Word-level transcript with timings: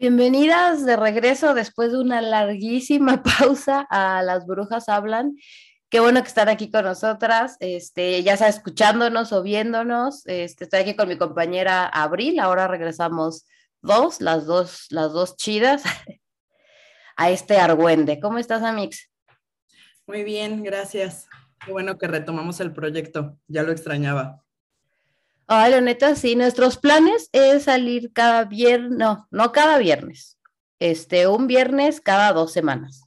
Bienvenidas 0.00 0.86
de 0.86 0.96
regreso 0.96 1.52
después 1.52 1.92
de 1.92 1.98
una 1.98 2.22
larguísima 2.22 3.22
pausa 3.38 3.86
a 3.90 4.22
Las 4.22 4.46
Brujas 4.46 4.88
Hablan. 4.88 5.36
Qué 5.90 6.00
bueno 6.00 6.22
que 6.22 6.28
están 6.28 6.48
aquí 6.48 6.70
con 6.70 6.86
nosotras, 6.86 7.58
este, 7.60 8.22
ya 8.22 8.34
sea 8.38 8.48
escuchándonos 8.48 9.30
o 9.34 9.42
viéndonos. 9.42 10.26
Este, 10.26 10.64
estoy 10.64 10.80
aquí 10.80 10.96
con 10.96 11.06
mi 11.06 11.18
compañera 11.18 11.86
Abril, 11.86 12.40
ahora 12.40 12.66
regresamos 12.66 13.46
dos, 13.82 14.22
las 14.22 14.46
dos, 14.46 14.86
las 14.88 15.12
dos 15.12 15.36
chidas, 15.36 15.82
a 17.16 17.28
este 17.28 17.58
argüende. 17.58 18.20
¿Cómo 18.20 18.38
estás, 18.38 18.62
Amix? 18.62 19.10
Muy 20.06 20.24
bien, 20.24 20.62
gracias. 20.62 21.28
Qué 21.62 21.72
bueno 21.72 21.98
que 21.98 22.06
retomamos 22.06 22.58
el 22.60 22.72
proyecto, 22.72 23.36
ya 23.48 23.62
lo 23.64 23.70
extrañaba. 23.70 24.42
Ay, 25.52 25.72
la 25.72 25.80
neta, 25.80 26.14
sí, 26.14 26.36
nuestros 26.36 26.78
planes 26.78 27.28
es 27.32 27.64
salir 27.64 28.12
cada 28.12 28.44
viernes, 28.44 28.96
no, 28.96 29.26
no 29.32 29.50
cada 29.50 29.78
viernes, 29.78 30.38
este, 30.78 31.26
un 31.26 31.48
viernes 31.48 32.00
cada 32.00 32.32
dos 32.32 32.52
semanas. 32.52 33.02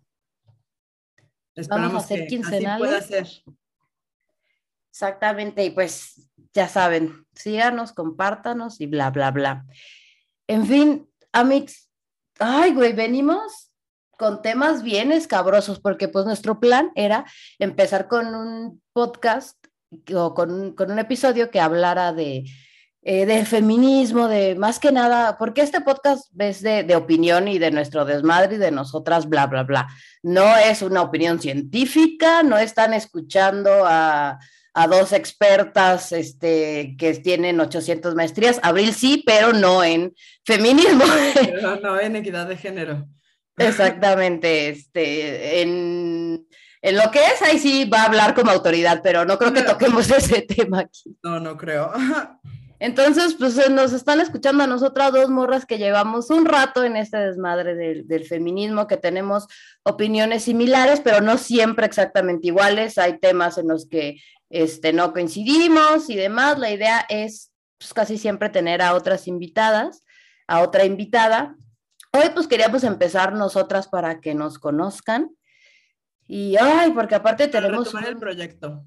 Vamos 1.70 1.94
a 1.94 1.98
hacer 2.00 2.28
quincenales. 2.28 2.68
Así 2.68 2.78
pueda 2.80 3.02
ser. 3.02 3.28
Exactamente, 4.92 5.64
y 5.64 5.70
pues 5.70 6.30
ya 6.54 6.68
saben, 6.68 7.26
síganos, 7.34 7.94
compártanos 7.94 8.82
y 8.82 8.88
bla, 8.88 9.10
bla, 9.10 9.32
bla. 9.32 9.66
En 10.46 10.68
fin, 10.68 11.10
Amix, 11.32 11.90
ay, 12.40 12.74
güey, 12.74 12.92
venimos 12.92 13.72
con 14.18 14.42
temas 14.42 14.84
bien 14.84 15.14
escabrosos, 15.14 15.80
porque 15.80 16.10
pues 16.10 16.26
nuestro 16.26 16.60
plan 16.60 16.92
era 16.96 17.24
empezar 17.58 18.10
con 18.10 18.36
un 18.36 18.82
podcast 18.92 19.63
o 20.16 20.34
con, 20.34 20.74
con 20.74 20.92
un 20.92 21.00
episodio 21.00 21.50
que 21.50 21.60
hablara 21.60 22.14
de, 22.14 22.46
eh, 23.02 23.26
del 23.26 23.46
feminismo, 23.46 24.28
de 24.28 24.56
más 24.56 24.80
que 24.80 24.92
nada, 24.92 25.38
porque 25.38 25.62
este 25.62 25.82
podcast 25.82 26.32
es 26.40 26.62
de, 26.62 26.84
de, 26.84 26.96
opinión 26.96 27.48
y 27.48 27.60
de 27.60 27.70
nuestro 27.70 28.06
desmadre 28.06 28.56
y 28.56 28.60
de 28.60 28.72
nosotras, 28.72 29.28
bla, 29.28 29.48
bla, 29.48 29.64
bla. 29.64 29.88
No 30.22 30.56
es 30.58 30.82
una 30.82 31.02
opinión 31.02 31.42
científica, 31.42 32.44
no 32.44 32.58
están 32.58 32.94
escuchando 32.94 33.86
a, 33.86 34.40
a 34.74 34.88
dos 34.88 35.14
expertas 35.14 36.12
este, 36.12 36.96
que 36.98 37.14
tienen 37.16 37.60
800 37.60 38.16
maestrías. 38.16 38.60
Abril 38.64 38.94
sí, 38.94 39.22
pero 39.26 39.54
no 39.54 39.84
en 39.84 40.14
feminismo. 40.46 41.04
No, 41.62 41.76
no 41.78 42.00
en 42.00 42.16
equidad 42.16 42.48
de 42.48 42.58
género. 42.58 43.08
Exactamente, 43.58 44.70
este, 44.70 45.62
en 45.62 46.48
en 46.84 46.98
lo 46.98 47.10
que 47.12 47.20
es, 47.20 47.42
ahí 47.42 47.60
sí 47.60 47.86
va 47.86 48.02
a 48.02 48.06
hablar 48.08 48.36
como 48.36 48.52
autoridad, 48.52 49.00
pero 49.02 49.24
no 49.24 49.40
creo 49.40 49.54
que 49.54 49.62
toquemos 49.62 50.10
ese 50.12 50.42
tema 50.42 50.82
aquí. 50.82 51.18
No, 51.24 51.40
no 51.40 51.58
creo. 51.58 51.92
Entonces, 52.80 53.36
pues 53.40 53.58
eh, 53.58 53.70
nos 53.70 53.94
están 53.94 54.20
escuchando 54.20 54.66
a 54.66 54.68
nosotras 54.68 55.14
dos 55.14 55.30
morras 55.30 55.66
que 55.66 55.78
llevamos 55.78 56.30
un 56.30 56.44
rato 56.44 56.84
en 56.84 56.98
este 56.98 57.16
desmadre 57.16 57.76
del, 57.76 58.06
del, 58.06 58.26
feminismo, 58.26 58.86
que 58.88 58.98
tenemos 58.98 59.48
opiniones 59.84 60.44
similares, 60.44 61.00
pero 61.00 61.22
no 61.22 61.38
siempre 61.38 61.86
exactamente 61.86 62.48
iguales. 62.48 62.98
Hay 62.98 63.18
temas 63.18 63.58
en 63.58 63.70
los 63.70 63.88
que 63.88 64.18
este, 64.50 64.92
no 64.92 65.14
coincidimos 65.14 66.10
y 66.10 66.18
demás. 66.18 66.60
La 66.60 66.72
idea 66.72 67.06
es 67.08 67.54
pues, 67.78 67.94
casi 67.94 68.18
siempre 68.18 68.50
tener 68.50 68.82
a 68.82 68.94
otras 68.94 69.30
invitadas, 69.30 70.04
a 70.48 70.60
otra 70.60 70.84
invitada. 70.84 71.56
Hoy 72.12 72.32
pues 72.34 72.48
queríamos 72.48 72.84
empezar 72.84 73.32
nosotras 73.32 73.88
para 73.88 74.20
que 74.20 74.36
nos 74.36 74.60
conozcan 74.60 75.30
y, 76.28 76.56
ay, 76.58 76.92
porque 76.92 77.16
aparte 77.16 77.48
tenemos... 77.48 77.94
el 77.94 78.18
proyecto. 78.18 78.84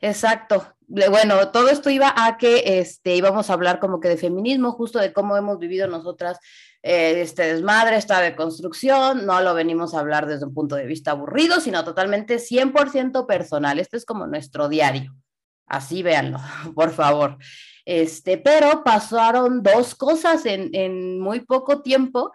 Exacto. 0.00 0.74
Bueno, 0.86 1.50
todo 1.50 1.68
esto 1.68 1.90
iba 1.90 2.14
a 2.16 2.38
que 2.38 2.80
este, 2.80 3.16
íbamos 3.16 3.50
a 3.50 3.52
hablar 3.52 3.78
como 3.78 4.00
que 4.00 4.08
de 4.08 4.16
feminismo, 4.16 4.72
justo 4.72 4.98
de 4.98 5.12
cómo 5.12 5.36
hemos 5.36 5.58
vivido 5.58 5.86
nosotras 5.86 6.38
eh, 6.82 7.20
este 7.20 7.54
desmadre, 7.54 7.96
esta 7.96 8.20
deconstrucción. 8.20 9.26
No 9.26 9.40
lo 9.40 9.54
venimos 9.54 9.94
a 9.94 10.00
hablar 10.00 10.26
desde 10.26 10.46
un 10.46 10.54
punto 10.54 10.76
de 10.76 10.86
vista 10.86 11.10
aburrido, 11.10 11.60
sino 11.60 11.84
totalmente 11.84 12.36
100% 12.36 13.26
personal. 13.26 13.78
Este 13.78 13.96
es 13.96 14.04
como 14.04 14.26
nuestro 14.26 14.68
diario. 14.68 15.14
Así 15.66 16.02
véanlo, 16.02 16.38
por 16.74 16.90
favor. 16.92 17.36
Este, 17.84 18.38
pero 18.38 18.82
pasaron 18.84 19.62
dos 19.62 19.94
cosas 19.94 20.46
en, 20.46 20.70
en 20.74 21.20
muy 21.20 21.40
poco 21.40 21.82
tiempo 21.82 22.32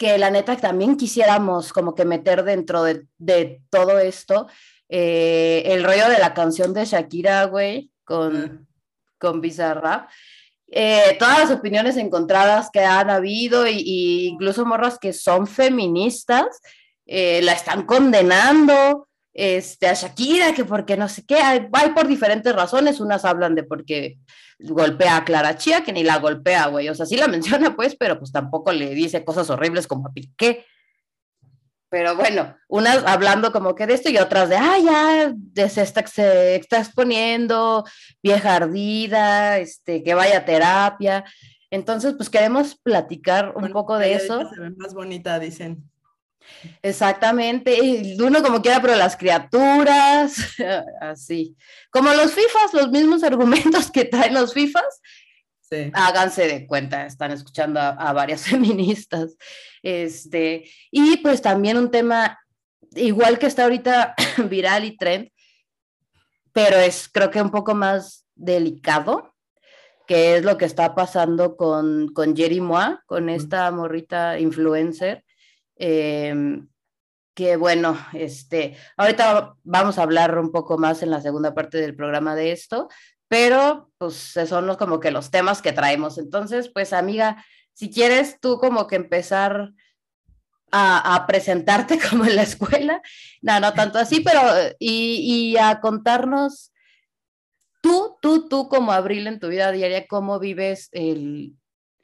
que 0.00 0.16
la 0.16 0.30
neta 0.30 0.56
también 0.56 0.96
quisiéramos 0.96 1.74
como 1.74 1.94
que 1.94 2.06
meter 2.06 2.42
dentro 2.42 2.84
de, 2.84 3.04
de 3.18 3.60
todo 3.68 3.98
esto. 3.98 4.46
Eh, 4.88 5.62
el 5.66 5.84
rollo 5.84 6.08
de 6.08 6.18
la 6.18 6.32
canción 6.32 6.72
de 6.72 6.86
Shakira, 6.86 7.44
güey, 7.44 7.90
con, 8.02 8.66
con 9.18 9.42
Bizarrap. 9.42 10.08
Eh, 10.68 11.16
todas 11.18 11.40
las 11.40 11.50
opiniones 11.50 11.98
encontradas 11.98 12.70
que 12.72 12.80
han 12.80 13.10
habido 13.10 13.66
y, 13.66 14.28
incluso 14.28 14.64
morras 14.64 14.98
que 14.98 15.12
son 15.12 15.46
feministas 15.46 16.46
eh, 17.04 17.42
la 17.42 17.52
están 17.52 17.84
condenando 17.84 19.06
este, 19.34 19.86
a 19.86 19.92
Shakira, 19.92 20.54
que 20.54 20.64
porque 20.64 20.96
no 20.96 21.10
sé 21.10 21.26
qué, 21.26 21.34
hay, 21.34 21.68
hay, 21.74 21.90
por 21.90 22.08
diferentes 22.08 22.56
razones, 22.56 23.00
unas 23.00 23.26
hablan 23.26 23.54
de 23.54 23.64
porque 23.64 24.16
golpea 24.62 25.16
a 25.16 25.24
Clara 25.24 25.56
Chía, 25.56 25.82
que 25.82 25.92
ni 25.92 26.02
la 26.02 26.18
golpea, 26.18 26.66
güey, 26.66 26.88
o 26.88 26.94
sea, 26.94 27.06
sí 27.06 27.16
la 27.16 27.28
menciona, 27.28 27.76
pues, 27.76 27.96
pero 27.96 28.18
pues 28.18 28.32
tampoco 28.32 28.72
le 28.72 28.90
dice 28.94 29.24
cosas 29.24 29.50
horribles 29.50 29.86
como 29.86 30.08
a 30.08 30.12
Piqué. 30.12 30.64
Pero 31.90 32.14
bueno, 32.14 32.56
unas 32.68 33.04
hablando 33.04 33.50
como 33.50 33.74
que 33.74 33.84
de 33.84 33.94
esto 33.94 34.10
y 34.10 34.18
otras 34.18 34.48
de, 34.48 34.56
ah, 34.56 34.78
ya, 35.54 35.68
se 35.68 35.82
está, 35.82 36.06
se 36.06 36.54
está 36.54 36.78
exponiendo, 36.78 37.84
vieja 38.22 38.54
ardida, 38.54 39.58
este, 39.58 40.04
que 40.04 40.14
vaya 40.14 40.38
a 40.38 40.44
terapia. 40.44 41.24
Entonces, 41.68 42.14
pues 42.16 42.30
queremos 42.30 42.76
platicar 42.76 43.52
un 43.56 43.72
poco 43.72 43.98
de 43.98 44.14
eso. 44.14 44.48
Se 44.54 44.60
ve 44.60 44.70
más 44.70 44.94
bonita, 44.94 45.40
dicen. 45.40 45.90
Exactamente, 46.82 47.78
uno 48.18 48.42
como 48.42 48.60
quiera, 48.60 48.80
pero 48.80 48.96
las 48.96 49.16
criaturas, 49.16 50.36
así. 51.00 51.56
Como 51.90 52.12
los 52.12 52.32
FIFAs, 52.32 52.74
los 52.74 52.90
mismos 52.90 53.22
argumentos 53.24 53.90
que 53.90 54.04
traen 54.04 54.34
los 54.34 54.54
FIFAs, 54.54 55.00
háganse 55.92 56.48
de 56.48 56.66
cuenta, 56.66 57.06
están 57.06 57.30
escuchando 57.30 57.80
a, 57.80 58.12
varias 58.12 58.42
feministas. 58.48 59.36
Este, 59.82 60.70
y 60.90 61.18
pues 61.18 61.42
también 61.42 61.76
un 61.76 61.90
tema, 61.90 62.38
igual 62.94 63.38
que 63.38 63.46
está 63.46 63.64
ahorita 63.64 64.14
viral 64.48 64.84
y 64.84 64.96
trend, 64.96 65.30
pero 66.52 66.76
es 66.76 67.08
creo 67.08 67.30
que 67.30 67.40
un 67.40 67.50
poco 67.50 67.74
más 67.74 68.26
delicado, 68.34 69.34
que 70.06 70.36
es 70.36 70.44
lo 70.44 70.58
que 70.58 70.64
está 70.64 70.96
pasando 70.96 71.56
con, 71.56 72.08
con 72.08 72.36
Jerry 72.36 72.60
Moa, 72.60 73.04
con 73.06 73.28
esta 73.28 73.70
morrita 73.70 74.40
influencer 74.40 75.24
Em, 75.82 76.68
que 77.34 77.56
bueno, 77.56 77.96
este, 78.12 78.76
ahorita 78.98 79.54
vamos 79.62 79.98
a 79.98 80.02
hablar 80.02 80.38
un 80.38 80.52
poco 80.52 80.76
más 80.76 81.02
en 81.02 81.10
la 81.10 81.22
segunda 81.22 81.54
parte 81.54 81.78
del 81.78 81.96
programa 81.96 82.34
de 82.34 82.52
esto, 82.52 82.88
pero 83.28 83.90
pues 83.96 84.34
son 84.46 84.66
los, 84.66 84.76
como 84.76 85.00
que 85.00 85.10
los 85.10 85.30
temas 85.30 85.62
que 85.62 85.72
traemos. 85.72 86.18
Entonces, 86.18 86.68
pues 86.68 86.92
amiga, 86.92 87.42
si 87.72 87.90
quieres 87.90 88.38
tú 88.40 88.58
como 88.58 88.86
que 88.86 88.96
empezar 88.96 89.72
a, 90.70 91.14
a 91.14 91.26
presentarte 91.26 91.98
como 92.10 92.26
en 92.26 92.36
la 92.36 92.42
escuela, 92.42 93.00
no, 93.40 93.58
no 93.58 93.72
tanto 93.72 93.98
así, 93.98 94.20
pero 94.20 94.42
y, 94.78 95.54
y 95.54 95.56
a 95.56 95.80
contarnos 95.80 96.74
tú, 97.80 98.18
tú, 98.20 98.50
tú 98.50 98.68
como 98.68 98.92
Abril 98.92 99.26
en 99.26 99.40
tu 99.40 99.48
vida 99.48 99.72
diaria, 99.72 100.06
cómo 100.06 100.38
vives 100.38 100.90
el, 100.92 101.54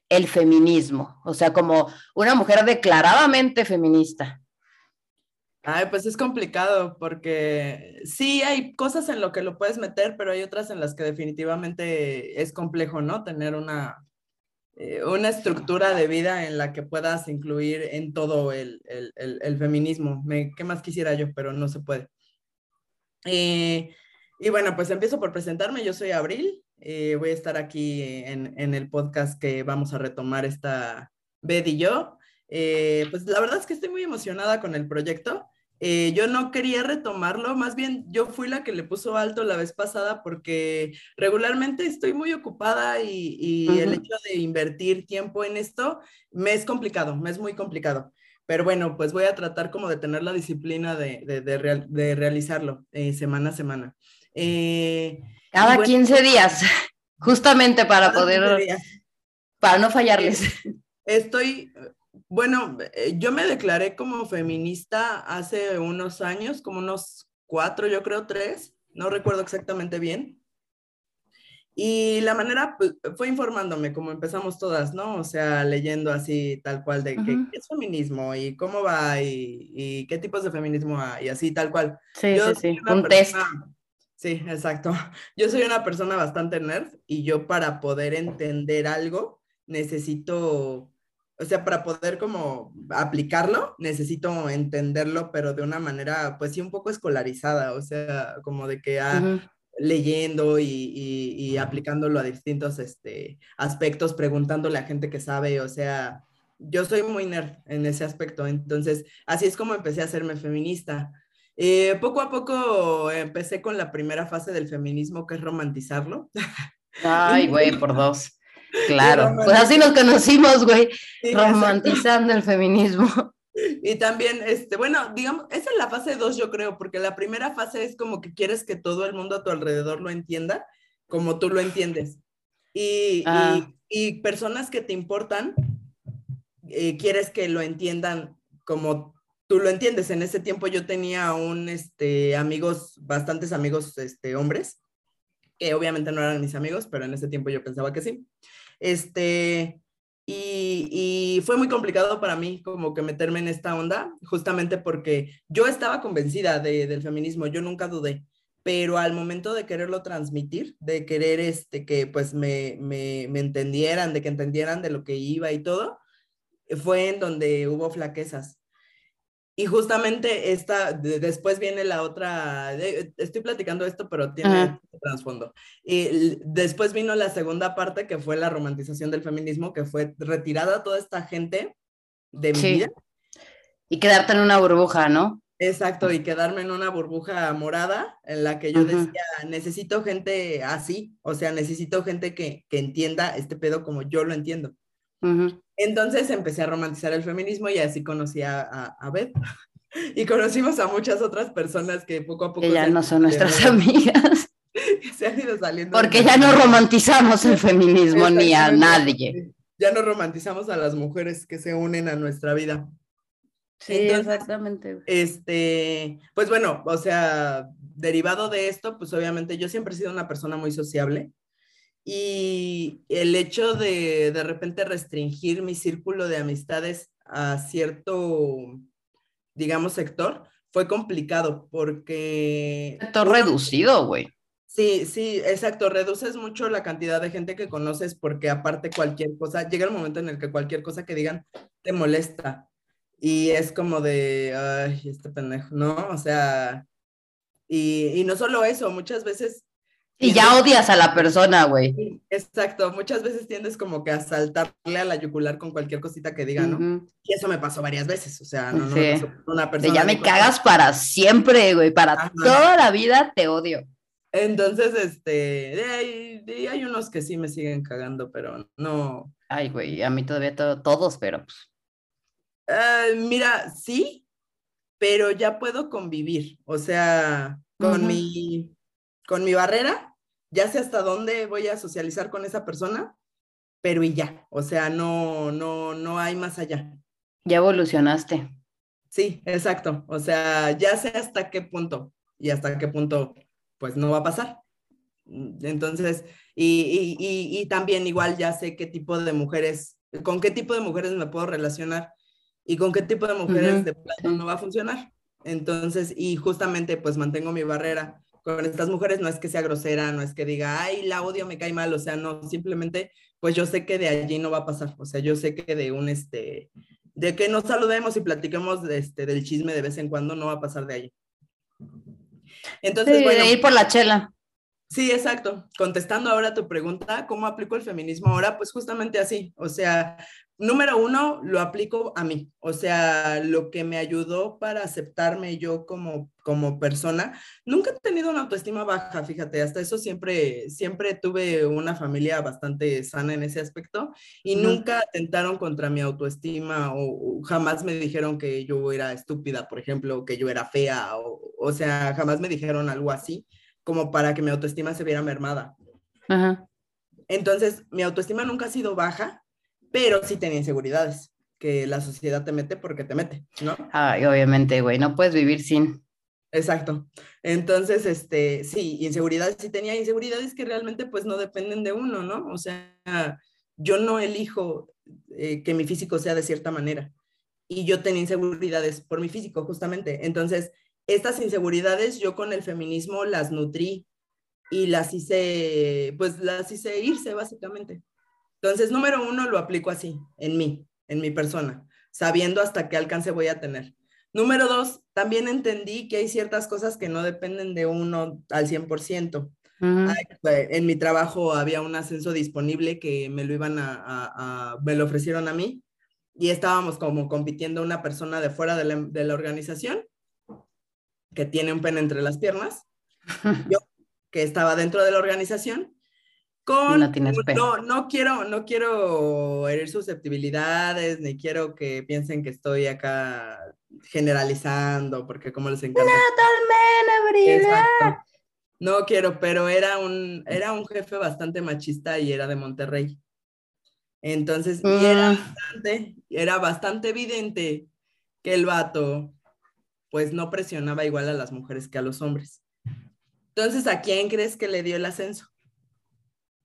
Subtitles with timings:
[0.08, 4.40] el feminismo, o sea, como una mujer declaradamente feminista?
[5.68, 10.30] Ay, pues es complicado porque sí hay cosas en lo que lo puedes meter, pero
[10.30, 13.24] hay otras en las que definitivamente es complejo, ¿no?
[13.24, 14.06] Tener una,
[14.76, 18.80] eh, una estructura de vida en la que puedas incluir en todo el,
[19.58, 20.22] feminismo.
[20.24, 21.32] Me, ¿Qué más quisiera yo?
[21.34, 22.08] Pero no se puede.
[23.24, 23.92] Eh,
[24.38, 25.82] y bueno, pues empiezo por presentarme.
[25.82, 30.44] Yo soy Abril, eh, voy a estar aquí en, el podcast que vamos a retomar
[30.44, 31.12] esta
[31.42, 32.18] Bed y yo.
[32.48, 35.46] Eh, pues la verdad es que estoy muy emocionada con el proyecto.
[35.78, 39.58] Eh, yo no quería retomarlo, más bien yo fui la que le puso alto la
[39.58, 46.00] vez pasada porque regularmente estoy muy ocupada y, el hecho de invertir tiempo en esto
[46.30, 48.12] me es complicado, me es muy complicado.
[48.46, 53.50] Pero bueno, pues voy a tratar como de tener la disciplina de, de, realizarlo semana
[53.50, 53.96] a semana.
[55.50, 56.60] Cada 15 días,
[57.18, 58.78] justamente para poder,
[59.58, 60.42] para no fallarles.
[61.04, 61.72] Estoy
[62.28, 68.26] bueno, eh, yo me declaré como feminista hace unos años, como unos cuatro, yo creo
[68.26, 70.40] tres, no recuerdo exactamente bien.
[71.78, 75.16] Y la manera pues, fue informándome, como empezamos todas, ¿no?
[75.16, 80.16] O sea, leyendo así tal cual de qué, es feminismo y cómo va y, qué
[80.16, 81.98] tipos de feminismo hay y así tal cual.
[82.14, 83.36] Sí, sí, sí, un test.
[84.26, 84.90] Sí, exacto.
[85.36, 90.90] Yo soy una persona bastante nerd y yo para poder entender algo necesito,
[91.38, 96.72] o sea, para poder como aplicarlo, necesito entenderlo, pero de una manera, pues sí, un
[96.72, 104.12] poco escolarizada, o sea, como de que ah, leyendo y, aplicándolo a distintos este, aspectos,
[104.14, 106.24] preguntándole a gente que sabe, o sea,
[106.58, 111.12] yo soy muy nerd en ese aspecto, entonces así es como empecé a hacerme feminista.
[111.56, 116.30] Eh, poco a poco empecé con la primera fase del feminismo, que es romantizarlo.
[117.02, 118.38] Ay, güey, por dos.
[118.88, 120.90] Claro, pues así nos conocimos, güey,
[121.32, 123.08] romantizando el feminismo.
[123.82, 127.54] Y también, este, bueno, digamos, esa es la fase dos, yo creo, porque la primera
[127.54, 130.66] fase es como que quieres que todo el mundo a tu alrededor lo entienda
[131.08, 132.18] como tú lo entiendes.
[132.74, 133.66] Y, ah.
[133.88, 135.54] y, personas que te importan,
[136.68, 139.14] eh, quieres que lo entiendan como
[139.46, 140.10] tú lo entiendes.
[140.10, 144.80] En ese tiempo yo tenía un, este, amigos, bastantes amigos, este, hombres,
[145.58, 148.26] que obviamente no eran mis amigos, pero en ese tiempo yo pensaba que sí.
[148.80, 149.80] Este,
[150.26, 155.66] y, fue muy complicado para mí como que meterme en esta onda, justamente porque yo
[155.66, 158.24] estaba convencida de, del feminismo, yo nunca dudé,
[158.64, 164.12] pero al momento de quererlo transmitir, de querer este, que pues me, me, me entendieran,
[164.12, 165.98] de que entendieran de lo que iba y todo,
[166.82, 168.58] fue en donde hubo flaquezas.
[169.58, 175.54] Y justamente esta, después viene la otra, estoy platicando esto, pero tiene trasfondo.
[175.82, 180.82] Y después vino la segunda parte, que fue la romantización del feminismo, que fue retirada
[180.82, 181.74] toda esta gente
[182.32, 182.88] de mi vida.
[183.88, 185.40] Y quedarte en una burbuja, ¿no?
[185.58, 191.16] Exacto, y quedarme en una burbuja morada en la que yo decía, necesito gente así,
[191.22, 194.74] o sea, necesito gente que, que entienda este pedo como yo lo entiendo.
[195.76, 199.32] Entonces empecé a romantizar el feminismo y así conocí a, a, Beth.
[200.14, 202.60] Y conocimos a muchas otras personas que poco a poco...
[202.60, 204.50] Que ya no son nuestras amigas.
[205.16, 205.98] se han ido saliendo.
[205.98, 209.54] Porque ya no romantizamos el feminismo ni a nadie.
[209.78, 212.90] Ya no romantizamos a las mujeres que se unen a nuestra vida.
[213.78, 215.02] Sí, exactamente.
[215.06, 220.28] Este, pues bueno, o sea, derivado de esto, pues obviamente yo siempre he sido una
[220.28, 221.32] persona muy sociable.
[222.08, 228.78] Y el hecho de de repente restringir mi círculo de amistades a cierto,
[229.56, 232.96] digamos, sector, fue complicado porque...
[233.00, 234.28] Sector reducido, güey.
[234.66, 235.90] Sí, sí, exacto.
[235.90, 240.20] Reduces mucho la cantidad de gente que conoces porque aparte cualquier cosa, llega el momento
[240.20, 241.44] en el que cualquier cosa que digan
[241.82, 242.68] te molesta.
[243.18, 246.06] Y es como de, ay, este pendejo, ¿no?
[246.10, 246.86] O sea,
[247.66, 249.64] y, y no solo eso, muchas veces
[250.18, 252.22] y ya odias a la persona, güey.
[252.30, 256.46] Exacto, muchas veces tiendes como que a saltarle a la yugular con cualquier cosita que
[256.46, 257.06] diga, ¿no?
[257.22, 259.94] Y eso me pasó varias veces, o sea, no, no, una persona.
[259.94, 263.86] ya me cagas para siempre, güey, para toda la vida te odio.
[264.32, 269.32] Entonces, este, ahí, hay unos que sí me siguen cagando, pero no.
[269.48, 271.70] Ay, güey, a mí todavía todos, pero pues.
[272.68, 274.26] Eh, mira, sí,
[274.98, 278.75] pero ya puedo convivir, o sea, con mi
[279.26, 280.16] con mi barrera,
[280.50, 283.16] ya sé hasta dónde voy a socializar con esa persona,
[283.82, 286.92] pero y ya, o sea, no, no, no hay más allá.
[287.44, 288.50] Ya evolucionaste.
[289.08, 293.34] Sí, exacto, o sea, ya sé hasta qué punto y hasta qué punto,
[293.78, 294.60] pues no va a pasar.
[295.26, 300.80] Entonces, y, y, también igual ya sé qué tipo de mujeres, con qué tipo de
[300.80, 302.12] mujeres me puedo relacionar
[302.64, 305.12] y con qué tipo de mujeres de plano no va a funcionar.
[305.44, 310.12] Entonces, y justamente pues mantengo mi barrera con estas mujeres no es que sea grosera,
[310.12, 313.10] no es que diga, ay, la odio, me cae mal, o sea, no, simplemente,
[313.40, 315.74] pues yo sé que de allí no va a pasar, o sea, yo sé que
[315.74, 316.70] de un, este,
[317.16, 320.46] de que nos saludemos y platiquemos de, este, del chisme de vez en cuando, no
[320.46, 321.12] va a pasar de ahí.
[322.82, 323.42] Entonces, bueno.
[323.42, 324.32] De ir por la chela.
[324.88, 325.68] Sí, exacto.
[325.76, 328.56] Contestando ahora tu pregunta, ¿cómo aplico el feminismo ahora?
[328.56, 330.16] Pues justamente así, o sea,
[330.58, 335.86] número uno, lo aplico a mí, o sea, lo que me ayudó para aceptarme yo
[335.86, 337.38] como, como persona.
[337.64, 343.02] Nunca he tenido una autoestima baja, fíjate, hasta eso siempre, siempre tuve una familia bastante
[343.04, 344.12] sana en ese aspecto
[344.42, 349.78] y nunca atentaron contra mi autoestima o, jamás me dijeron que yo era estúpida, por
[349.78, 353.46] ejemplo, que yo era fea, o, o sea, jamás me dijeron algo así
[353.86, 355.76] como para que mi autoestima se viera mermada.
[357.28, 359.44] Entonces, mi autoestima nunca ha sido baja,
[359.92, 361.32] pero sí tenía inseguridades.
[361.58, 363.76] que la sociedad te mete porque te mete, ¿no?
[363.90, 366.04] Ay, obviamente, güey, no puedes vivir sin.
[366.52, 367.06] Exacto.
[367.42, 372.46] Entonces, este, sí, inseguridades, sí tenía inseguridades que realmente pues no dependen de uno, ¿no?
[372.48, 373.40] O sea,
[373.76, 374.92] yo no elijo
[375.30, 377.14] eh, que mi físico sea de cierta manera
[377.68, 380.26] y yo tenía inseguridades por mi físico, justamente.
[380.26, 380.72] Entonces,
[381.06, 384.06] estas inseguridades yo con el feminismo las nutrí
[384.70, 388.02] y las hice, pues las hice irse básicamente.
[388.60, 393.30] Entonces, número uno, lo aplico así, en mí, en mi persona, sabiendo hasta qué alcance
[393.30, 393.94] voy a tener.
[394.32, 399.50] Número dos, también entendí que hay ciertas cosas que no dependen de uno al 100%.
[400.40, 404.94] Pues, en mi trabajo había un ascenso disponible que me lo iban a, a, me
[404.96, 405.82] lo ofrecieron a mí
[406.34, 410.00] y estábamos como compitiendo una persona de fuera de la, de la organización
[411.36, 412.86] que tiene un pene entre las piernas,
[413.70, 413.78] yo
[414.32, 415.94] que estaba dentro de la organización,
[416.64, 416.98] con
[417.54, 425.28] no, no, quiero no quiero herir susceptibilidades ni quiero que piensen que estoy acá generalizando
[425.28, 426.10] porque como les encanta.
[428.80, 433.16] No quiero pero era un era un jefe bastante machista y era de Monterrey.
[434.22, 435.36] Entonces y era mm.
[435.36, 437.86] bastante era bastante evidente
[438.42, 439.35] que el vato
[440.16, 442.62] pues no presionaba igual a las mujeres que a los hombres
[443.54, 445.50] entonces a quién crees que le dio el ascenso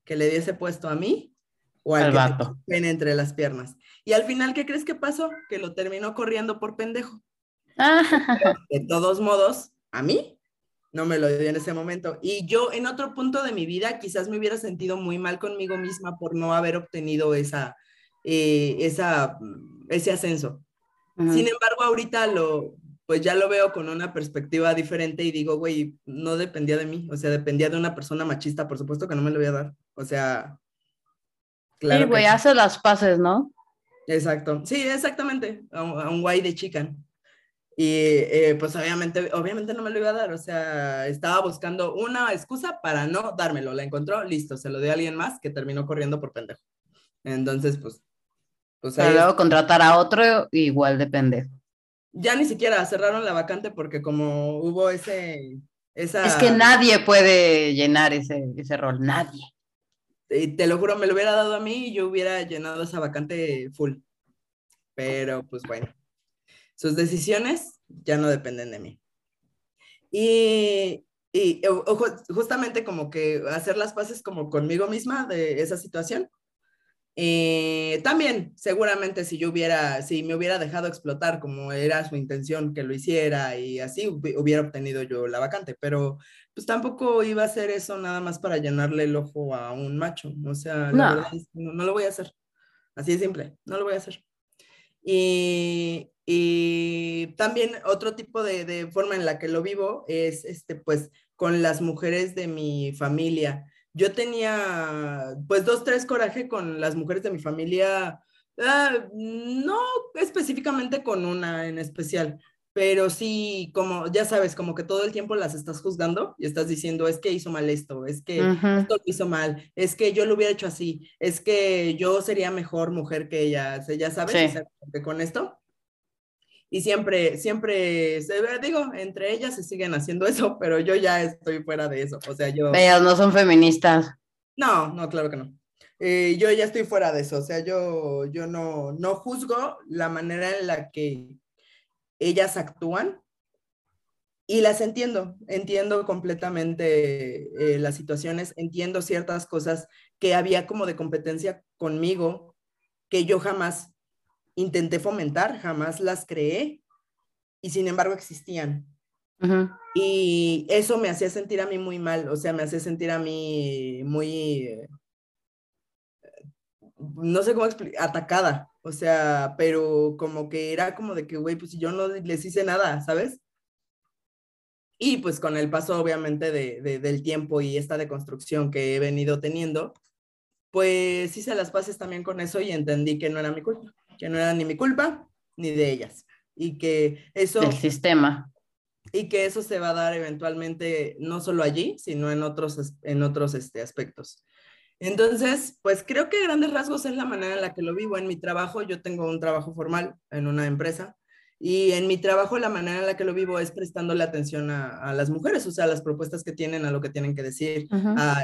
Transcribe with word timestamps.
que 0.05 0.15
le 0.15 0.29
diese 0.29 0.53
puesto 0.53 0.87
a 0.87 0.95
mí 0.95 1.35
o 1.83 1.97
al, 1.97 2.13
vato. 2.13 2.57
pene 2.65 2.89
entre 2.89 3.13
las 3.13 3.33
piernas. 3.33 3.75
Y 4.05 4.13
al 4.13 4.23
final, 4.23 4.53
¿qué 4.53 4.65
crees 4.65 4.85
que 4.85 4.95
pasó? 4.95 5.29
Que 5.49 5.57
lo 5.57 5.73
terminó 5.73 6.13
corriendo 6.13 6.59
por 6.59 6.75
pendejo. 6.75 7.21
De 8.69 8.85
todos 8.87 9.19
modos, 9.19 9.71
a 9.91 10.03
mí 10.03 10.39
no 10.91 11.05
me 11.05 11.17
lo 11.17 11.27
dio 11.27 11.49
en 11.49 11.55
ese 11.55 11.73
momento. 11.73 12.19
Y 12.21 12.45
yo 12.45 12.71
en 12.71 12.85
otro 12.85 13.13
punto 13.13 13.43
de 13.43 13.51
mi 13.51 13.65
vida 13.65 13.99
quizás 13.99 14.29
me 14.29 14.37
hubiera 14.37 14.57
sentido 14.57 14.97
muy 14.97 15.17
mal 15.17 15.39
conmigo 15.39 15.77
misma 15.77 16.17
por 16.19 16.35
no 16.35 16.53
haber 16.53 16.75
obtenido 16.75 17.33
esa, 17.33 17.75
eh, 18.23 18.77
esa, 18.79 19.37
ese 19.89 20.11
ascenso. 20.11 20.63
Sin 21.17 21.47
embargo, 21.47 21.83
ahorita 21.83 22.27
lo, 22.27 22.75
pues 23.11 23.19
ya 23.19 23.35
lo 23.35 23.49
veo 23.49 23.73
con 23.73 23.89
una 23.89 24.13
perspectiva 24.13 24.73
diferente 24.73 25.21
y 25.21 25.33
digo, 25.33 25.57
güey, 25.57 25.99
no 26.05 26.37
dependía 26.37 26.77
de 26.77 26.85
mí, 26.85 27.09
o 27.11 27.17
sea, 27.17 27.29
dependía 27.29 27.69
de 27.69 27.75
una 27.75 27.93
persona 27.93 28.23
machista, 28.23 28.69
por 28.69 28.77
supuesto 28.77 29.05
que 29.05 29.15
no 29.15 29.21
me 29.21 29.31
lo 29.31 29.37
voy 29.37 29.47
a 29.47 29.51
dar, 29.51 29.73
o 29.95 30.05
sea, 30.05 30.57
claro. 31.77 32.03
Sí, 32.03 32.09
güey, 32.09 32.23
hace 32.23 32.55
las 32.55 32.79
paces, 32.79 33.19
¿no? 33.19 33.51
Exacto, 34.07 34.61
sí, 34.65 34.87
exactamente, 34.87 35.61
a, 35.73 35.83
un 35.83 36.21
guay 36.21 36.39
de 36.39 36.55
chica. 36.55 36.89
Y 37.75 37.83
eh, 37.85 38.55
pues 38.57 38.77
obviamente, 38.77 39.29
obviamente 39.33 39.73
no 39.73 39.83
me 39.83 39.89
lo 39.89 39.99
iba 39.99 40.11
a 40.11 40.13
dar, 40.13 40.31
o 40.31 40.37
sea, 40.37 41.05
estaba 41.07 41.41
buscando 41.41 41.93
una 41.93 42.31
excusa 42.31 42.79
para 42.81 43.07
no 43.07 43.35
dármelo, 43.37 43.73
la 43.73 43.83
encontró, 43.83 44.23
listo, 44.23 44.55
se 44.55 44.69
lo 44.69 44.79
dio 44.79 44.91
a 44.91 44.93
alguien 44.93 45.17
más 45.17 45.37
que 45.41 45.49
terminó 45.49 45.85
corriendo 45.85 46.21
por 46.21 46.31
pendejo. 46.31 46.61
Entonces, 47.25 47.75
pues... 47.75 48.01
pues 48.79 48.95
Pero 48.95 49.11
luego 49.11 49.35
contratar 49.35 49.81
a 49.81 49.97
otro 49.97 50.47
igual 50.53 50.97
de 50.97 51.07
pendejo 51.07 51.60
ya 52.13 52.35
ni 52.35 52.45
siquiera 52.45 52.85
cerraron 52.85 53.25
la 53.25 53.33
vacante 53.33 53.71
porque 53.71 54.01
como 54.01 54.59
hubo 54.59 54.89
ese... 54.89 55.59
Esa... 55.93 56.25
Es 56.25 56.35
que 56.35 56.51
nadie 56.51 56.99
puede 56.99 57.73
llenar 57.73 58.13
ese, 58.13 58.45
ese 58.55 58.77
rol, 58.77 59.01
nadie. 59.01 59.41
Y 60.29 60.55
te 60.55 60.67
lo 60.67 60.77
juro, 60.77 60.97
me 60.97 61.07
lo 61.07 61.13
hubiera 61.13 61.33
dado 61.33 61.55
a 61.55 61.59
mí 61.59 61.87
y 61.87 61.93
yo 61.93 62.07
hubiera 62.07 62.41
llenado 62.43 62.83
esa 62.83 62.99
vacante 62.99 63.69
full. 63.73 63.95
Pero 64.95 65.43
pues 65.43 65.63
bueno, 65.63 65.93
sus 66.75 66.95
decisiones 66.95 67.79
ya 67.87 68.17
no 68.17 68.29
dependen 68.29 68.71
de 68.71 68.79
mí. 68.79 68.99
Y, 70.09 71.05
y 71.33 71.61
justamente 72.29 72.83
como 72.83 73.09
que 73.09 73.43
hacer 73.49 73.77
las 73.77 73.93
paces 73.93 74.21
como 74.23 74.49
conmigo 74.49 74.87
misma 74.87 75.25
de 75.25 75.61
esa 75.61 75.77
situación 75.77 76.29
eh, 77.15 77.99
también, 78.03 78.53
seguramente 78.55 79.25
si 79.25 79.37
yo 79.37 79.49
hubiera, 79.49 80.01
si 80.01 80.23
me 80.23 80.33
hubiera 80.33 80.59
dejado 80.59 80.87
explotar 80.87 81.39
como 81.39 81.73
era 81.73 82.07
su 82.07 82.15
intención 82.15 82.73
que 82.73 82.83
lo 82.83 82.93
hiciera 82.93 83.57
y 83.57 83.79
así 83.79 84.07
hubiera 84.07 84.61
obtenido 84.61 85.03
yo 85.03 85.27
la 85.27 85.39
vacante, 85.39 85.75
pero 85.79 86.19
pues 86.53 86.65
tampoco 86.65 87.21
iba 87.23 87.43
a 87.43 87.47
hacer 87.47 87.69
eso 87.69 87.97
nada 87.97 88.21
más 88.21 88.39
para 88.39 88.57
llenarle 88.57 89.03
el 89.03 89.15
ojo 89.15 89.53
a 89.53 89.73
un 89.73 89.97
macho, 89.97 90.33
o 90.45 90.55
sea, 90.55 90.91
no. 90.91 91.25
no, 91.53 91.83
lo 91.83 91.93
voy 91.93 92.03
a 92.03 92.09
hacer, 92.09 92.33
así 92.95 93.13
de 93.13 93.19
simple, 93.19 93.57
no 93.65 93.77
lo 93.77 93.83
voy 93.83 93.93
a 93.93 93.97
hacer. 93.97 94.23
Y, 95.03 96.11
y 96.25 97.33
también 97.35 97.71
otro 97.85 98.15
tipo 98.15 98.41
de, 98.43 98.63
de, 98.63 98.87
forma 98.87 99.15
en 99.15 99.25
la 99.25 99.37
que 99.37 99.47
lo 99.47 99.61
vivo 99.61 100.05
es, 100.07 100.45
este, 100.45 100.75
pues, 100.75 101.09
con 101.35 101.61
las 101.61 101.81
mujeres 101.81 102.35
de 102.35 102.47
mi 102.47 102.93
familia 102.93 103.65
yo 103.93 104.13
tenía 104.13 105.35
pues 105.47 105.65
dos, 105.65 105.83
tres 105.83 106.05
coraje 106.05 106.47
con 106.47 106.79
las 106.79 106.95
mujeres 106.95 107.23
de 107.23 107.31
mi 107.31 107.39
familia, 107.39 108.19
ah, 108.59 109.07
no 109.13 109.79
específicamente 110.15 111.03
con 111.03 111.25
una 111.25 111.67
en 111.67 111.77
especial, 111.77 112.39
pero 112.73 113.09
sí, 113.09 113.71
como 113.73 114.07
ya 114.11 114.23
sabes, 114.23 114.55
como 114.55 114.75
que 114.75 114.83
todo 114.83 115.03
el 115.03 115.11
tiempo 115.11 115.35
las 115.35 115.53
estás 115.53 115.81
juzgando 115.81 116.35
y 116.37 116.45
estás 116.45 116.67
diciendo, 116.67 117.07
es 117.07 117.19
que 117.19 117.31
hizo 117.31 117.51
mal 117.51 117.69
esto, 117.69 118.05
es 118.05 118.23
que 118.23 118.37
esto 118.37 118.95
lo 118.95 119.03
hizo 119.05 119.27
mal, 119.27 119.71
es 119.75 119.95
que 119.95 120.13
yo 120.13 120.25
lo 120.25 120.35
hubiera 120.35 120.53
hecho 120.53 120.67
así, 120.67 121.09
es 121.19 121.41
que 121.41 121.95
yo 121.95 122.21
sería 122.21 122.49
mejor 122.49 122.91
mujer 122.91 123.27
que 123.27 123.41
ella, 123.41 123.85
ya 123.87 124.09
sabes, 124.09 124.57
con 125.03 125.21
esto 125.21 125.60
y 126.73 126.79
siempre, 126.81 127.37
siempre, 127.37 128.21
digo, 128.61 128.93
entre 128.93 129.33
ellas 129.33 129.55
se 129.55 129.63
siguen 129.63 129.93
haciendo 129.93 130.25
eso, 130.25 130.57
pero 130.57 130.79
yo 130.79 130.95
ya 130.95 131.21
estoy 131.21 131.61
fuera 131.63 131.89
de 131.89 132.01
eso, 132.01 132.17
o 132.29 132.33
sea, 132.33 132.47
yo... 132.47 132.73
Ellas 132.73 133.01
no 133.01 133.13
son 133.17 133.33
feministas. 133.33 134.15
No, 134.55 134.87
no, 134.93 135.09
claro 135.09 135.29
que 135.29 135.35
no. 135.35 135.53
Eh, 135.99 136.37
yo 136.39 136.49
ya 136.49 136.63
estoy 136.63 136.85
fuera 136.85 137.11
de 137.11 137.21
eso, 137.21 137.39
o 137.39 137.41
sea, 137.41 137.59
yo, 137.59 138.23
yo 138.31 138.47
no, 138.47 138.93
no 138.93 139.15
juzgo 139.15 139.79
la 139.85 140.07
manera 140.07 140.57
en 140.57 140.67
la 140.67 140.91
que 140.91 141.27
ellas 142.19 142.55
actúan 142.55 143.21
y 144.47 144.61
las 144.61 144.79
entiendo, 144.79 145.35
entiendo 145.47 146.05
completamente 146.05 147.49
eh, 147.59 147.79
las 147.79 147.95
situaciones, 147.95 148.53
entiendo 148.55 149.01
ciertas 149.01 149.45
cosas 149.45 149.89
que 150.19 150.35
había 150.35 150.67
como 150.67 150.85
de 150.85 150.95
competencia 150.95 151.65
conmigo 151.75 152.55
que 153.09 153.25
yo 153.25 153.41
jamás 153.41 153.90
intenté 154.55 154.99
fomentar, 154.99 155.59
jamás 155.59 155.99
las 155.99 156.25
creé 156.25 156.81
y 157.61 157.69
sin 157.69 157.87
embargo 157.87 158.13
existían. 158.13 158.87
Y 159.95 160.67
eso 160.69 160.99
me 160.99 161.09
hacía 161.09 161.29
sentir 161.29 161.61
a 161.61 161.65
mí 161.65 161.79
muy 161.79 161.97
mal, 161.97 162.29
o 162.29 162.35
sea, 162.35 162.53
me 162.53 162.61
hacía 162.61 162.79
sentir 162.79 163.09
a 163.09 163.17
mí 163.17 164.03
muy, 164.05 164.67
eh, 164.67 164.87
no 166.97 167.41
sé 167.41 167.53
cómo 167.53 167.65
explicar, 167.65 168.07
atacada, 168.07 168.71
o 168.83 168.91
sea, 168.91 169.55
pero 169.57 170.15
como 170.17 170.47
que 170.47 170.73
era 170.73 170.93
como 170.93 171.15
de 171.15 171.25
que, 171.25 171.37
güey, 171.37 171.55
pues 171.55 171.71
yo 171.71 171.91
no 171.91 172.07
les 172.07 172.45
hice 172.45 172.63
nada, 172.63 173.01
¿sabes? 173.01 173.39
Y 174.99 175.17
pues 175.17 175.39
con 175.39 175.57
el 175.57 175.71
paso, 175.71 175.99
obviamente, 175.99 176.51
de, 176.51 176.99
del 176.99 177.23
tiempo 177.23 177.59
y 177.61 177.77
esta 177.77 177.97
deconstrucción 177.97 178.69
que 178.69 178.95
he 178.95 178.99
venido 178.99 179.39
teniendo, 179.39 179.95
pues 180.69 181.35
hice 181.35 181.55
las 181.55 181.71
paces 181.71 181.97
también 181.97 182.21
con 182.23 182.39
eso 182.39 182.61
y 182.61 182.71
entendí 182.71 183.17
que 183.17 183.31
no 183.31 183.39
era 183.39 183.51
mi 183.51 183.63
culpa 183.63 183.91
que 184.17 184.29
no 184.29 184.37
era 184.37 184.53
ni 184.53 184.65
mi 184.65 184.75
culpa 184.75 185.27
ni 185.57 185.71
de 185.71 185.91
ellas. 185.91 186.25
Y 186.55 186.77
que 186.77 187.23
eso... 187.33 187.61
El 187.61 187.73
sistema. 187.73 188.51
Y 189.11 189.29
que 189.29 189.45
eso 189.45 189.61
se 189.63 189.79
va 189.79 189.89
a 189.89 189.93
dar 189.93 190.13
eventualmente 190.13 191.17
no 191.19 191.41
solo 191.41 191.63
allí, 191.63 191.97
sino 191.97 192.31
en 192.31 192.43
otros, 192.43 192.93
en 193.01 193.23
otros 193.23 193.53
este, 193.55 193.81
aspectos. 193.81 194.43
Entonces, 194.99 195.79
pues 195.81 196.03
creo 196.07 196.29
que 196.29 196.43
grandes 196.43 196.71
rasgos 196.71 197.05
es 197.05 197.15
la 197.15 197.25
manera 197.25 197.55
en 197.55 197.61
la 197.61 197.73
que 197.73 197.81
lo 197.81 197.95
vivo. 197.95 198.17
En 198.17 198.27
mi 198.27 198.35
trabajo, 198.35 198.83
yo 198.83 199.01
tengo 199.01 199.27
un 199.27 199.39
trabajo 199.39 199.73
formal 199.73 200.15
en 200.29 200.45
una 200.45 200.67
empresa 200.67 201.17
y 201.63 201.91
en 201.91 202.07
mi 202.07 202.17
trabajo 202.17 202.57
la 202.57 202.69
manera 202.69 202.99
en 202.99 203.05
la 203.05 203.15
que 203.15 203.23
lo 203.23 203.35
vivo 203.35 203.59
es 203.59 203.71
prestándole 203.71 204.23
atención 204.23 204.71
a, 204.71 205.13
las 205.13 205.29
mujeres, 205.29 205.67
o 205.67 205.71
sea, 205.71 205.85
las 205.85 206.01
propuestas 206.01 206.43
que 206.43 206.53
tienen, 206.53 206.85
a 206.85 206.91
lo 206.91 207.01
que 207.01 207.09
tienen 207.09 207.35
que 207.35 207.43
decir, 207.43 207.87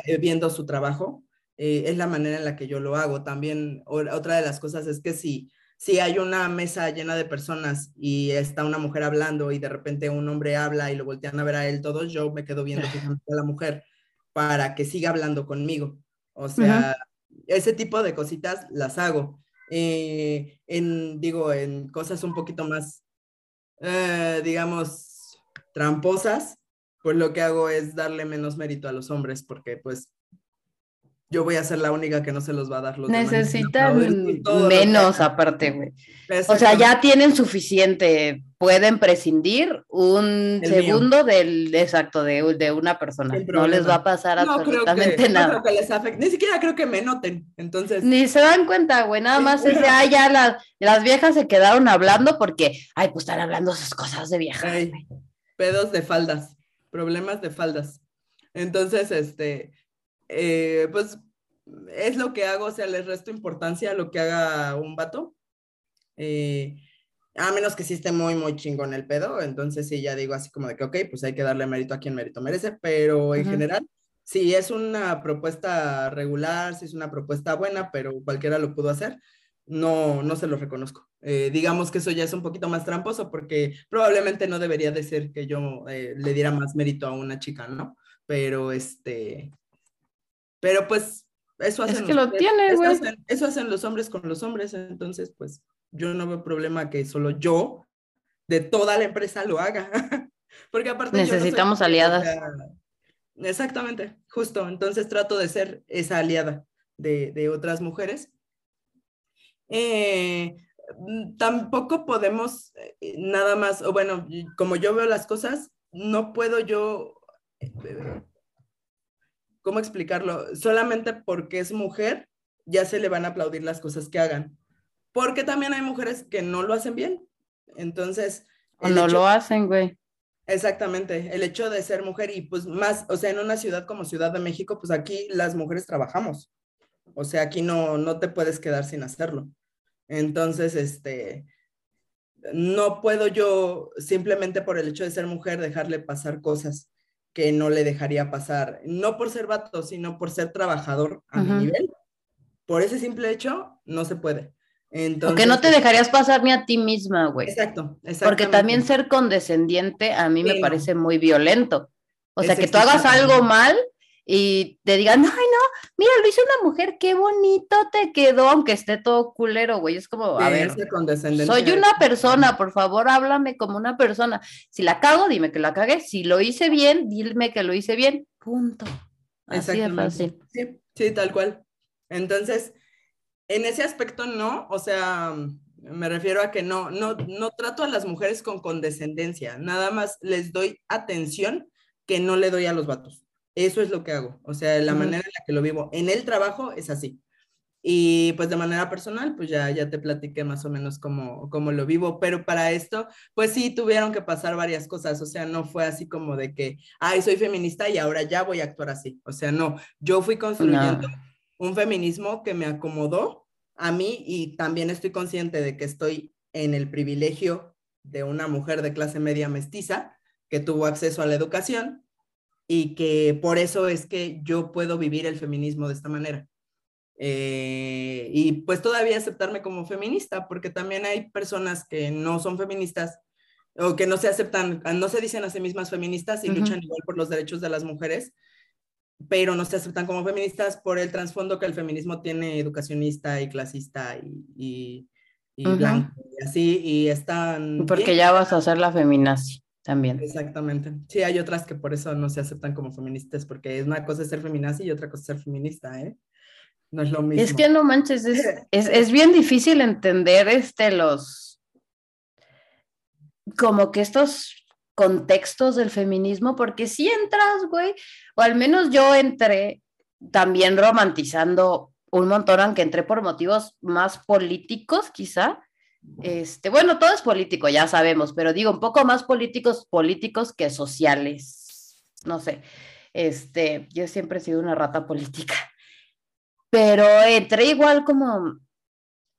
eh, 0.06 0.18
viendo 0.20 0.52
su 0.52 0.68
trabajo. 0.68 1.24
Eh, 1.58 1.86
es 1.88 1.98
la 1.98 2.06
manera 2.06 2.38
en 2.38 2.46
la 2.46 2.56
que 2.56 2.68
yo 2.68 2.80
lo 2.80 2.96
hago. 2.96 3.24
También 3.24 3.82
otra 3.88 4.36
de 4.36 4.44
las 4.44 4.60
cosas 4.60 4.86
es 4.86 5.02
que 5.02 5.14
si 5.14 5.50
si 5.78 6.00
hay 6.00 6.18
una 6.18 6.50
mesa 6.50 6.90
llena 6.90 7.16
de 7.16 7.26
personas 7.26 7.92
y 7.96 8.32
está 8.32 8.66
una 8.66 8.80
mujer 8.80 9.04
hablando 9.04 9.52
y 9.52 9.60
de 9.60 9.70
repente 9.70 10.10
un 10.10 10.28
hombre 10.28 10.58
habla 10.58 10.92
y 10.92 10.96
lo 10.96 11.06
voltean 11.06 11.40
a 11.40 11.44
ver 11.44 11.56
a 11.56 11.68
él 11.68 11.82
todos, 11.82 12.12
yo 12.12 12.32
me 12.32 12.46
quedo 12.46 12.64
viendo 12.64 12.88
a 13.30 13.36
la 13.36 13.44
mujer 13.44 13.84
para 14.34 14.76
que 14.76 14.86
siga 14.86 15.12
hablando 15.12 15.46
conmigo. 15.46 15.98
O 16.34 16.50
sea, 16.50 16.96
ese 17.48 17.74
tipo 17.74 18.04
de 18.04 18.16
cositas 18.16 18.68
las 18.70 18.98
hago. 18.98 19.40
Eh, 19.70 20.60
en, 20.68 21.20
digo, 21.20 21.52
en 21.54 21.90
cosas 21.90 22.24
un 22.24 22.34
poquito 22.34 22.64
más, 22.66 23.04
eh, 23.82 24.42
digamos, 24.44 25.40
tramposas, 25.74 26.58
pues 27.02 27.16
lo 27.18 27.34
que 27.34 27.42
hago 27.42 27.70
es 27.70 27.96
darle 27.96 28.26
menos 28.26 28.58
mérito 28.58 28.88
a 28.88 28.92
los 28.92 29.12
hombres, 29.12 29.44
porque 29.44 29.78
pues 29.78 30.12
yo 31.30 31.44
voy 31.44 31.58
a 31.58 31.64
ser 31.64 31.80
la 31.80 31.92
única 31.92 32.24
que 32.24 32.32
no 32.32 32.40
se 32.40 32.54
los 32.54 32.72
va 32.72 32.78
a 32.78 32.82
dar 32.82 32.98
los 32.98 33.10
Necesitan 33.10 34.42
menos 34.70 35.20
aparte, 35.20 35.72
güey. 35.72 35.94
O 36.48 36.56
sea, 36.56 36.74
ya 36.74 37.02
tienen 37.02 37.36
suficiente, 37.36 38.44
pueden 38.58 38.98
prescindir 38.98 39.84
un 39.90 40.62
segundo 40.64 41.26
del 41.26 41.76
exacto 41.76 42.24
de, 42.24 42.56
de 42.56 42.72
una 42.72 42.98
persona. 42.98 43.38
No 43.46 43.68
les 43.68 43.88
va 43.88 43.96
a 43.96 44.04
pasar 44.04 44.40
absolutamente 44.40 45.28
nada. 45.28 45.62
Ni 46.18 46.28
siquiera 46.28 46.60
creo 46.62 46.76
que 46.76 46.86
me 46.86 47.02
noten, 47.02 47.46
entonces. 47.58 48.04
Ni 48.04 48.28
se 48.28 48.40
dan 48.40 48.66
cuenta, 48.66 49.04
güey, 49.04 49.22
nada 49.22 49.42
más 49.42 49.66
es 49.66 49.80
ya, 49.80 50.06
ya 50.06 50.30
las, 50.30 50.64
las 50.80 51.04
viejas 51.04 51.36
se 51.36 51.48
quedaron 51.48 51.90
hablando 51.90 52.38
porque, 52.38 52.80
ay, 52.96 53.10
pues 53.10 53.24
están 53.24 53.42
hablando 53.42 53.74
esas 53.74 53.94
cosas 53.94 54.30
de 54.30 54.38
viejas. 54.38 54.74
pedos 55.58 55.92
de 55.92 56.02
faldas, 56.02 56.56
problemas 56.90 57.42
de 57.42 57.50
faldas. 57.50 58.02
Entonces, 58.54 59.12
este, 59.12 59.72
eh, 60.30 60.88
pues 60.92 61.20
es 61.96 62.18
lo 62.18 62.34
que 62.34 62.46
hago, 62.46 62.66
o 62.66 62.72
sea, 62.72 62.88
les 62.88 63.06
resto 63.06 63.32
importancia 63.32 63.92
a 63.92 63.94
lo 63.94 64.12
que 64.12 64.20
haga 64.20 64.76
un 64.76 64.96
vato. 64.96 65.36
Eh, 66.18 66.78
a 67.36 67.52
menos 67.52 67.76
que 67.76 67.84
sí 67.84 67.94
esté 67.94 68.12
muy, 68.12 68.36
muy 68.36 68.56
chingón 68.56 68.94
el 68.94 69.06
pedo, 69.06 69.42
entonces 69.42 69.88
sí, 69.88 70.02
ya 70.02 70.16
digo 70.16 70.34
así 70.34 70.50
como 70.50 70.68
de 70.68 70.76
que, 70.76 70.84
ok, 70.84 70.98
pues 71.10 71.24
hay 71.24 71.36
que 71.36 71.44
darle 71.44 71.68
mérito 71.68 71.94
a 71.94 72.00
quien 72.00 72.16
mérito 72.16 72.42
merece, 72.42 72.72
pero 72.72 73.36
en 73.36 73.46
general, 73.46 73.88
si 74.24 74.56
es 74.56 74.72
una 74.72 75.22
propuesta 75.22 76.10
regular, 76.10 76.74
si 76.76 76.86
es 76.86 76.94
una 76.96 77.12
propuesta 77.12 77.54
buena, 77.56 77.92
pero 77.92 78.12
cualquiera 78.24 78.58
lo 78.58 78.74
pudo 78.74 78.90
hacer, 78.90 79.20
no, 79.68 80.24
no 80.24 80.36
se 80.36 80.48
lo 80.48 80.58
reconozco. 80.58 81.08
Eh, 81.22 81.50
digamos 81.52 81.92
que 81.92 82.00
eso 82.00 82.12
ya 82.12 82.24
es 82.24 82.34
un 82.34 82.42
poquito 82.42 82.70
más 82.70 82.86
tramposo 82.86 83.30
porque 83.30 83.76
probablemente 83.90 84.48
no 84.48 84.60
debería 84.60 84.92
de 84.92 85.04
ser 85.04 85.32
que 85.32 85.46
yo 85.46 85.86
le 85.88 86.34
diera 86.34 86.52
más 86.52 86.76
mérito 86.76 87.06
a 87.08 87.12
una 87.12 87.38
chica, 87.38 87.68
¿no? 87.68 87.96
Pero 88.26 88.72
este, 88.72 89.52
pero 90.68 90.86
pues 90.86 91.26
eso 91.60 91.84
hacen, 91.84 91.96
es 91.96 92.04
que 92.04 92.14
lo 92.14 92.30
tiene, 92.30 92.68
eso, 92.68 92.84
hacen, 92.84 93.24
eso 93.28 93.46
hacen 93.46 93.70
los 93.70 93.86
hombres 93.86 94.10
con 94.10 94.28
los 94.28 94.44
hombres, 94.44 94.74
entonces 94.74 95.34
pues 95.38 95.62
yo 95.92 96.14
no 96.14 96.28
veo 96.28 96.44
problema 96.44 96.90
que 96.90 97.06
solo 97.06 97.30
yo 97.30 97.88
de 98.50 98.60
toda 98.60 98.98
la 98.98 99.06
empresa 99.06 99.46
lo 99.46 99.60
haga. 99.60 99.90
Porque 100.70 100.90
aparte 100.90 101.16
necesitamos 101.16 101.82
aliadas. 101.82 102.28
exactamente, 103.38 104.18
justo. 104.30 104.68
Entonces 104.68 105.08
trato 105.08 105.38
de 105.38 105.48
ser 105.48 105.86
esa 105.88 106.18
aliada 106.18 106.66
de, 106.98 107.32
de 107.32 107.48
otras 107.48 107.80
mujeres. 107.80 108.30
Eh, 109.70 110.58
tampoco 111.38 112.06
podemos 112.06 112.74
eh, 112.76 113.16
nada 113.18 113.56
más, 113.56 113.82
o 113.84 113.94
bueno, 113.94 114.28
como 114.58 114.76
yo 114.76 114.94
veo 114.94 115.06
las 115.06 115.28
cosas, 115.28 115.72
no 115.94 116.34
puedo 116.34 116.60
yo 116.60 117.22
eh, 117.62 117.72
¿cómo 119.68 119.80
explicarlo? 119.80 120.56
Solamente 120.56 121.12
porque 121.12 121.60
es 121.60 121.74
mujer, 121.74 122.30
ya 122.66 122.86
se 122.86 123.02
le 123.02 123.10
van 123.10 123.26
a 123.26 123.30
aplaudir 123.30 123.64
las 123.64 123.82
cosas 123.82 124.08
que 124.08 124.18
hagan. 124.18 124.58
Porque 125.12 125.44
también 125.44 125.74
hay 125.74 125.82
mujeres 125.82 126.24
que 126.24 126.42
no 126.42 126.64
lo 126.64 126.74
hacen 126.74 126.96
bien. 126.96 127.28
Entonces... 127.76 128.48
O 128.78 128.88
no 128.88 129.10
lo 129.10 129.28
hacen, 129.28 129.68
güey. 129.68 129.98
Exactamente, 130.46 131.36
el 131.36 131.44
hecho 131.44 131.70
de 131.70 131.84
ser 131.84 132.02
mujer 132.02 132.32
y 132.34 132.44
pues 132.44 132.66
más, 132.66 133.06
o 133.10 133.18
sea, 133.18 133.30
en 133.30 133.40
una 133.40 133.58
ciudad 133.58 133.86
como 133.86 134.06
Ciudad 134.06 134.32
de 134.32 134.40
México, 134.40 134.80
pues 134.80 134.90
aquí 134.90 135.28
las 135.32 135.54
mujeres 135.54 135.86
trabajamos. 135.86 136.50
O 137.14 137.26
sea, 137.26 137.42
aquí 137.42 137.62
no, 137.62 137.98
no 137.98 138.20
te 138.20 138.30
puedes 138.30 138.62
quedar 138.62 138.86
sin 138.86 139.04
hacerlo. 139.04 139.50
Entonces, 140.08 140.76
este, 140.76 141.46
no 142.54 143.02
puedo 143.02 143.28
yo 143.28 143.90
simplemente 143.98 144.62
por 144.62 144.78
el 144.78 144.88
hecho 144.88 145.04
de 145.04 145.12
ser 145.12 145.28
mujer 145.28 145.60
dejarle 145.60 146.00
pasar 146.00 146.40
cosas 146.40 146.90
que 147.38 147.52
no 147.52 147.70
le 147.70 147.84
dejaría 147.84 148.32
pasar, 148.32 148.82
no 148.84 149.16
por 149.16 149.30
ser 149.30 149.46
vato, 149.46 149.84
sino 149.84 150.18
por 150.18 150.32
ser 150.32 150.52
trabajador 150.52 151.22
a 151.30 151.44
mi 151.44 151.66
nivel. 151.66 151.92
Por 152.66 152.82
ese 152.82 152.98
simple 152.98 153.30
hecho, 153.30 153.80
no 153.86 154.06
se 154.06 154.16
puede. 154.16 154.56
Entonces, 154.90 155.30
Porque 155.30 155.46
no 155.46 155.60
te 155.60 155.70
dejarías 155.70 156.10
pasar 156.10 156.44
ni 156.44 156.52
a 156.52 156.66
ti 156.66 156.80
misma, 156.80 157.28
güey. 157.28 157.48
Exacto, 157.48 158.00
exacto. 158.02 158.26
Porque 158.26 158.48
también 158.48 158.82
ser 158.82 159.08
condescendiente 159.08 160.14
a 160.14 160.30
mí 160.30 160.44
me 160.44 160.60
parece 160.60 160.96
muy 160.96 161.20
violento. 161.20 161.92
O 162.34 162.42
sea, 162.42 162.56
que 162.56 162.68
tú 162.68 162.80
hagas 162.80 163.06
algo 163.06 163.44
mal 163.44 163.78
y 164.30 164.78
te 164.84 164.98
digan, 164.98 165.24
ay, 165.24 165.30
no, 165.32 165.88
mira, 165.96 166.12
lo 166.22 166.28
hizo 166.28 166.42
una 166.44 166.70
mujer, 166.70 166.98
qué 167.00 167.14
bonito 167.14 167.78
te 167.94 168.12
quedó, 168.12 168.50
aunque 168.50 168.74
esté 168.74 168.98
todo 168.98 169.34
culero, 169.34 169.78
güey. 169.78 169.96
Es 169.96 170.10
como, 170.10 170.38
a 170.38 170.50
ver, 170.50 170.70
soy 171.46 171.72
una 171.72 171.98
persona, 171.98 172.58
por 172.58 172.74
favor, 172.74 173.08
háblame 173.08 173.56
como 173.56 173.78
una 173.78 173.96
persona. 173.96 174.42
Si 174.70 174.84
la 174.84 175.00
cago, 175.00 175.30
dime 175.30 175.54
que 175.54 175.60
la 175.60 175.74
cagué. 175.74 176.02
Si 176.02 176.26
lo 176.26 176.42
hice 176.42 176.70
bien, 176.70 177.08
dime 177.08 177.54
que 177.54 177.64
lo 177.64 177.74
hice 177.74 177.96
bien. 177.96 178.28
Punto. 178.38 178.86
Así 179.46 179.80
de 179.80 179.90
fácil. 179.94 180.38
Sí, 180.52 180.78
sí, 180.94 181.12
tal 181.12 181.32
cual. 181.32 181.64
Entonces, 182.10 182.74
en 183.48 183.64
ese 183.64 183.84
aspecto 183.84 184.26
no, 184.26 184.68
o 184.70 184.78
sea, 184.78 185.34
me 185.78 186.10
refiero 186.10 186.42
a 186.42 186.52
que 186.52 186.64
no, 186.64 186.92
no, 186.92 187.16
no 187.16 187.52
trato 187.52 187.86
a 187.86 187.88
las 187.88 188.06
mujeres 188.06 188.44
con 188.44 188.60
condescendencia, 188.60 189.58
nada 189.58 189.90
más 189.90 190.18
les 190.20 190.52
doy 190.52 190.82
atención 190.90 191.70
que 192.06 192.20
no 192.20 192.36
le 192.36 192.52
doy 192.52 192.66
a 192.66 192.74
los 192.74 192.88
vatos. 192.88 193.27
Eso 193.58 193.82
es 193.82 193.90
lo 193.90 194.04
que 194.04 194.12
hago. 194.12 194.40
O 194.44 194.54
sea, 194.54 194.80
la 194.82 194.94
manera 194.94 195.18
en 195.18 195.32
la 195.34 195.44
que 195.44 195.52
lo 195.52 195.64
vivo 195.64 195.90
en 195.92 196.10
el 196.10 196.24
trabajo 196.26 196.74
es 196.74 196.92
así. 196.92 197.20
Y 197.82 198.34
pues 198.34 198.50
de 198.50 198.56
manera 198.56 198.88
personal, 198.88 199.36
pues 199.36 199.50
ya, 199.50 199.72
ya 199.72 199.90
te 199.90 199.98
platiqué 199.98 200.44
más 200.44 200.64
o 200.64 200.70
menos 200.70 201.00
cómo, 201.00 201.50
cómo 201.50 201.72
lo 201.72 201.88
vivo, 201.88 202.20
pero 202.20 202.46
para 202.46 202.72
esto, 202.72 203.08
pues 203.34 203.54
sí 203.54 203.72
tuvieron 203.74 204.12
que 204.12 204.22
pasar 204.22 204.56
varias 204.56 204.88
cosas, 204.88 205.20
o 205.24 205.26
sea, 205.26 205.48
no 205.48 205.64
fue 205.64 205.86
así 205.86 206.08
como 206.08 206.36
de 206.36 206.54
que, 206.54 206.78
ay, 207.00 207.24
soy 207.24 207.36
feminista 207.38 207.90
y 207.90 207.98
ahora 207.98 208.22
ya 208.22 208.44
voy 208.44 208.62
a 208.62 208.66
actuar 208.66 208.90
así, 208.90 209.22
o 209.24 209.32
sea, 209.32 209.52
no, 209.52 209.78
yo 210.00 210.22
fui 210.22 210.38
construyendo 210.38 211.08
un 211.58 211.76
feminismo 211.76 212.44
que 212.44 212.54
me 212.54 212.66
acomodó 212.66 213.48
a 213.76 213.92
mí 213.92 214.24
y 214.28 214.56
también 214.58 214.90
estoy 214.90 215.12
consciente 215.12 215.62
de 215.62 215.78
que 215.78 215.86
estoy 215.86 216.36
en 216.54 216.74
el 216.74 216.90
privilegio 216.90 217.76
de 218.04 218.24
una 218.24 218.48
mujer 218.48 218.82
de 218.82 218.94
clase 218.94 219.20
media 219.20 219.50
mestiza 219.50 220.20
que 220.50 220.60
tuvo 220.60 220.86
acceso 220.86 221.22
a 221.22 221.26
la 221.26 221.36
educación 221.36 222.07
y 222.68 222.96
que 222.96 223.38
por 223.42 223.58
eso 223.58 223.88
es 223.88 224.06
que 224.06 224.42
yo 224.44 224.72
puedo 224.72 224.98
vivir 224.98 225.26
el 225.26 225.38
feminismo 225.38 225.88
de 225.88 225.94
esta 225.94 226.10
manera. 226.10 226.48
Eh, 227.20 228.30
y 228.32 228.52
pues 228.64 228.82
todavía 228.82 229.18
aceptarme 229.18 229.62
como 229.62 229.86
feminista, 229.86 230.48
porque 230.48 230.70
también 230.70 231.06
hay 231.06 231.32
personas 231.32 231.88
que 231.88 232.12
no 232.12 232.40
son 232.40 232.58
feministas 232.58 233.20
o 233.76 233.96
que 233.96 234.06
no 234.06 234.18
se 234.18 234.28
aceptan, 234.28 234.82
no 234.96 235.10
se 235.10 235.22
dicen 235.22 235.44
a 235.44 235.50
sí 235.50 235.60
mismas 235.60 235.90
feministas 235.90 236.44
y 236.44 236.50
luchan 236.50 236.84
igual 236.84 237.02
por 237.06 237.18
los 237.18 237.30
derechos 237.30 237.62
de 237.62 237.70
las 237.70 237.84
mujeres, 237.84 238.34
pero 239.30 239.56
no 239.56 239.66
se 239.66 239.78
aceptan 239.78 240.06
como 240.06 240.24
feministas 240.24 240.78
por 240.78 241.00
el 241.00 241.12
trasfondo 241.12 241.60
que 241.60 241.66
el 241.66 241.74
feminismo 241.74 242.22
tiene 242.22 242.60
educacionista 242.60 243.42
y 243.42 243.50
clasista 243.50 244.18
y, 244.18 245.08
y, 245.56 245.64
blanco 245.64 246.12
y 246.40 246.44
así, 246.44 246.82
y 246.84 247.08
están... 247.08 247.86
Porque 247.88 248.16
ya 248.16 248.32
vas 248.32 248.52
a 248.52 248.58
hacer 248.58 248.78
la 248.78 248.92
feminazi 248.92 249.64
también. 249.88 250.20
Exactamente. 250.20 250.92
Sí, 251.08 251.24
hay 251.24 251.40
otras 251.40 251.66
que 251.66 251.74
por 251.74 251.94
eso 251.94 252.14
no 252.14 252.30
se 252.30 252.42
aceptan 252.42 252.74
como 252.74 252.92
feministas, 252.92 253.46
porque 253.46 253.80
es 253.80 253.88
una 253.88 254.04
cosa 254.04 254.26
ser 254.26 254.42
feminazi 254.42 254.84
y 254.84 254.92
otra 254.92 255.10
cosa 255.10 255.24
ser 255.24 255.40
feminista, 255.40 256.02
¿eh? 256.02 256.18
No 256.92 257.04
es 257.04 257.12
lo 257.12 257.22
mismo. 257.22 257.42
Es 257.42 257.54
que 257.54 257.70
no 257.70 257.86
manches, 257.86 258.26
es, 258.26 258.46
es, 258.72 258.90
es 258.90 259.12
bien 259.14 259.32
difícil 259.32 259.80
entender 259.80 260.50
este, 260.50 260.92
los, 260.92 261.62
como 263.58 263.94
que 263.94 264.02
estos 264.02 264.66
contextos 264.94 265.78
del 265.78 265.90
feminismo, 265.90 266.58
porque 266.58 266.88
si 266.88 267.08
entras, 267.08 267.64
güey, 267.70 267.96
o 268.36 268.42
al 268.42 268.56
menos 268.56 268.90
yo 268.90 269.16
entré 269.16 269.82
también 270.34 270.76
romantizando 270.76 271.94
un 272.12 272.28
montón, 272.28 272.60
aunque 272.60 272.82
entré 272.82 273.04
por 273.04 273.22
motivos 273.22 273.78
más 273.80 274.18
políticos, 274.18 275.12
quizá, 275.14 275.62
este, 276.22 276.70
bueno, 276.70 276.98
todo 277.00 277.14
es 277.14 277.22
político, 277.22 277.70
ya 277.70 277.88
sabemos, 277.88 278.34
pero 278.34 278.54
digo, 278.54 278.72
un 278.72 278.80
poco 278.80 279.04
más 279.06 279.24
políticos, 279.24 279.86
políticos 279.90 280.54
que 280.54 280.70
sociales. 280.70 282.04
No 282.26 282.40
sé. 282.40 282.62
Este, 283.14 283.88
yo 283.94 284.08
siempre 284.08 284.40
he 284.40 284.42
sido 284.42 284.60
una 284.60 284.76
rata 284.76 285.06
política. 285.06 285.56
Pero 286.70 287.06
entré 287.24 287.66
igual 287.66 288.04
como 288.04 288.60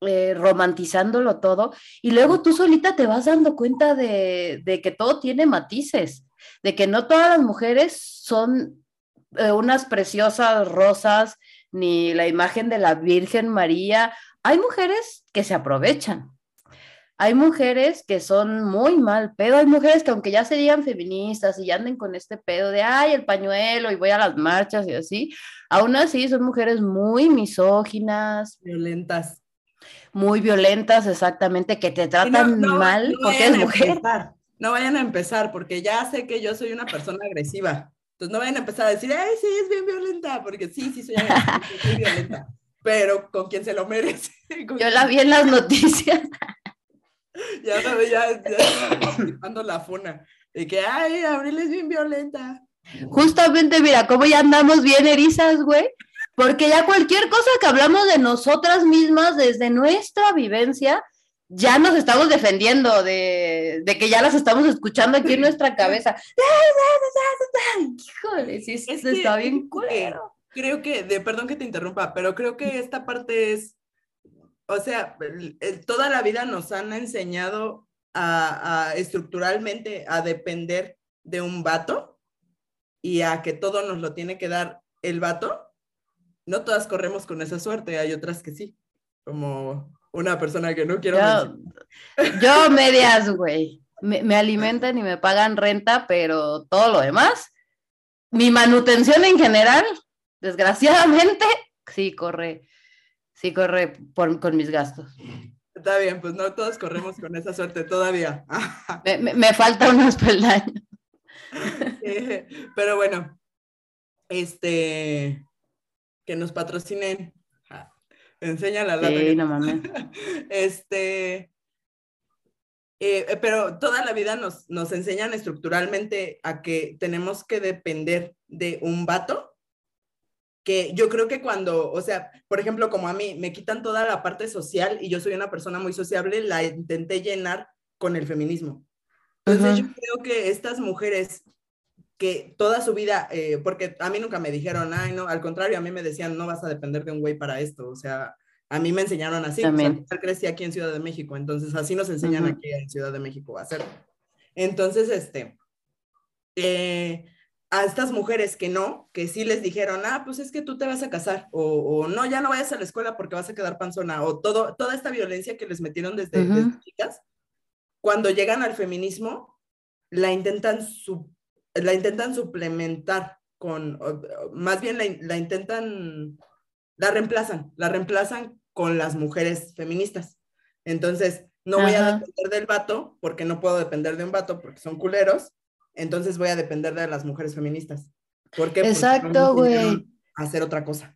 eh, 0.00 0.34
romantizándolo 0.34 1.40
todo 1.40 1.74
y 2.02 2.12
luego 2.12 2.40
tú 2.40 2.52
solita 2.52 2.94
te 2.94 3.06
vas 3.06 3.24
dando 3.24 3.56
cuenta 3.56 3.94
de, 3.94 4.62
que 4.82 4.90
todo 4.92 5.18
tiene 5.18 5.44
matices, 5.44 6.24
de 6.62 6.74
que 6.74 6.86
no 6.86 7.06
todas 7.06 7.30
las 7.30 7.40
mujeres 7.40 8.00
son 8.00 8.84
eh, 9.36 9.50
unas 9.52 9.84
preciosas 9.86 10.68
rosas, 10.68 11.36
ni 11.72 12.14
la 12.14 12.28
imagen 12.28 12.68
de 12.68 12.78
la 12.78 12.94
Virgen 12.94 13.48
María. 13.48 14.14
Hay 14.42 14.58
mujeres 14.58 15.24
que 15.32 15.44
se 15.44 15.54
aprovechan. 15.54 16.37
Hay 17.20 17.34
mujeres 17.34 18.04
que 18.06 18.20
son 18.20 18.62
muy 18.62 18.96
mal 18.96 19.34
pedo, 19.34 19.56
hay 19.56 19.66
mujeres 19.66 20.04
que 20.04 20.12
aunque 20.12 20.30
ya 20.30 20.44
se 20.44 20.54
digan 20.54 20.84
feministas 20.84 21.58
y 21.58 21.66
ya 21.66 21.74
anden 21.74 21.96
con 21.96 22.14
este 22.14 22.36
pedo 22.36 22.70
de, 22.70 22.82
ay, 22.82 23.12
el 23.12 23.24
pañuelo 23.24 23.90
y 23.90 23.96
voy 23.96 24.10
a 24.10 24.18
las 24.18 24.36
marchas 24.36 24.86
y 24.86 24.94
así, 24.94 25.34
aún 25.68 25.96
así 25.96 26.28
son 26.28 26.44
mujeres 26.44 26.80
muy 26.80 27.28
misóginas. 27.28 28.58
Violentas. 28.62 29.42
Muy 30.12 30.40
violentas, 30.40 31.08
exactamente, 31.08 31.80
que 31.80 31.90
te 31.90 32.06
tratan 32.06 32.60
mal 32.60 33.12
porque 33.20 33.46
es 33.46 33.56
mujer. 33.58 34.00
No 34.60 34.72
vayan 34.72 34.96
a 34.96 35.00
empezar, 35.00 35.50
porque 35.50 35.82
ya 35.82 36.08
sé 36.10 36.26
que 36.26 36.40
yo 36.40 36.54
soy 36.54 36.72
una 36.72 36.86
persona 36.86 37.18
agresiva. 37.24 37.92
Entonces 38.12 38.32
no 38.32 38.38
vayan 38.38 38.56
a 38.56 38.60
empezar 38.60 38.86
a 38.86 38.90
decir, 38.90 39.12
ay, 39.12 39.34
sí, 39.40 39.46
es 39.62 39.68
bien 39.68 39.86
violenta, 39.86 40.42
porque 40.42 40.68
sí, 40.68 40.92
sí 40.92 41.02
soy, 41.02 41.16
agresiva, 41.16 41.60
soy 41.82 41.96
violenta. 41.96 42.48
Pero 42.82 43.30
con 43.30 43.48
quien 43.48 43.64
se 43.64 43.72
lo 43.72 43.86
merece. 43.86 44.32
Yo 44.80 44.90
la 44.90 45.06
vi 45.06 45.18
en 45.18 45.30
las 45.30 45.46
noticias. 45.46 46.20
ya, 47.64 47.80
ya, 47.82 48.42
ya, 48.42 49.62
la 49.62 49.80
funa. 49.80 50.26
De 50.52 50.66
que, 50.66 50.80
ay, 50.80 51.24
Abril 51.24 51.58
es 51.58 51.70
bien 51.70 51.88
violenta. 51.88 52.62
Justamente, 53.10 53.80
mira, 53.80 54.06
cómo 54.06 54.24
ya 54.24 54.40
andamos 54.40 54.82
bien 54.82 55.06
erizas, 55.06 55.62
güey. 55.62 55.88
Porque 56.34 56.68
ya 56.68 56.86
cualquier 56.86 57.28
cosa 57.28 57.50
que 57.60 57.66
hablamos 57.66 58.06
de 58.06 58.18
nosotras 58.18 58.84
mismas 58.84 59.36
desde 59.36 59.70
nuestra 59.70 60.32
vivencia, 60.32 61.02
ya 61.48 61.78
nos 61.78 61.96
estamos 61.96 62.28
defendiendo 62.28 63.02
de, 63.02 63.82
de, 63.84 63.98
que 63.98 64.08
ya 64.08 64.22
las 64.22 64.34
estamos 64.34 64.66
escuchando 64.66 65.18
aquí 65.18 65.34
en 65.34 65.40
nuestra 65.40 65.74
cabeza. 65.74 66.14
Híjole, 68.06 68.60
sí, 68.60 68.74
es 68.74 69.04
está 69.04 69.36
bien 69.36 69.68
culero. 69.68 70.34
Creo 70.50 70.80
que, 70.82 71.02
de, 71.02 71.20
perdón 71.20 71.46
que 71.46 71.56
te 71.56 71.64
interrumpa, 71.64 72.14
pero 72.14 72.34
creo 72.34 72.56
que 72.56 72.78
esta 72.78 73.04
parte 73.04 73.52
es 73.52 73.77
o 74.68 74.80
sea, 74.80 75.16
toda 75.86 76.10
la 76.10 76.22
vida 76.22 76.44
nos 76.44 76.72
han 76.72 76.92
enseñado 76.92 77.88
a, 78.14 78.92
estructuralmente 78.96 80.04
a 80.06 80.20
depender 80.20 80.98
de 81.24 81.40
un 81.40 81.62
vato 81.62 82.20
y 83.00 83.22
a 83.22 83.40
que 83.42 83.54
todo 83.54 83.86
nos 83.86 83.98
lo 83.98 84.12
tiene 84.12 84.36
que 84.36 84.48
dar 84.48 84.82
el 85.02 85.20
vato. 85.20 85.72
No 86.44 86.64
todas 86.64 86.86
corremos 86.86 87.26
con 87.26 87.40
esa 87.40 87.58
suerte, 87.58 87.98
hay 87.98 88.12
otras 88.12 88.42
que 88.42 88.52
sí, 88.54 88.76
como 89.24 89.94
una 90.12 90.38
persona 90.38 90.74
que 90.74 90.84
no 90.84 91.00
quiero. 91.00 91.18
Yo, 91.18 91.56
yo 92.40 92.70
medias, 92.70 93.30
güey. 93.30 93.82
Me, 94.02 94.22
me 94.22 94.36
alimentan 94.36 94.98
y 94.98 95.02
me 95.02 95.16
pagan 95.16 95.56
renta, 95.56 96.06
pero 96.06 96.64
todo 96.64 96.92
lo 96.92 97.00
demás, 97.00 97.52
mi 98.30 98.50
manutención 98.50 99.24
en 99.24 99.38
general, 99.38 99.84
desgraciadamente, 100.40 101.46
sí 101.86 102.14
corre 102.14 102.68
sí 103.40 103.52
corre 103.52 103.92
con 104.14 104.56
mis 104.56 104.70
gastos. 104.70 105.16
Está 105.74 105.98
bien, 105.98 106.20
pues 106.20 106.34
no 106.34 106.54
todos 106.54 106.76
corremos 106.76 107.16
con 107.20 107.36
esa 107.36 107.54
suerte 107.54 107.84
todavía. 107.84 108.44
me, 109.34 109.54
falta 109.54 109.90
unos 109.90 110.16
peldaños. 110.24 110.82
Eh, 112.02 112.48
pero 112.74 112.96
bueno, 112.96 113.38
este, 114.28 115.44
que 116.26 116.36
nos 116.36 116.52
patrocinen. 116.52 117.32
Enséñala 118.40 118.96
la 118.96 119.08
sí, 119.08 119.34
no 119.34 119.46
mames. 119.46 119.80
Este, 120.50 121.52
eh, 123.00 123.38
pero 123.40 123.78
toda 123.78 124.04
la 124.04 124.12
vida 124.12 124.36
nos, 124.36 124.68
nos 124.68 124.92
enseñan 124.92 125.32
estructuralmente 125.32 126.40
a 126.42 126.62
que 126.62 126.96
tenemos 126.98 127.44
que 127.44 127.60
depender 127.60 128.34
de 128.46 128.78
un 128.82 129.06
vato 129.06 129.57
que 130.68 130.92
yo 130.92 131.08
creo 131.08 131.28
que 131.28 131.40
cuando, 131.40 131.90
o 131.90 132.02
sea, 132.02 132.30
por 132.46 132.60
ejemplo, 132.60 132.90
como 132.90 133.08
a 133.08 133.14
mí 133.14 133.34
me 133.38 133.54
quitan 133.54 133.82
toda 133.82 134.04
la 134.04 134.22
parte 134.22 134.48
social 134.48 134.98
y 135.00 135.08
yo 135.08 135.18
soy 135.18 135.32
una 135.32 135.50
persona 135.50 135.78
muy 135.78 135.94
sociable, 135.94 136.42
la 136.42 136.62
intenté 136.62 137.22
llenar 137.22 137.68
con 137.96 138.16
el 138.16 138.26
feminismo. 138.26 138.84
Entonces 139.46 139.78
yo 139.78 139.86
creo 139.86 140.22
que 140.22 140.50
estas 140.50 140.78
mujeres 140.78 141.42
que 142.18 142.54
toda 142.58 142.82
su 142.82 142.92
vida, 142.92 143.28
eh, 143.32 143.56
porque 143.64 143.96
a 143.98 144.10
mí 144.10 144.18
nunca 144.18 144.40
me 144.40 144.50
dijeron, 144.50 144.92
ay, 144.92 145.12
no, 145.12 145.26
al 145.26 145.40
contrario, 145.40 145.78
a 145.78 145.80
mí 145.80 145.90
me 145.90 146.02
decían, 146.02 146.36
no 146.36 146.46
vas 146.46 146.62
a 146.62 146.68
depender 146.68 147.02
de 147.02 147.12
un 147.12 147.20
güey 147.20 147.38
para 147.38 147.62
esto, 147.62 147.88
o 147.88 147.96
sea, 147.96 148.34
a 148.68 148.78
mí 148.78 148.92
me 148.92 149.00
enseñaron 149.00 149.46
así. 149.46 149.64
O 149.64 150.16
crecí 150.20 150.44
aquí 150.44 150.64
en 150.64 150.72
Ciudad 150.74 150.92
de 150.92 151.00
México, 151.00 151.34
entonces 151.38 151.74
así 151.76 151.94
nos 151.94 152.10
enseñan 152.10 152.44
aquí 152.44 152.70
en 152.70 152.90
Ciudad 152.90 153.10
de 153.10 153.20
México 153.20 153.56
a 153.56 153.62
hacer. 153.62 153.80
Entonces, 154.54 155.08
este, 155.08 155.56
eh, 156.56 157.24
a 157.70 157.84
estas 157.84 158.12
mujeres 158.12 158.56
que 158.56 158.68
no, 158.68 159.10
que 159.12 159.28
sí 159.28 159.44
les 159.44 159.62
dijeron, 159.62 160.00
ah, 160.04 160.22
pues 160.24 160.38
es 160.38 160.50
que 160.50 160.62
tú 160.62 160.78
te 160.78 160.86
vas 160.86 161.02
a 161.02 161.10
casar, 161.10 161.48
o, 161.50 162.08
no, 162.08 162.24
ya 162.24 162.40
no 162.40 162.48
vayas 162.48 162.72
a 162.72 162.76
la 162.76 162.84
escuela 162.84 163.16
porque 163.16 163.34
vas 163.34 163.50
a 163.50 163.54
quedar 163.54 163.76
panzona, 163.76 164.22
o 164.22 164.40
todo, 164.40 164.74
toda 164.74 164.94
esta 164.94 165.10
violencia 165.10 165.56
que 165.56 165.66
les 165.66 165.80
metieron 165.80 166.16
desde, 166.16 166.46
chicas, 166.80 167.20
cuando 168.00 168.30
llegan 168.30 168.62
al 168.62 168.74
feminismo, 168.74 169.58
la 170.10 170.32
intentan, 170.32 170.78
la 171.74 171.92
intentan 171.92 172.34
suplementar 172.34 173.38
con, 173.58 173.98
más 174.52 174.80
bien 174.80 174.96
la, 174.96 175.36
intentan, 175.36 176.38
la 176.96 177.10
reemplazan, 177.10 177.72
la 177.76 177.90
reemplazan 177.90 178.60
con 178.72 178.96
las 178.96 179.14
mujeres 179.14 179.74
feministas. 179.74 180.38
Entonces, 180.84 181.44
no 181.64 181.82
voy 181.82 181.92
a 181.92 182.12
depender 182.12 182.48
del 182.50 182.66
vato, 182.66 183.18
porque 183.20 183.44
no 183.44 183.60
puedo 183.60 183.78
depender 183.78 184.16
de 184.16 184.24
un 184.24 184.32
vato, 184.32 184.58
porque 184.58 184.80
son 184.80 184.96
culeros, 184.96 185.52
entonces 185.98 186.38
voy 186.38 186.48
a 186.48 186.56
depender 186.56 186.94
de 186.94 187.08
las 187.08 187.24
mujeres 187.24 187.54
feministas. 187.54 188.08
¿Por 188.56 188.72
qué? 188.72 188.80
Exacto, 188.80 189.54
güey. 189.54 190.08
Hacer 190.36 190.62
otra 190.62 190.84
cosa. 190.84 191.14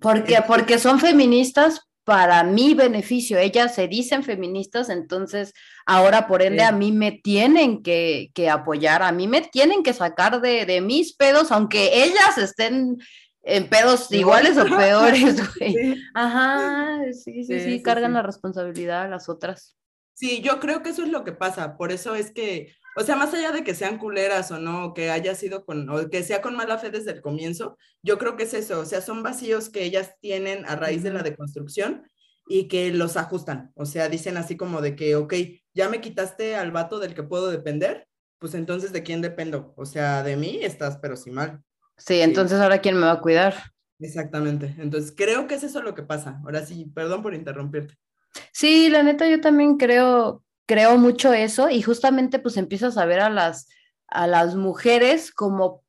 Porque, 0.00 0.38
porque 0.46 0.78
son 0.78 1.00
feministas 1.00 1.88
para 2.04 2.42
mi 2.42 2.74
beneficio. 2.74 3.38
Ellas 3.38 3.74
se 3.74 3.86
dicen 3.86 4.24
feministas, 4.24 4.88
entonces 4.88 5.52
ahora 5.86 6.26
por 6.26 6.42
ende 6.42 6.62
a 6.62 6.72
mí 6.72 6.90
me 6.90 7.12
tienen 7.12 7.82
que, 7.82 8.30
apoyar, 8.50 9.02
a 9.02 9.12
mí 9.12 9.28
me 9.28 9.42
tienen 9.42 9.82
que 9.82 9.92
sacar 9.92 10.40
de, 10.40 10.80
mis 10.80 11.14
pedos, 11.14 11.52
aunque 11.52 12.02
ellas 12.04 12.38
estén 12.38 12.96
en 13.42 13.68
pedos 13.68 14.10
iguales 14.10 14.56
o 14.56 14.64
peores, 14.76 15.36
güey. 15.58 15.96
Ajá, 16.14 17.00
sí, 17.12 17.44
sí, 17.44 17.60
sí, 17.60 17.82
cargan 17.82 18.14
la 18.14 18.22
responsabilidad 18.22 19.02
a 19.02 19.08
las 19.08 19.28
otras. 19.28 19.76
Sí, 20.14 20.40
yo 20.40 20.60
creo 20.60 20.82
que 20.82 20.90
eso 20.90 21.02
es 21.02 21.10
lo 21.10 21.24
que 21.24 21.32
pasa, 21.32 21.76
por 21.76 21.92
eso 21.92 22.14
es 22.14 22.32
que 22.32 22.74
o 22.98 23.04
sea, 23.04 23.14
más 23.14 23.32
allá 23.32 23.52
de 23.52 23.62
que 23.62 23.74
sean 23.74 23.96
culeras 23.96 24.50
o 24.50 24.58
no, 24.58 24.92
que 24.92 25.10
haya 25.10 25.34
sido 25.36 25.64
con, 25.64 25.88
o 25.88 26.10
que 26.10 26.24
sea 26.24 26.42
con 26.42 26.56
mala 26.56 26.78
fe 26.78 26.90
desde 26.90 27.12
el 27.12 27.20
comienzo, 27.20 27.78
yo 28.02 28.18
creo 28.18 28.36
que 28.36 28.42
es 28.42 28.54
eso, 28.54 28.80
o 28.80 28.84
sea, 28.84 29.00
son 29.00 29.22
vacíos 29.22 29.68
que 29.68 29.84
ellas 29.84 30.16
tienen 30.20 30.64
a 30.66 30.74
raíz 30.74 31.04
de 31.04 31.12
la 31.12 31.22
deconstrucción 31.22 32.02
y 32.48 32.66
que 32.66 32.92
los 32.92 33.16
ajustan, 33.16 33.70
o 33.76 33.86
sea, 33.86 34.08
dicen 34.08 34.36
así 34.36 34.56
como 34.56 34.80
de 34.80 34.96
que, 34.96 35.14
ok, 35.14 35.34
ya 35.74 35.88
me 35.88 36.00
quitaste 36.00 36.56
al 36.56 36.72
vato 36.72 36.98
del 36.98 37.14
que 37.14 37.22
puedo 37.22 37.50
depender, 37.50 38.08
pues 38.40 38.54
entonces 38.54 38.92
de 38.92 39.04
quién 39.04 39.22
dependo, 39.22 39.74
o 39.76 39.86
sea, 39.86 40.24
de 40.24 40.36
mí 40.36 40.58
estás, 40.62 40.98
pero 40.98 41.16
sí 41.16 41.30
mal. 41.30 41.62
Sí, 41.96 42.20
entonces 42.20 42.58
ahora 42.60 42.80
quién 42.80 42.96
me 42.96 43.06
va 43.06 43.12
a 43.12 43.20
cuidar. 43.20 43.54
Exactamente, 44.00 44.74
entonces 44.78 45.14
creo 45.16 45.46
que 45.46 45.54
es 45.54 45.62
eso 45.62 45.82
lo 45.82 45.94
que 45.94 46.02
pasa. 46.02 46.40
Ahora 46.44 46.66
sí, 46.66 46.90
perdón 46.94 47.22
por 47.22 47.34
interrumpirte. 47.34 47.94
Sí, 48.52 48.88
la 48.88 49.02
neta, 49.04 49.28
yo 49.28 49.40
también 49.40 49.76
creo, 49.76 50.42
creo 50.68 50.98
mucho 50.98 51.32
eso 51.32 51.70
y 51.70 51.80
justamente 51.80 52.38
pues 52.38 52.58
empiezas 52.58 52.98
a 52.98 53.06
ver 53.06 53.20
a 53.20 53.30
las, 53.30 53.68
a 54.06 54.26
las 54.26 54.54
mujeres 54.54 55.32
como 55.32 55.82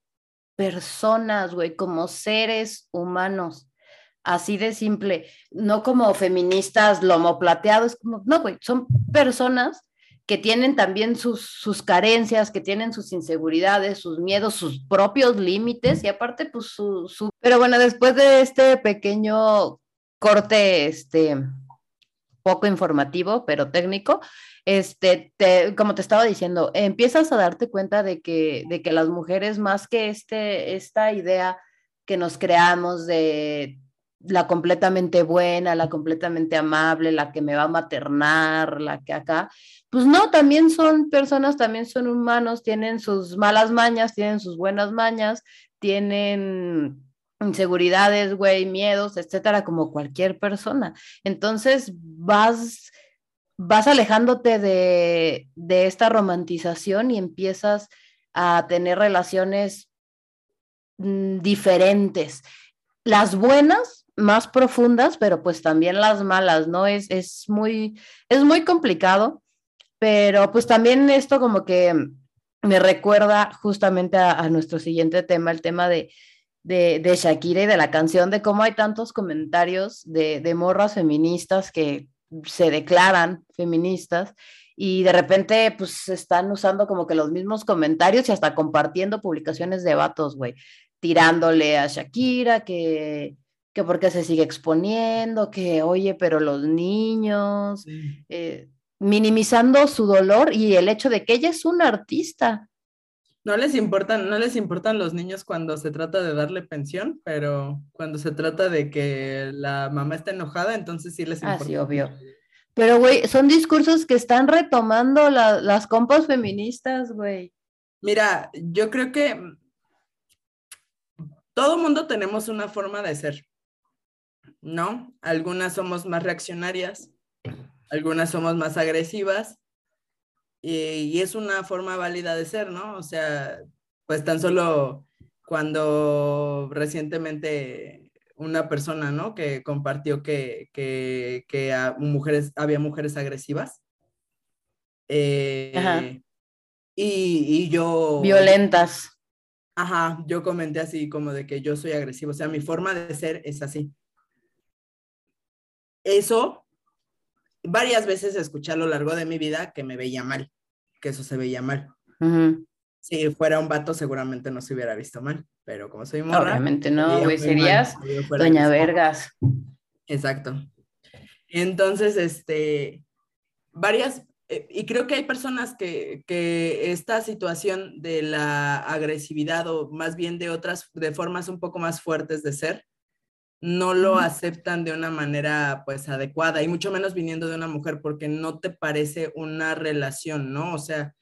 personas, 0.56 1.54
güey, 1.54 1.76
como 1.76 2.08
seres 2.08 2.88
humanos. 2.92 3.68
Así 4.24 4.58
de 4.58 4.74
simple, 4.74 5.28
no 5.52 5.84
como 5.84 6.14
feministas 6.14 7.04
lomoplateados, 7.04 7.98
como, 7.98 8.22
no, 8.26 8.42
güey, 8.42 8.58
son 8.62 8.88
personas 9.12 9.86
que 10.26 10.38
tienen 10.38 10.76
también 10.76 11.16
sus, 11.16 11.42
sus 11.42 11.82
carencias, 11.82 12.52
que 12.52 12.62
tienen 12.62 12.94
sus 12.94 13.12
inseguridades, 13.12 13.98
sus 14.00 14.20
miedos, 14.20 14.54
sus 14.54 14.86
propios 14.86 15.38
límites 15.38 16.04
y 16.04 16.08
aparte, 16.08 16.46
pues 16.46 16.68
su... 16.68 17.10
Pero 17.40 17.58
bueno, 17.58 17.80
después 17.80 18.16
de 18.16 18.42
este 18.42 18.78
pequeño 18.78 19.80
corte, 20.20 20.86
este, 20.86 21.36
poco 22.50 22.68
informativo, 22.68 23.46
pero 23.46 23.70
técnico, 23.70 24.22
este, 24.66 25.34
como 25.78 25.94
te 25.94 26.02
estaba 26.02 26.24
diciendo, 26.24 26.72
empiezas 26.74 27.32
a 27.32 27.38
darte 27.38 27.70
cuenta 27.70 28.02
de 28.02 28.22
que, 28.22 28.64
de 28.68 28.82
que 28.82 28.92
las 28.92 29.08
mujeres, 29.10 29.60
más 29.60 29.88
que 29.88 30.10
este, 30.10 30.76
esta 30.76 31.14
idea 31.14 31.60
que 32.06 32.18
nos 32.18 32.38
creamos 32.40 33.06
de 33.06 33.80
la 34.22 34.48
completamente 34.48 35.24
buena, 35.24 35.76
la 35.76 35.90
completamente 35.90 36.58
amable, 36.58 37.12
la 37.12 37.32
que 37.32 37.42
me 37.42 37.56
va 37.56 37.64
a 37.64 37.68
maternar, 37.68 38.82
la 38.82 39.00
que 39.04 39.14
acá, 39.14 39.50
pues 39.90 40.06
no, 40.06 40.30
también 40.32 40.70
son 40.70 41.10
personas, 41.10 41.56
también 41.56 41.86
son 41.86 42.08
humanos, 42.08 42.64
tienen 42.64 43.00
sus 43.00 43.38
malas 43.38 43.72
mañas, 43.72 44.16
tienen 44.16 44.40
sus 44.40 44.58
buenas 44.58 44.92
mañas, 44.92 45.44
tienen 45.80 47.09
inseguridades, 47.40 48.36
güey, 48.36 48.66
miedos, 48.66 49.18
etcétera, 49.18 49.64
como 49.64 49.92
cualquier 49.92 50.40
persona. 50.40 50.94
Entonces 51.24 51.92
vas 51.94 52.92
vas 53.62 53.88
alejándote 53.88 54.58
de, 54.58 55.50
esta 55.86 56.08
romantización 56.08 57.12
y 57.12 57.18
empiezas 57.18 57.90
a 58.34 58.68
tener 58.70 58.98
relaciones 58.98 59.90
mm, 60.98 61.40
diferentes. 61.40 62.42
Las 63.04 63.36
buenas, 63.36 64.06
más 64.16 64.48
profundas, 64.48 65.18
pero 65.18 65.44
pues 65.44 65.62
también 65.62 66.00
las 66.00 66.24
malas, 66.24 66.70
¿no? 66.70 66.88
Es, 66.88 67.12
es, 67.12 67.50
muy, 67.50 68.00
es 68.30 68.46
muy 68.46 68.64
complicado, 68.64 69.44
pero 69.98 70.54
pues 70.54 70.66
también 70.66 71.10
esto 71.10 71.42
como 71.42 71.66
que 71.66 71.94
me 72.62 72.80
recuerda 72.80 73.52
justamente 73.62 74.16
a, 74.16 74.50
nuestro 74.50 74.80
siguiente 74.80 75.22
tema, 75.22 75.52
el 75.52 75.62
tema 75.62 75.90
de, 75.90 76.14
de, 76.70 77.00
de, 77.00 77.16
Shakira 77.16 77.64
y 77.64 77.66
de 77.66 77.78
la 77.78 77.92
canción, 77.92 78.30
de 78.30 78.42
cómo 78.42 78.64
hay 78.64 78.74
tantos 78.74 79.12
comentarios 79.12 80.04
de, 80.06 80.40
de 80.40 80.54
morras 80.54 80.94
feministas 80.94 81.72
que 81.72 82.08
se 82.46 82.70
declaran 82.70 83.44
feministas 83.56 84.34
y 84.76 85.04
de 85.04 85.12
repente 85.12 85.76
pues 85.78 86.08
están 86.08 86.52
usando 86.52 86.88
como 86.88 87.08
que 87.08 87.16
los 87.16 87.32
mismos 87.32 87.66
comentarios 87.66 88.30
y 88.30 88.32
hasta 88.32 88.56
compartiendo 88.56 89.22
publicaciones 89.22 89.84
de 89.84 89.96
vatos, 89.96 90.36
güey, 90.36 90.56
tirándole 91.00 91.78
a 91.78 91.88
Shakira 91.88 92.62
que 92.62 93.36
que 93.74 93.84
porque 93.84 94.12
se 94.12 94.24
sigue 94.24 94.44
exponiendo, 94.44 95.52
que 95.52 95.84
oye, 95.84 96.16
pero 96.16 96.40
los 96.40 96.64
niños, 96.64 97.86
eh, 98.28 98.68
minimizando 99.00 99.88
su 99.88 100.06
dolor 100.06 100.54
y 100.54 100.76
el 100.76 100.90
hecho 100.90 101.10
de 101.10 101.24
que 101.24 101.34
ella 101.34 101.50
es 101.50 101.66
una 101.66 101.88
artista. 101.88 102.69
No 103.44 103.56
les 103.58 103.74
importan, 103.76 104.30
no 104.30 104.38
les 104.38 104.56
importan 104.56 105.00
los 105.00 105.14
niños 105.14 105.44
cuando 105.44 105.78
se 105.78 105.92
trata 105.92 106.22
de 106.22 106.34
darle 106.34 106.62
pensión, 106.62 107.22
pero 107.24 107.82
cuando 107.94 108.18
se 108.18 108.32
trata 108.32 108.70
de 108.70 108.90
que 108.90 109.52
la 109.54 109.90
mamá 109.90 110.16
está 110.16 110.32
enojada, 110.32 110.76
entonces 110.76 111.16
sí 111.16 111.26
les 111.26 111.42
importa. 111.42 111.64
Ah, 111.64 111.68
sí, 111.68 111.78
obvio. 111.78 112.10
Pero, 112.74 113.00
güey, 113.00 113.28
son 113.28 113.48
discursos 113.48 114.06
que 114.06 114.14
están 114.14 114.48
retomando 114.48 115.30
las 115.30 115.88
compas 115.88 116.28
feministas, 116.28 117.12
güey. 117.12 117.54
Mira, 118.02 118.50
yo 118.54 118.90
creo 118.90 119.12
que 119.12 119.40
todo 121.54 121.78
mundo 121.78 122.08
tenemos 122.08 122.48
una 122.48 122.68
forma 122.68 123.02
de 123.02 123.16
ser. 123.16 123.46
¿no? 124.62 125.14
Algunas 125.22 125.74
somos 125.74 126.06
más 126.06 126.24
reaccionarias, 126.24 127.12
algunas 127.90 128.30
somos 128.30 128.56
más 128.56 128.78
agresivas 128.78 129.59
y, 130.62 131.22
es 131.22 131.36
una 131.36 131.64
forma 131.64 131.96
válida 131.96 132.36
de 132.36 132.46
ser, 132.46 132.72
¿no? 132.72 132.98
O 132.98 133.04
sea, 133.04 133.60
pues 134.06 134.24
tan 134.24 134.40
solo 134.40 135.06
cuando 135.46 136.70
recientemente 136.72 138.12
una 138.36 138.70
persona, 138.70 139.12
¿no? 139.12 139.36
Que 139.36 139.64
compartió 139.64 140.24
que, 140.24 140.70
que, 140.74 141.46
mujeres, 141.98 142.52
había 142.56 142.80
mujeres 142.80 143.18
agresivas. 143.18 143.82
Eh, 145.08 146.22
y, 146.96 147.64
y, 147.66 147.70
yo... 147.70 148.22
Violentas. 148.22 149.18
Ajá, 149.76 150.24
yo 150.28 150.44
comenté 150.44 150.82
así 150.82 151.08
como 151.08 151.32
de 151.32 151.48
que 151.48 151.62
yo 151.62 151.78
soy 151.78 151.94
agresivo, 151.94 152.32
o 152.32 152.34
sea, 152.34 152.50
mi 152.50 152.60
forma 152.60 152.94
de 152.94 153.16
ser 153.16 153.42
es 153.46 153.62
así 153.62 153.94
eso 156.04 156.66
varias 157.70 158.06
veces 158.06 158.36
escuché 158.36 158.72
a 158.72 158.76
lo 158.76 158.88
largo 158.88 159.16
de 159.16 159.26
mi 159.26 159.38
vida 159.38 159.72
que 159.72 159.84
me 159.84 159.98
veía 159.98 160.24
mal, 160.24 160.52
que 161.02 161.10
eso 161.10 161.24
se 161.24 161.38
veía 161.38 161.62
mal. 161.62 161.90
Si 163.02 163.30
fuera 163.32 163.60
un 163.60 163.70
vato, 163.70 163.94
seguramente 163.94 164.52
no 164.52 164.62
se 164.62 164.74
hubiera 164.74 164.96
visto 164.96 165.22
mal, 165.22 165.46
pero 165.64 165.90
como 165.90 166.06
soy 166.06 166.22
morra. 166.22 166.52
Obviamente 166.52 166.92
no, 166.92 167.22
güey, 167.22 167.38
serías 167.38 167.96
Doña 168.30 168.68
Vergas. 168.68 169.30
Exacto. 170.08 170.62
Entonces, 171.48 172.18
este, 172.18 173.04
varias, 173.72 174.24
eh, 174.50 174.68
y 174.70 174.86
creo 174.86 175.08
que 175.08 175.16
hay 175.16 175.24
personas 175.24 175.76
que, 175.78 176.24
que 176.28 176.92
esta 176.92 177.22
situación 177.22 178.02
de 178.02 178.22
la 178.22 178.78
agresividad 178.78 179.68
o 179.68 179.90
más 179.92 180.16
bien 180.16 180.38
de 180.38 180.50
otras, 180.50 180.90
de 180.94 181.14
formas 181.14 181.48
un 181.48 181.60
poco 181.60 181.80
más 181.80 182.02
fuertes 182.02 182.44
de 182.44 182.54
ser, 182.54 182.86
no 183.62 183.94
lo 183.94 184.18
aceptan 184.18 184.84
de 184.84 184.94
una 184.94 185.10
manera 185.10 185.84
pues 185.86 186.08
adecuada 186.08 186.64
y 186.64 186.68
mucho 186.68 186.92
menos 186.92 187.14
viniendo 187.14 187.48
de 187.48 187.56
una 187.56 187.68
mujer 187.68 188.02
porque 188.02 188.28
no 188.28 188.60
te 188.60 188.70
parece 188.70 189.32
una 189.36 189.76
relación, 189.76 190.54
¿no? 190.54 190.74
O 190.74 190.80
sea, 190.80 191.14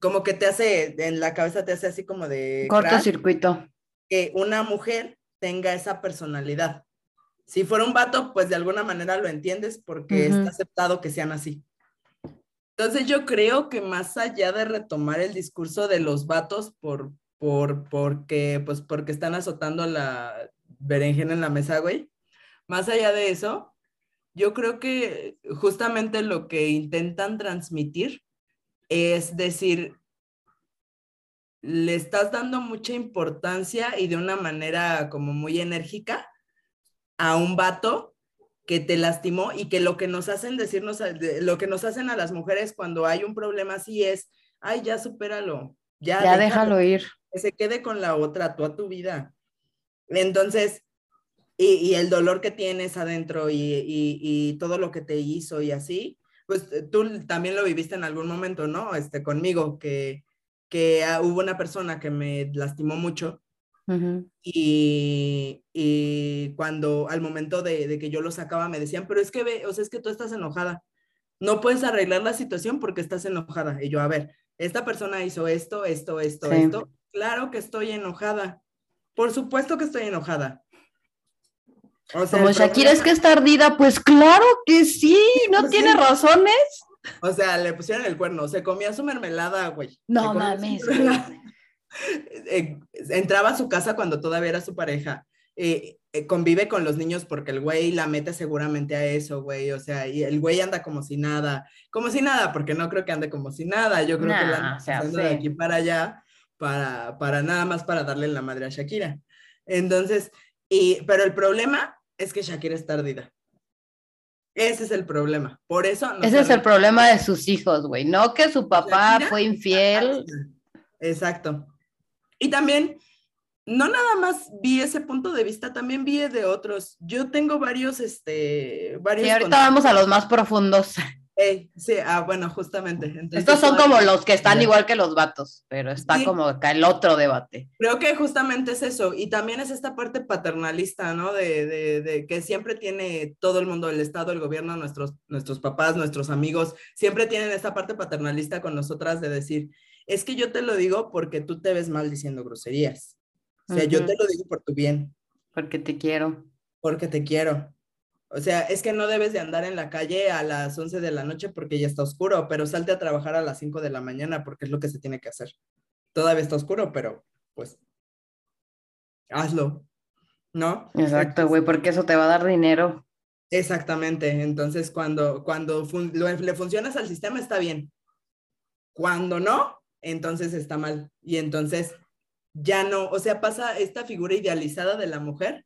como 0.00 0.22
que 0.22 0.34
te 0.34 0.46
hace, 0.46 0.94
en 0.98 1.20
la 1.20 1.34
cabeza 1.34 1.64
te 1.64 1.72
hace 1.72 1.86
así 1.86 2.04
como 2.04 2.28
de... 2.28 2.66
Cortocircuito. 2.68 3.68
Que 4.08 4.32
una 4.34 4.62
mujer 4.62 5.18
tenga 5.40 5.72
esa 5.72 6.00
personalidad. 6.00 6.84
Si 7.46 7.64
fuera 7.64 7.84
un 7.84 7.92
vato, 7.92 8.32
pues 8.32 8.48
de 8.48 8.56
alguna 8.56 8.82
manera 8.82 9.16
lo 9.16 9.28
entiendes 9.28 9.80
porque 9.84 10.26
está 10.26 10.48
aceptado 10.48 11.00
que 11.00 11.10
sean 11.10 11.30
así. 11.30 11.62
Entonces 12.76 13.06
yo 13.06 13.24
creo 13.24 13.68
que 13.68 13.80
más 13.80 14.16
allá 14.16 14.50
de 14.50 14.64
retomar 14.64 15.20
el 15.20 15.32
discurso 15.32 15.86
de 15.86 16.00
los 16.00 16.26
vatos 16.26 16.74
por, 16.80 17.12
por, 17.38 17.88
porque, 17.88 18.60
pues 18.64 18.80
porque 18.80 19.12
están 19.12 19.34
azotando 19.34 19.86
la, 19.86 20.50
berenjena 20.84 21.32
en 21.32 21.40
la 21.40 21.50
mesa, 21.50 21.78
güey. 21.78 22.10
Más 22.66 22.88
allá 22.88 23.12
de 23.12 23.30
eso, 23.30 23.74
yo 24.34 24.54
creo 24.54 24.78
que 24.80 25.38
justamente 25.56 26.22
lo 26.22 26.48
que 26.48 26.68
intentan 26.68 27.38
transmitir 27.38 28.22
es 28.88 29.36
decir, 29.36 29.98
le 31.62 31.94
estás 31.94 32.30
dando 32.30 32.60
mucha 32.60 32.92
importancia 32.92 33.98
y 33.98 34.06
de 34.08 34.16
una 34.16 34.36
manera 34.36 35.08
como 35.08 35.32
muy 35.32 35.60
enérgica 35.60 36.28
a 37.16 37.36
un 37.36 37.56
vato 37.56 38.14
que 38.66 38.80
te 38.80 38.96
lastimó 38.96 39.52
y 39.52 39.68
que 39.68 39.80
lo 39.80 39.96
que 39.96 40.08
nos 40.08 40.28
hacen 40.28 40.56
decirnos, 40.56 41.02
lo 41.40 41.58
que 41.58 41.66
nos 41.66 41.84
hacen 41.84 42.10
a 42.10 42.16
las 42.16 42.32
mujeres 42.32 42.72
cuando 42.74 43.06
hay 43.06 43.24
un 43.24 43.34
problema 43.34 43.74
así 43.74 44.04
es, 44.04 44.30
ay, 44.60 44.82
ya 44.82 44.98
supéralo, 44.98 45.76
ya, 46.00 46.22
ya 46.22 46.38
déjalo, 46.38 46.76
déjalo 46.76 46.80
ir. 46.82 47.04
Que 47.32 47.40
se 47.40 47.52
quede 47.52 47.82
con 47.82 48.00
la 48.00 48.16
otra, 48.16 48.56
tú 48.56 48.64
a 48.64 48.76
tu 48.76 48.88
vida. 48.88 49.33
Entonces, 50.08 50.82
y, 51.56 51.94
el 51.94 52.10
dolor 52.10 52.40
que 52.40 52.50
tienes 52.50 52.96
adentro 52.96 53.48
y, 53.50 54.56
todo 54.58 54.78
lo 54.78 54.90
que 54.90 55.00
te 55.00 55.16
hizo 55.18 55.62
y 55.62 55.70
así, 55.70 56.18
pues 56.46 56.70
eh, 56.72 56.82
tú 56.82 57.24
también 57.26 57.56
lo 57.56 57.64
viviste 57.64 57.94
en 57.94 58.04
algún 58.04 58.26
momento, 58.26 58.66
¿no? 58.66 58.94
Este, 58.94 59.22
conmigo, 59.22 59.78
que, 59.78 60.24
que 60.68 61.04
ah, 61.04 61.20
hubo 61.22 61.40
una 61.40 61.56
persona 61.56 62.00
que 62.00 62.10
me 62.10 62.50
lastimó 62.54 62.96
mucho 62.96 63.42
y, 64.42 65.62
cuando 66.56 67.08
al 67.10 67.20
momento 67.20 67.62
de, 67.62 67.86
de, 67.86 67.98
que 67.98 68.10
yo 68.10 68.20
lo 68.20 68.30
sacaba 68.30 68.68
me 68.68 68.80
decían, 68.80 69.06
pero 69.06 69.20
es 69.20 69.30
que 69.30 69.44
ve, 69.44 69.66
o 69.66 69.72
sea, 69.72 69.82
es 69.82 69.90
que 69.90 70.00
tú 70.00 70.08
estás 70.08 70.32
enojada, 70.32 70.82
no 71.40 71.60
puedes 71.60 71.84
arreglar 71.84 72.22
la 72.22 72.32
situación 72.32 72.80
porque 72.80 73.00
estás 73.00 73.24
enojada. 73.24 73.82
Y 73.82 73.90
yo, 73.90 74.00
a 74.00 74.08
ver, 74.08 74.34
esta 74.58 74.84
persona 74.84 75.24
hizo 75.24 75.46
esto, 75.48 75.84
esto, 75.84 76.20
esto, 76.20 76.50
esto, 76.52 76.90
claro 77.12 77.50
que 77.50 77.58
estoy 77.58 77.90
enojada 77.90 78.63
por 79.14 79.32
supuesto 79.32 79.78
que 79.78 79.84
estoy 79.84 80.04
enojada. 80.04 80.62
Como 82.12 82.50
Shakira 82.50 82.90
es 82.92 83.00
que 83.00 83.10
está 83.10 83.32
ardida, 83.32 83.76
pues 83.76 83.98
claro 83.98 84.44
que 84.66 84.84
sí, 84.84 85.18
no 85.50 85.60
pues 85.60 85.70
tiene 85.70 85.94
razones. 85.94 86.84
O 87.20 87.32
sea, 87.32 87.58
le 87.58 87.72
pusieron 87.72 88.04
el 88.06 88.16
cuerno, 88.16 88.46
se 88.48 88.62
comía 88.62 88.92
su 88.92 89.02
mermelada, 89.04 89.68
güey. 89.68 89.98
No 90.08 90.34
mames. 90.34 90.82
Eh, 92.50 92.76
entraba 93.10 93.50
a 93.50 93.56
su 93.56 93.68
casa 93.68 93.94
cuando 93.94 94.20
todavía 94.20 94.48
era 94.48 94.60
su 94.60 94.74
pareja. 94.74 95.24
Eh, 95.54 95.98
eh, 96.12 96.26
convive 96.26 96.66
con 96.66 96.82
los 96.82 96.96
niños 96.96 97.24
porque 97.24 97.52
el 97.52 97.60
güey 97.60 97.92
la 97.92 98.08
mete 98.08 98.32
seguramente 98.32 98.96
a 98.96 99.04
eso, 99.04 99.42
güey. 99.42 99.70
O 99.70 99.78
sea, 99.78 100.08
y 100.08 100.24
el 100.24 100.40
güey 100.40 100.60
anda 100.60 100.82
como 100.82 101.04
si 101.04 101.16
nada. 101.16 101.70
Como 101.92 102.10
si 102.10 102.20
nada, 102.20 102.52
porque 102.52 102.74
no 102.74 102.88
creo 102.88 103.04
que 103.04 103.12
ande 103.12 103.30
como 103.30 103.52
si 103.52 103.64
nada. 103.64 104.02
Yo 104.02 104.18
creo 104.18 104.36
que 104.36 104.44
la 104.44 104.78
anda 104.88 105.22
de 105.22 105.34
aquí 105.34 105.50
para 105.50 105.76
allá 105.76 106.23
para, 106.64 107.18
para 107.18 107.42
nada 107.42 107.66
más 107.66 107.84
para 107.84 108.04
darle 108.04 108.26
la 108.26 108.40
madre 108.40 108.64
a 108.64 108.70
Shakira. 108.70 109.18
Entonces, 109.66 110.30
y, 110.66 111.02
pero 111.02 111.22
el 111.22 111.34
problema 111.34 111.94
es 112.16 112.32
que 112.32 112.40
Shakira 112.40 112.74
es 112.74 112.86
tardida. 112.86 113.30
Ese 114.54 114.84
es 114.84 114.90
el 114.90 115.04
problema. 115.04 115.60
Por 115.66 115.84
eso. 115.84 116.10
Ese 116.22 116.40
es 116.40 116.48
el 116.48 116.62
problema 116.62 117.08
de 117.08 117.18
sus 117.18 117.48
hijos, 117.48 117.86
güey. 117.86 118.06
No 118.06 118.32
que 118.32 118.50
su 118.50 118.66
papá 118.66 119.20
fue 119.28 119.42
infiel. 119.42 120.24
Exacto. 121.00 121.66
Y 122.38 122.48
también, 122.48 122.96
no 123.66 123.86
nada 123.86 124.16
más 124.18 124.50
vi 124.62 124.80
ese 124.80 125.02
punto 125.02 125.32
de 125.32 125.44
vista, 125.44 125.74
también 125.74 126.02
vi 126.06 126.16
de 126.28 126.46
otros. 126.46 126.96
Yo 126.98 127.30
tengo 127.30 127.58
varios, 127.58 128.00
este, 128.00 128.96
varios. 129.02 129.26
Y 129.26 129.30
ahorita 129.30 129.58
vamos 129.58 129.84
a 129.84 129.92
los 129.92 130.08
más 130.08 130.24
profundos 130.24 130.94
sí, 131.76 131.94
ah, 132.04 132.20
bueno, 132.20 132.48
justamente. 132.50 133.12
Estos 133.32 133.60
son 133.60 133.76
como 133.76 134.00
los 134.00 134.24
que 134.24 134.34
están 134.34 134.62
igual 134.62 134.86
que 134.86 134.94
los 134.94 135.14
vatos, 135.14 135.64
pero 135.68 135.90
está 135.90 136.22
como 136.24 136.44
acá 136.44 136.70
el 136.70 136.84
otro 136.84 137.16
debate. 137.16 137.68
Creo 137.78 137.98
que 137.98 138.14
justamente 138.14 138.72
es 138.72 138.82
eso, 138.82 139.14
y 139.14 139.28
también 139.28 139.60
es 139.60 139.70
esta 139.70 139.96
parte 139.96 140.20
paternalista, 140.20 141.14
¿no? 141.14 141.32
De, 141.32 141.66
de, 141.66 142.02
de, 142.02 142.26
que 142.26 142.42
siempre 142.42 142.74
tiene 142.74 143.36
todo 143.38 143.58
el 143.58 143.66
mundo, 143.66 143.88
el 143.88 144.00
Estado, 144.00 144.32
el 144.32 144.40
gobierno, 144.40 144.76
nuestros, 144.76 145.14
nuestros 145.28 145.60
papás, 145.60 145.96
nuestros 145.96 146.30
amigos, 146.30 146.74
siempre 146.94 147.26
tienen 147.26 147.50
esta 147.50 147.74
parte 147.74 147.94
paternalista 147.94 148.60
con 148.60 148.74
nosotras 148.74 149.20
de 149.20 149.28
decir, 149.28 149.70
es 150.06 150.24
que 150.24 150.36
yo 150.36 150.52
te 150.52 150.62
lo 150.62 150.76
digo 150.76 151.10
porque 151.10 151.40
tú 151.40 151.60
te 151.60 151.72
ves 151.72 151.88
mal 151.88 152.10
diciendo 152.10 152.44
groserías. 152.44 153.16
O 153.68 153.74
sea, 153.74 153.84
yo 153.84 154.04
te 154.04 154.14
lo 154.18 154.26
digo 154.26 154.44
por 154.48 154.62
tu 154.62 154.74
bien. 154.74 155.14
Porque 155.54 155.78
te 155.78 155.96
quiero. 155.96 156.44
Porque 156.80 157.08
te 157.08 157.24
quiero. 157.24 157.73
O 158.36 158.40
sea, 158.40 158.62
es 158.62 158.82
que 158.82 158.92
no 158.92 159.06
debes 159.06 159.32
de 159.32 159.38
andar 159.38 159.62
en 159.62 159.76
la 159.76 159.90
calle 159.90 160.32
a 160.32 160.42
las 160.42 160.76
11 160.76 161.00
de 161.00 161.12
la 161.12 161.22
noche 161.22 161.50
porque 161.50 161.78
ya 161.78 161.86
está 161.86 162.02
oscuro, 162.02 162.48
pero 162.48 162.66
salte 162.66 162.90
a 162.90 162.98
trabajar 162.98 163.36
a 163.36 163.42
las 163.42 163.60
5 163.60 163.80
de 163.80 163.90
la 163.90 164.00
mañana 164.00 164.42
porque 164.42 164.64
es 164.64 164.72
lo 164.72 164.80
que 164.80 164.88
se 164.88 164.98
tiene 164.98 165.20
que 165.20 165.28
hacer. 165.28 165.52
Todavía 166.12 166.42
está 166.42 166.56
oscuro, 166.56 166.90
pero 166.90 167.24
pues 167.54 167.78
hazlo, 169.30 169.86
¿no? 170.52 170.90
Exacto, 170.94 171.46
güey, 171.46 171.62
porque 171.62 171.90
eso 171.90 172.04
te 172.06 172.16
va 172.16 172.24
a 172.24 172.38
dar 172.38 172.44
dinero. 172.44 173.06
Exactamente, 173.50 174.42
entonces 174.42 174.90
cuando, 174.90 175.44
cuando 175.44 175.86
le 176.12 176.54
funcionas 176.54 176.96
al 176.96 177.06
sistema 177.06 177.38
está 177.38 177.60
bien. 177.60 177.92
Cuando 178.94 179.38
no, 179.38 179.78
entonces 180.02 180.54
está 180.54 180.76
mal. 180.76 181.08
Y 181.22 181.36
entonces 181.36 181.94
ya 182.52 182.82
no, 182.82 183.10
o 183.10 183.20
sea, 183.20 183.40
pasa 183.40 183.78
esta 183.78 184.04
figura 184.04 184.34
idealizada 184.34 184.96
de 184.96 185.06
la 185.06 185.20
mujer, 185.20 185.64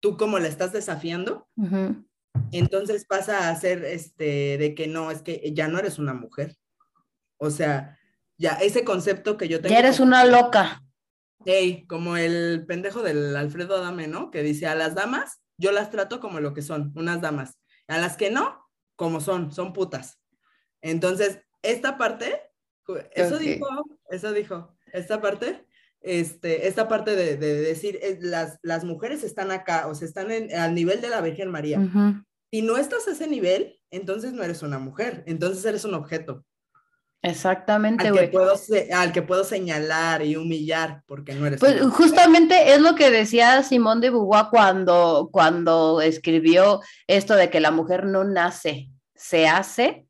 tú 0.00 0.16
como 0.16 0.38
la 0.38 0.48
estás 0.48 0.72
desafiando, 0.72 1.48
entonces 2.52 3.06
pasa 3.06 3.48
a 3.48 3.56
ser 3.56 3.84
este, 3.84 4.58
de 4.58 4.74
que 4.74 4.86
no, 4.86 5.10
es 5.10 5.22
que 5.22 5.52
ya 5.54 5.68
no 5.68 5.78
eres 5.78 5.98
una 5.98 6.14
mujer. 6.14 6.56
O 7.38 7.50
sea, 7.50 7.98
ya 8.38 8.52
ese 8.52 8.84
concepto 8.84 9.36
que 9.36 9.48
yo 9.48 9.60
tengo. 9.60 9.72
Ya 9.72 9.80
eres 9.80 10.00
una 10.00 10.24
loca. 10.24 10.82
Hey, 11.44 11.86
como 11.88 12.16
el 12.16 12.64
pendejo 12.66 13.02
del 13.02 13.36
Alfredo 13.36 13.76
Adame, 13.76 14.08
¿no? 14.08 14.30
Que 14.30 14.42
dice, 14.42 14.66
a 14.66 14.74
las 14.74 14.94
damas 14.94 15.40
yo 15.58 15.72
las 15.72 15.90
trato 15.90 16.20
como 16.20 16.40
lo 16.40 16.52
que 16.54 16.62
son, 16.62 16.92
unas 16.96 17.20
damas. 17.20 17.58
A 17.88 17.98
las 17.98 18.16
que 18.16 18.30
no, 18.30 18.68
como 18.96 19.20
son, 19.20 19.52
son 19.52 19.72
putas. 19.72 20.20
Entonces, 20.82 21.40
esta 21.62 21.98
parte, 21.98 22.42
eso 23.12 23.38
dijo, 23.38 23.66
eso 24.10 24.32
dijo, 24.32 24.76
esta 24.92 25.20
parte, 25.20 25.66
este, 26.00 26.68
esta 26.68 26.88
parte 26.88 27.16
de, 27.16 27.36
decir, 27.36 28.00
las, 28.20 28.58
las 28.62 28.84
mujeres 28.84 29.24
están 29.24 29.50
acá, 29.50 29.86
o 29.88 29.94
sea, 29.94 30.06
están 30.06 30.30
en, 30.30 30.54
al 30.54 30.74
nivel 30.74 31.00
de 31.00 31.10
la 31.10 31.20
Virgen 31.20 31.50
María. 31.50 31.80
Si 32.50 32.62
no 32.62 32.76
estás 32.76 33.08
a 33.08 33.12
ese 33.12 33.26
nivel, 33.26 33.78
entonces 33.90 34.32
no 34.32 34.42
eres 34.42 34.62
una 34.62 34.78
mujer, 34.78 35.24
entonces 35.26 35.64
eres 35.64 35.84
un 35.84 35.94
objeto. 35.94 36.44
Exactamente, 37.22 38.10
güey. 38.10 38.30
Al, 38.92 39.12
que 39.12 39.22
puedo 39.22 39.42
señalar 39.42 40.22
y 40.22 40.36
humillar 40.36 41.02
porque 41.06 41.34
no 41.34 41.46
eres. 41.46 41.58
Pues 41.58 41.80
justamente 41.88 42.72
es 42.72 42.80
lo 42.80 42.94
que 42.94 43.10
decía 43.10 43.64
Simón 43.64 44.00
de 44.00 44.10
Beauvoir 44.10 44.46
cuando, 44.50 45.28
cuando 45.32 46.00
escribió 46.00 46.80
esto 47.08 47.34
de 47.34 47.50
que 47.50 47.58
la 47.58 47.72
mujer 47.72 48.06
no 48.06 48.22
nace, 48.22 48.90
se 49.14 49.48
hace. 49.48 50.05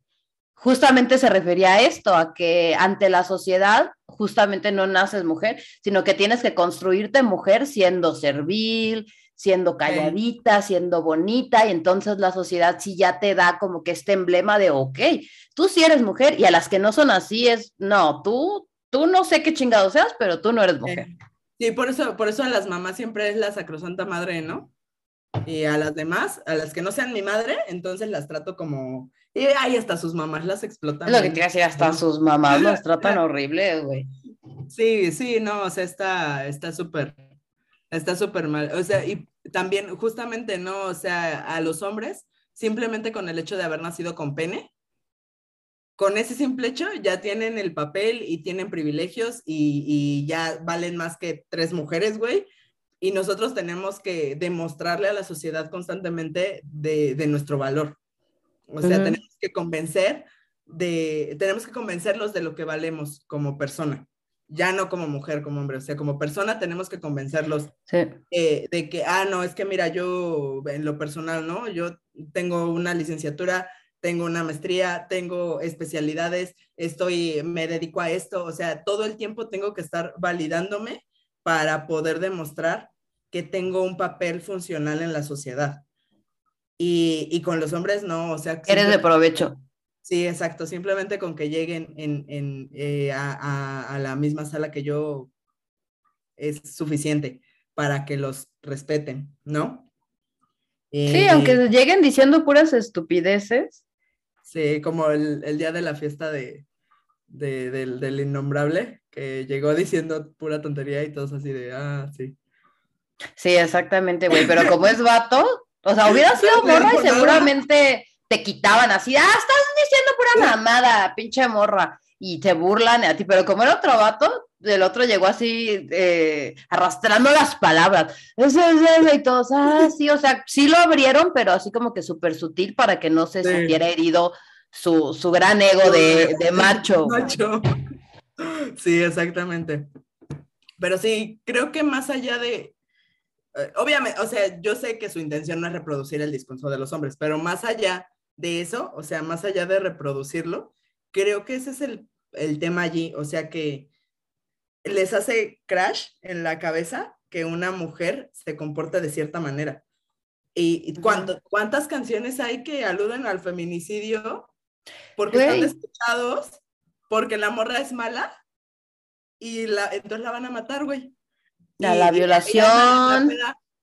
Justamente 0.67 1.17
se 1.19 1.29
refería 1.29 1.75
a 1.75 1.81
esto, 1.83 2.13
a 2.13 2.35
que 2.35 2.75
ante 2.77 3.09
la 3.09 3.23
sociedad 3.23 3.93
justamente 4.07 4.73
no 4.73 4.89
naces 4.89 5.23
mujer, 5.23 5.63
sino 5.81 6.03
que 6.03 6.13
tienes 6.13 6.43
que 6.43 6.55
construirte 6.55 7.23
mujer 7.23 7.69
siendo 7.69 8.17
servil, 8.17 9.07
siendo 9.37 9.77
calladita, 9.77 10.63
siendo 10.63 11.05
bonita, 11.05 11.65
y 11.67 11.71
entonces 11.71 12.19
la 12.19 12.33
sociedad 12.33 12.79
sí 12.81 12.97
ya 12.97 13.21
te 13.21 13.37
da 13.37 13.59
como 13.61 13.85
que 13.85 13.93
este 13.93 14.15
emblema 14.15 14.59
de, 14.59 14.71
ok, 14.71 14.99
tú 15.55 15.69
sí 15.69 15.85
eres 15.85 16.03
mujer, 16.03 16.35
y 16.41 16.47
a 16.47 16.51
las 16.51 16.69
que 16.69 16.81
no 16.81 16.91
son 16.91 17.13
así 17.13 17.47
es, 17.47 17.73
no, 17.79 18.23
tú, 18.25 18.69
tú 18.91 19.07
no 19.07 19.23
sé 19.23 19.45
qué 19.45 19.55
chingado 19.55 19.89
seas, 19.91 20.17
pero 20.19 20.41
tú 20.41 20.53
no 20.53 20.65
eres 20.65 20.81
mujer. 20.81 21.07
Sí, 21.61 21.71
por 21.71 21.89
eso, 21.89 22.17
por 22.17 22.27
eso 22.27 22.43
a 22.43 22.49
las 22.49 22.67
mamás 22.67 22.97
siempre 22.97 23.29
es 23.29 23.37
la 23.37 23.53
sacrosanta 23.53 24.05
madre, 24.05 24.43
¿no? 24.43 24.73
Y 25.47 25.63
a 25.63 25.79
las 25.79 25.95
demás, 25.95 26.43
a 26.45 26.57
las 26.57 26.73
que 26.73 26.83
no 26.83 26.91
sean 26.91 27.13
mi 27.13 27.23
madre, 27.23 27.57
entonces 27.69 28.11
las 28.11 28.27
trato 28.27 28.57
como, 28.57 29.13
y 29.41 29.47
ahí 29.59 29.77
hasta 29.77 29.97
sus 29.97 30.15
mamás 30.15 30.45
las 30.45 30.63
explotan. 30.63 31.09
Es 31.09 31.15
lo 31.15 31.23
que 31.23 31.31
te 31.31 31.63
hasta 31.63 31.93
sus 31.93 32.21
mamás 32.21 32.63
las 32.63 32.83
tratan 32.83 33.19
horrible, 33.19 33.81
güey. 33.81 34.07
Sí, 34.69 35.13
sí, 35.13 35.39
no, 35.41 35.63
o 35.63 35.71
sea, 35.71 35.85
está 35.85 36.73
súper, 36.73 37.15
Está 37.91 38.17
súper 38.17 38.49
mal. 38.49 38.71
O 38.75 38.83
sea, 38.83 39.05
y 39.05 39.29
también 39.53 39.97
justamente, 39.97 40.59
¿no? 40.59 40.85
O 40.85 40.95
sea, 40.95 41.41
a 41.55 41.61
los 41.61 41.83
hombres, 41.83 42.27
simplemente 42.53 43.13
con 43.13 43.29
el 43.29 43.39
hecho 43.39 43.57
de 43.57 43.63
haber 43.63 43.81
nacido 43.81 44.15
con 44.15 44.35
pene, 44.35 44.73
con 45.95 46.19
ese 46.19 46.35
simple 46.35 46.69
hecho 46.69 46.87
ya 47.03 47.21
tienen 47.21 47.59
el 47.59 47.73
papel 47.73 48.23
y 48.23 48.43
tienen 48.43 48.71
privilegios 48.71 49.43
y, 49.47 50.27
ya 50.27 50.59
valen 50.63 50.97
más 50.97 51.17
que 51.17 51.47
tres 51.49 51.73
mujeres, 51.73 52.19
güey. 52.19 52.47
Y 53.01 53.13
nosotros 53.13 53.55
tenemos 53.55 54.01
que 54.01 54.37
demostrarle 54.37 55.09
a 55.09 55.13
la 55.13 55.25
sociedad 55.25 55.71
constantemente 55.71 56.61
de, 56.65 57.27
nuestro 57.29 57.59
valor. 57.59 57.99
O 58.67 58.81
sea, 58.81 59.03
tenemos 59.03 59.37
que 59.41 59.53
convencer 59.53 60.25
de, 60.65 61.37
tenemos 61.39 61.67
que 61.67 61.73
convencerlos 61.73 62.33
de 62.33 62.43
lo 62.43 62.55
que 62.55 62.65
valemos 62.65 63.25
como 63.27 63.57
persona 63.57 64.07
ya 64.49 64.73
no 64.73 64.89
como 64.89 65.09
mujer, 65.09 65.43
como 65.43 65.61
hombre, 65.61 65.79
o 65.79 65.81
sea, 65.81 65.97
como 65.97 66.19
persona 66.19 66.59
tenemos 66.59 66.89
que 66.89 67.01
convencerlos 67.01 67.69
eh, 67.91 68.69
de 68.71 68.89
que, 68.89 69.05
ah, 69.05 69.27
no, 69.29 69.43
es 69.43 69.55
que 69.55 69.65
mira, 69.65 69.89
yo 69.89 70.63
en 70.67 70.85
lo 70.85 70.99
personal, 70.99 71.47
¿no? 71.47 71.69
Yo 71.69 71.99
tengo 72.33 72.71
una 72.71 72.95
licenciatura, 72.95 73.69
tengo 74.01 74.25
una 74.25 74.45
maestría, 74.45 75.07
tengo 75.09 75.61
especialidades, 75.61 76.55
estoy, 76.77 77.43
me 77.45 77.67
dedico 77.67 78.01
a 78.01 78.11
esto, 78.11 78.45
o 78.45 78.53
sea, 78.53 78.85
todo 78.85 79.05
el 79.05 79.17
tiempo 79.17 79.49
tengo 79.49 79.75
que 79.75 79.81
estar 79.81 80.15
validándome 80.19 81.05
para 81.43 81.87
poder 81.87 82.21
demostrar 82.21 82.91
que 83.31 83.43
tengo 83.43 83.83
un 83.83 83.97
papel 83.97 84.41
funcional 84.41 85.03
en 85.03 85.13
la 85.13 85.23
sociedad. 85.25 85.86
Y, 86.79 87.29
y 87.31 87.43
con 87.43 87.61
los 87.61 87.73
hombres 87.73 88.03
no, 88.03 88.33
o 88.33 88.39
sea... 88.39 88.61
Eres 88.67 88.89
de 88.89 88.99
provecho. 88.99 89.59
Sí, 90.07 90.25
exacto. 90.25 90.69
Simplemente 90.69 91.19
con 91.19 91.35
que 91.35 91.49
lleguen 91.49 91.93
en, 91.97 92.71
eh, 92.73 93.11
a, 93.13 93.99
la 94.01 94.15
misma 94.15 94.45
sala 94.45 94.71
que 94.71 94.85
yo 94.85 95.33
es 96.37 96.61
suficiente 96.77 97.41
para 97.75 98.05
que 98.05 98.17
los 98.17 98.49
respeten, 98.63 99.37
¿no? 99.43 99.91
sí, 100.93 101.25
eh, 101.25 101.29
aunque 101.29 101.57
lleguen 101.69 102.03
diciendo 102.03 102.45
puras 102.45 102.73
estupideces. 102.73 103.85
Sí, 104.45 104.81
como 104.81 105.11
el, 105.11 105.59
día 105.59 105.73
de 105.73 105.83
la 105.83 105.97
fiesta 105.97 106.31
de, 106.31 106.67
del, 107.27 107.99
del, 107.99 108.21
innombrable, 108.21 109.03
que 109.11 109.45
llegó 109.47 109.75
diciendo 109.75 110.33
pura 110.35 110.63
tontería 110.63 111.03
y 111.03 111.13
todos 111.13 111.33
así 111.33 111.53
de, 111.53 111.73
ah, 111.73 112.09
sí. 112.17 112.37
Sí, 113.35 113.57
exactamente, 113.57 114.29
güey, 114.29 114.47
pero 114.47 114.69
como 114.69 114.87
es 114.87 115.03
vato, 115.03 115.66
o 115.87 115.95
sea, 115.95 116.11
hubiera 116.11 116.37
sido 116.37 116.63
morra 116.65 116.91
y 116.95 117.07
seguramente 117.07 118.09
te 118.29 118.43
quitaban 118.43 118.91
así, 118.91 119.17
ah, 119.17 119.21
estás 119.21 119.57
diciendo 119.83 120.13
pura 120.17 120.57
mamada, 120.57 121.15
pinche 121.15 121.47
morra, 121.47 122.01
y 122.19 122.41
te 122.41 122.55
burlan 122.55 123.05
a 123.05 123.17
ti, 123.17 123.25
pero 123.25 123.45
como 123.45 123.63
era 123.63 123.75
otro 123.75 123.97
vato, 123.97 124.49
el 124.63 124.83
otro 124.83 125.05
llegó 125.05 125.27
así 125.27 125.87
eh, 125.93 126.57
arrastrando 126.71 127.31
las 127.31 127.55
palabras, 127.55 128.17
eso 128.37 128.61
es 128.61 129.15
y 129.15 129.23
todos, 129.23 129.49
ah, 129.53 129.89
sí, 129.97 130.11
o 130.11 130.19
sea, 130.19 130.43
sí 130.47 130.67
lo 130.67 130.77
abrieron, 130.77 131.31
pero 131.33 131.53
así 131.53 131.71
como 131.71 131.95
que 131.95 132.03
súper 132.03 132.35
sutil 132.35 132.75
para 132.75 132.99
que 132.99 133.09
no 133.09 133.27
se 133.27 133.45
sintiera 133.45 133.87
herido 133.87 134.33
su, 134.73 135.15
su, 135.15 135.31
gran 135.31 135.63
ego 135.63 135.91
de, 135.93 136.35
de 136.39 136.51
macho. 136.53 137.07
macho. 137.07 137.63
Sí, 138.77 139.03
exactamente. 139.03 139.87
Pero 140.79 140.99
sí, 140.99 141.41
creo 141.45 141.73
que 141.73 141.83
más 141.83 142.11
allá 142.11 142.39
de, 142.39 142.76
obviamente, 143.77 144.21
o 144.21 144.27
sea, 144.27 144.61
yo 144.61 144.75
sé 144.75 144.99
que 144.99 145.09
su 145.09 145.19
intención 145.19 145.61
no 145.61 145.67
es 145.67 145.73
reproducir 145.73 146.21
el 146.21 146.33
discurso 146.33 146.69
de 146.69 146.79
los 146.79 146.93
hombres, 146.93 147.17
pero 147.17 147.39
más 147.39 147.65
allá 147.65 148.09
de 148.37 148.61
eso, 148.61 148.93
o 148.95 149.03
sea, 149.03 149.23
más 149.23 149.45
allá 149.45 149.67
de 149.67 149.79
reproducirlo, 149.79 150.75
creo 151.11 151.45
que 151.45 151.57
ese 151.57 151.71
es 151.71 151.81
el, 151.81 152.09
tema 152.59 152.83
allí, 152.83 153.15
o 153.17 153.25
sea 153.25 153.49
que 153.49 153.91
les 154.85 155.15
hace 155.15 155.63
crash 155.67 156.09
en 156.21 156.43
la 156.43 156.59
cabeza 156.59 157.19
que 157.31 157.45
una 157.45 157.71
mujer 157.71 158.31
se 158.35 158.57
comporta 158.57 159.01
de 159.01 159.11
cierta 159.11 159.41
manera. 159.41 159.85
¿Y 160.55 160.95
cuántas 161.01 161.89
canciones 161.89 162.41
hay 162.41 162.63
que 162.63 162.85
aluden 162.85 163.27
al 163.27 163.41
feminicidio? 163.41 164.49
Porque 165.17 165.39
están 165.39 165.65
escuchados, 165.65 166.63
porque 167.09 167.37
la 167.37 167.51
morra 167.51 167.79
es 167.79 167.93
mala 167.93 168.33
y 169.39 169.67
la, 169.67 169.87
entonces 169.93 170.21
la 170.21 170.31
van 170.31 170.47
a 170.47 170.51
matar, 170.51 170.85
güey. 170.85 171.16
A 171.83 171.95
la 171.95 172.11
violación. 172.11 173.33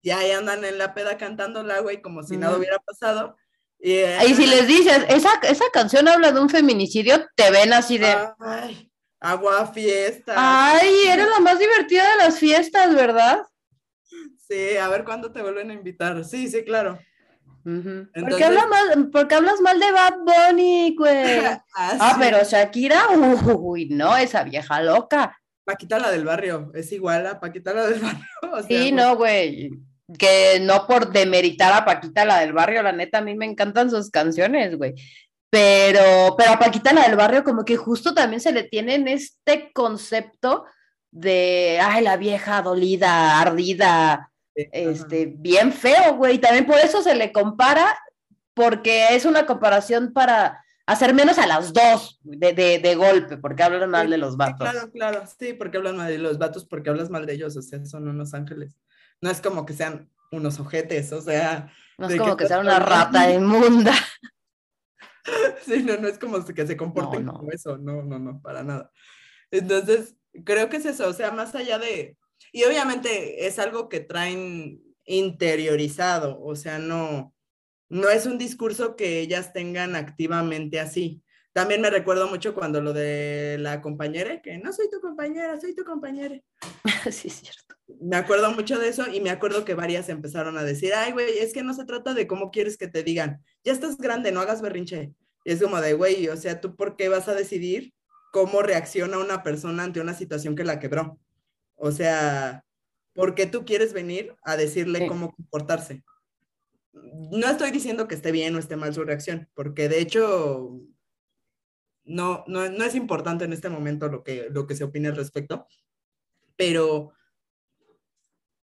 Y 0.02 0.10
ahí 0.10 0.32
andan 0.32 0.66
en 0.66 0.78
la 0.78 0.94
peda 0.94 1.18
cantándola, 1.18 1.80
güey, 1.80 2.02
como 2.02 2.24
si 2.24 2.38
nada 2.38 2.58
hubiera 2.58 2.80
pasado. 2.80 3.38
Y 3.80 4.34
si 4.34 4.46
les 4.46 4.68
dices, 4.68 5.06
esa, 5.10 5.34
esa 5.44 5.66
canción 5.74 6.08
habla 6.08 6.32
de 6.32 6.40
un 6.40 6.50
feminicidio, 6.50 7.28
te 7.36 7.52
ven 7.52 7.74
así 7.74 7.98
de... 7.98 8.16
Ay, 8.40 8.90
agua 9.20 9.68
fiesta. 9.68 10.34
Ay, 10.38 11.08
era 11.08 11.26
la 11.26 11.40
más 11.40 11.60
divertida 11.60 12.10
de 12.12 12.18
las 12.18 12.40
fiestas, 12.40 12.96
¿verdad? 12.96 13.44
Sí, 14.48 14.78
a 14.78 14.88
ver 14.88 15.04
cuándo 15.04 15.32
te 15.32 15.42
vuelven 15.42 15.72
a 15.72 15.74
invitar. 15.74 16.24
Sí, 16.24 16.50
sí, 16.50 16.64
claro. 16.64 17.00
¿Por, 17.64 18.38
qué 19.28 19.36
hablas 19.36 19.62
mal, 19.62 19.80
de 19.80 19.92
Bad 19.92 20.18
Bunny, 20.26 20.96
güey? 20.98 21.40
ah, 21.46 21.64
ah 21.76 22.18
pero 22.20 22.44
Shakira, 22.44 23.08
uy, 23.10 23.88
no, 23.90 24.16
esa 24.18 24.44
vieja 24.44 24.82
loca. 24.82 25.38
Paquita 25.64 26.00
la 26.00 26.12
del 26.12 26.26
barrio, 26.26 26.72
es 26.74 26.92
igual 26.92 27.26
a 27.28 27.40
Paquita 27.40 27.74
la 27.74 27.88
del 27.88 28.00
barrio. 28.02 28.68
sí, 28.68 28.92
no, 28.92 29.16
güey 29.16 29.72
que 30.18 30.60
no 30.62 30.86
por 30.86 31.12
demeritar 31.12 31.74
a 31.74 31.86
Paquita 31.86 32.26
la 32.26 32.40
del 32.40 32.54
barrio, 32.54 32.84
la 32.84 32.92
neta, 32.92 33.20
a 33.20 33.22
mí 33.22 33.36
me 33.36 33.46
encantan 33.46 33.90
sus 33.90 34.10
canciones, 34.10 34.78
güey. 34.78 34.94
Pero, 35.50 36.36
pero 36.38 36.52
a 36.52 36.60
Paquita 36.60 36.94
la 36.94 37.08
del 37.08 37.16
barrio 37.16 37.44
como 37.44 37.64
que 37.64 37.78
justo 37.78 38.14
también 38.14 38.42
se 38.42 38.52
le 38.52 38.64
tiene 38.64 38.96
en 38.96 39.08
este 39.08 39.72
concepto 39.74 40.66
de, 41.12 41.80
ay, 41.82 42.04
la 42.04 42.18
vieja 42.18 42.62
dolida, 42.62 43.40
ardida, 43.40 44.32
este, 44.56 45.28
bien 45.28 45.72
feo, 45.72 46.16
güey. 46.16 46.40
También 46.40 46.66
por 46.66 46.80
eso 46.80 47.02
se 47.04 47.16
le 47.16 47.32
compara, 47.32 47.98
porque 48.54 49.08
es 49.12 49.26
una 49.26 49.46
comparación 49.46 50.12
para, 50.12 50.64
hacer 50.86 51.14
menos 51.14 51.38
a 51.38 51.48
las 51.48 51.74
dos 51.74 52.20
de, 52.24 52.54
de, 52.54 52.80
de 52.80 52.96
golpe, 52.96 53.38
porque 53.38 53.64
hablan 53.64 53.90
mal 53.90 54.10
de 54.10 54.18
los 54.18 54.38
vatos. 54.38 54.70
claro, 54.70 54.92
claro, 54.92 55.24
sí, 55.40 55.54
porque 55.54 55.78
hablan 55.78 55.98
mal 55.98 56.10
de 56.10 56.18
los 56.18 56.38
vatos, 56.38 56.66
porque 56.66 56.90
hablas 56.90 57.10
mal 57.10 57.26
de 57.26 57.34
ellos, 57.34 57.56
o 57.56 57.62
sea, 57.62 57.86
son 57.86 58.08
unos 58.08 58.34
ángeles. 58.34 58.78
No 59.22 59.30
es 59.30 59.42
como 59.42 59.66
que 59.66 59.74
sean 59.74 60.10
unos 60.32 60.60
ojetes, 60.60 61.12
o 61.14 61.22
sea. 61.22 61.72
No 61.98 62.08
es 62.08 62.18
como 62.18 62.36
que, 62.36 62.48
sean 62.48 62.62
una 62.62 62.80
rata 62.80 63.32
inmunda. 63.32 63.94
Sí, 65.66 65.82
no, 65.84 65.96
no 65.96 66.10
es 66.10 66.20
como 66.20 66.44
que 66.44 66.68
se 66.68 66.76
comporten 66.76 67.26
como 67.26 67.50
eso, 67.50 67.78
no, 67.78 68.04
no, 68.04 68.20
no, 68.20 68.42
para 68.42 68.62
nada. 68.62 68.92
Entonces, 69.52 70.18
creo 70.44 70.68
que 70.68 70.76
es 70.76 70.86
eso, 70.86 71.08
o 71.08 71.14
sea, 71.14 71.32
más 71.32 71.56
allá 71.56 71.80
de, 71.80 72.18
y 72.52 72.66
obviamente 72.66 73.48
es 73.48 73.58
algo 73.58 73.88
que 73.88 74.02
traen 74.02 74.84
interiorizado, 75.06 76.42
o 76.42 76.58
sea, 76.58 76.78
no, 76.78 77.33
no 77.94 78.10
es 78.10 78.26
un 78.26 78.40
discurso 78.40 78.96
que 78.96 79.20
ellas 79.20 79.54
tengan 79.54 79.96
activamente 79.96 80.80
así. 80.80 81.22
También 81.54 81.80
me 81.80 81.92
recuerdo 81.92 82.28
mucho 82.28 82.56
cuando 82.56 82.82
lo 82.82 82.92
de 82.92 83.58
la 83.60 83.82
compañera, 83.82 84.42
que 84.42 84.58
no 84.58 84.74
soy 84.74 84.90
tu 84.90 85.00
compañera, 85.00 85.62
soy 85.62 85.76
tu 85.76 85.84
compañera. 85.84 86.42
Sí, 87.12 87.28
es 87.28 87.34
cierto. 87.36 87.76
Me 88.02 88.16
acuerdo 88.16 88.52
mucho 88.52 88.80
de 88.80 88.88
eso 88.88 89.06
y 89.14 89.22
me 89.22 89.30
acuerdo 89.30 89.64
que 89.64 89.76
varias 89.76 90.10
empezaron 90.10 90.58
a 90.58 90.64
decir, 90.64 90.94
ay, 90.96 91.12
güey, 91.12 91.38
es 91.38 91.54
que 91.54 91.62
no 91.62 91.76
se 91.76 91.86
trata 91.86 92.16
de 92.16 92.26
cómo 92.26 92.50
quieres 92.50 92.78
que 92.78 92.88
te 92.88 93.04
digan, 93.04 93.44
ya 93.64 93.74
estás 93.74 93.98
grande, 93.98 94.32
no 94.32 94.40
hagas 94.40 94.62
berrinche. 94.62 95.14
es 95.46 95.62
como 95.62 95.80
de, 95.80 95.94
güey, 95.94 96.30
o 96.30 96.38
sea, 96.38 96.62
¿tú 96.62 96.76
por 96.76 96.96
qué 96.96 97.10
vas 97.10 97.28
a 97.28 97.36
decidir 97.36 97.94
cómo 98.32 98.64
reacciona 98.64 99.20
una 99.20 99.44
persona 99.44 99.84
ante 99.84 100.02
una 100.02 100.16
situación 100.16 100.56
que 100.56 100.64
la 100.64 100.80
quebró? 100.80 101.20
O 101.76 101.92
sea, 101.92 102.64
¿por 103.14 103.36
qué 103.36 103.46
tú 103.46 103.66
quieres 103.66 103.94
venir 103.94 104.36
a 104.42 104.56
decirle 104.56 105.08
cómo 105.08 105.32
comportarse? 105.32 106.04
No 106.94 107.48
estoy 107.48 107.72
diciendo 107.72 108.08
que 108.08 108.16
esté 108.16 108.32
bien 108.32 108.56
o 108.56 108.60
esté 108.60 108.76
mal 108.76 108.94
su 108.94 109.04
reacción, 109.04 109.50
porque 109.54 109.90
de 109.90 110.00
hecho 110.00 110.80
no, 112.06 112.44
no, 112.48 112.70
no 112.70 112.84
es 112.84 112.96
importante 112.96 113.46
en 113.46 113.54
este 113.54 113.70
momento 113.70 114.08
lo 114.08 114.24
que, 114.24 114.48
lo 114.50 114.68
que 114.68 114.76
se 114.76 114.84
opine 114.84 115.08
al 115.08 115.16
respecto, 115.16 115.68
pero 116.56 117.14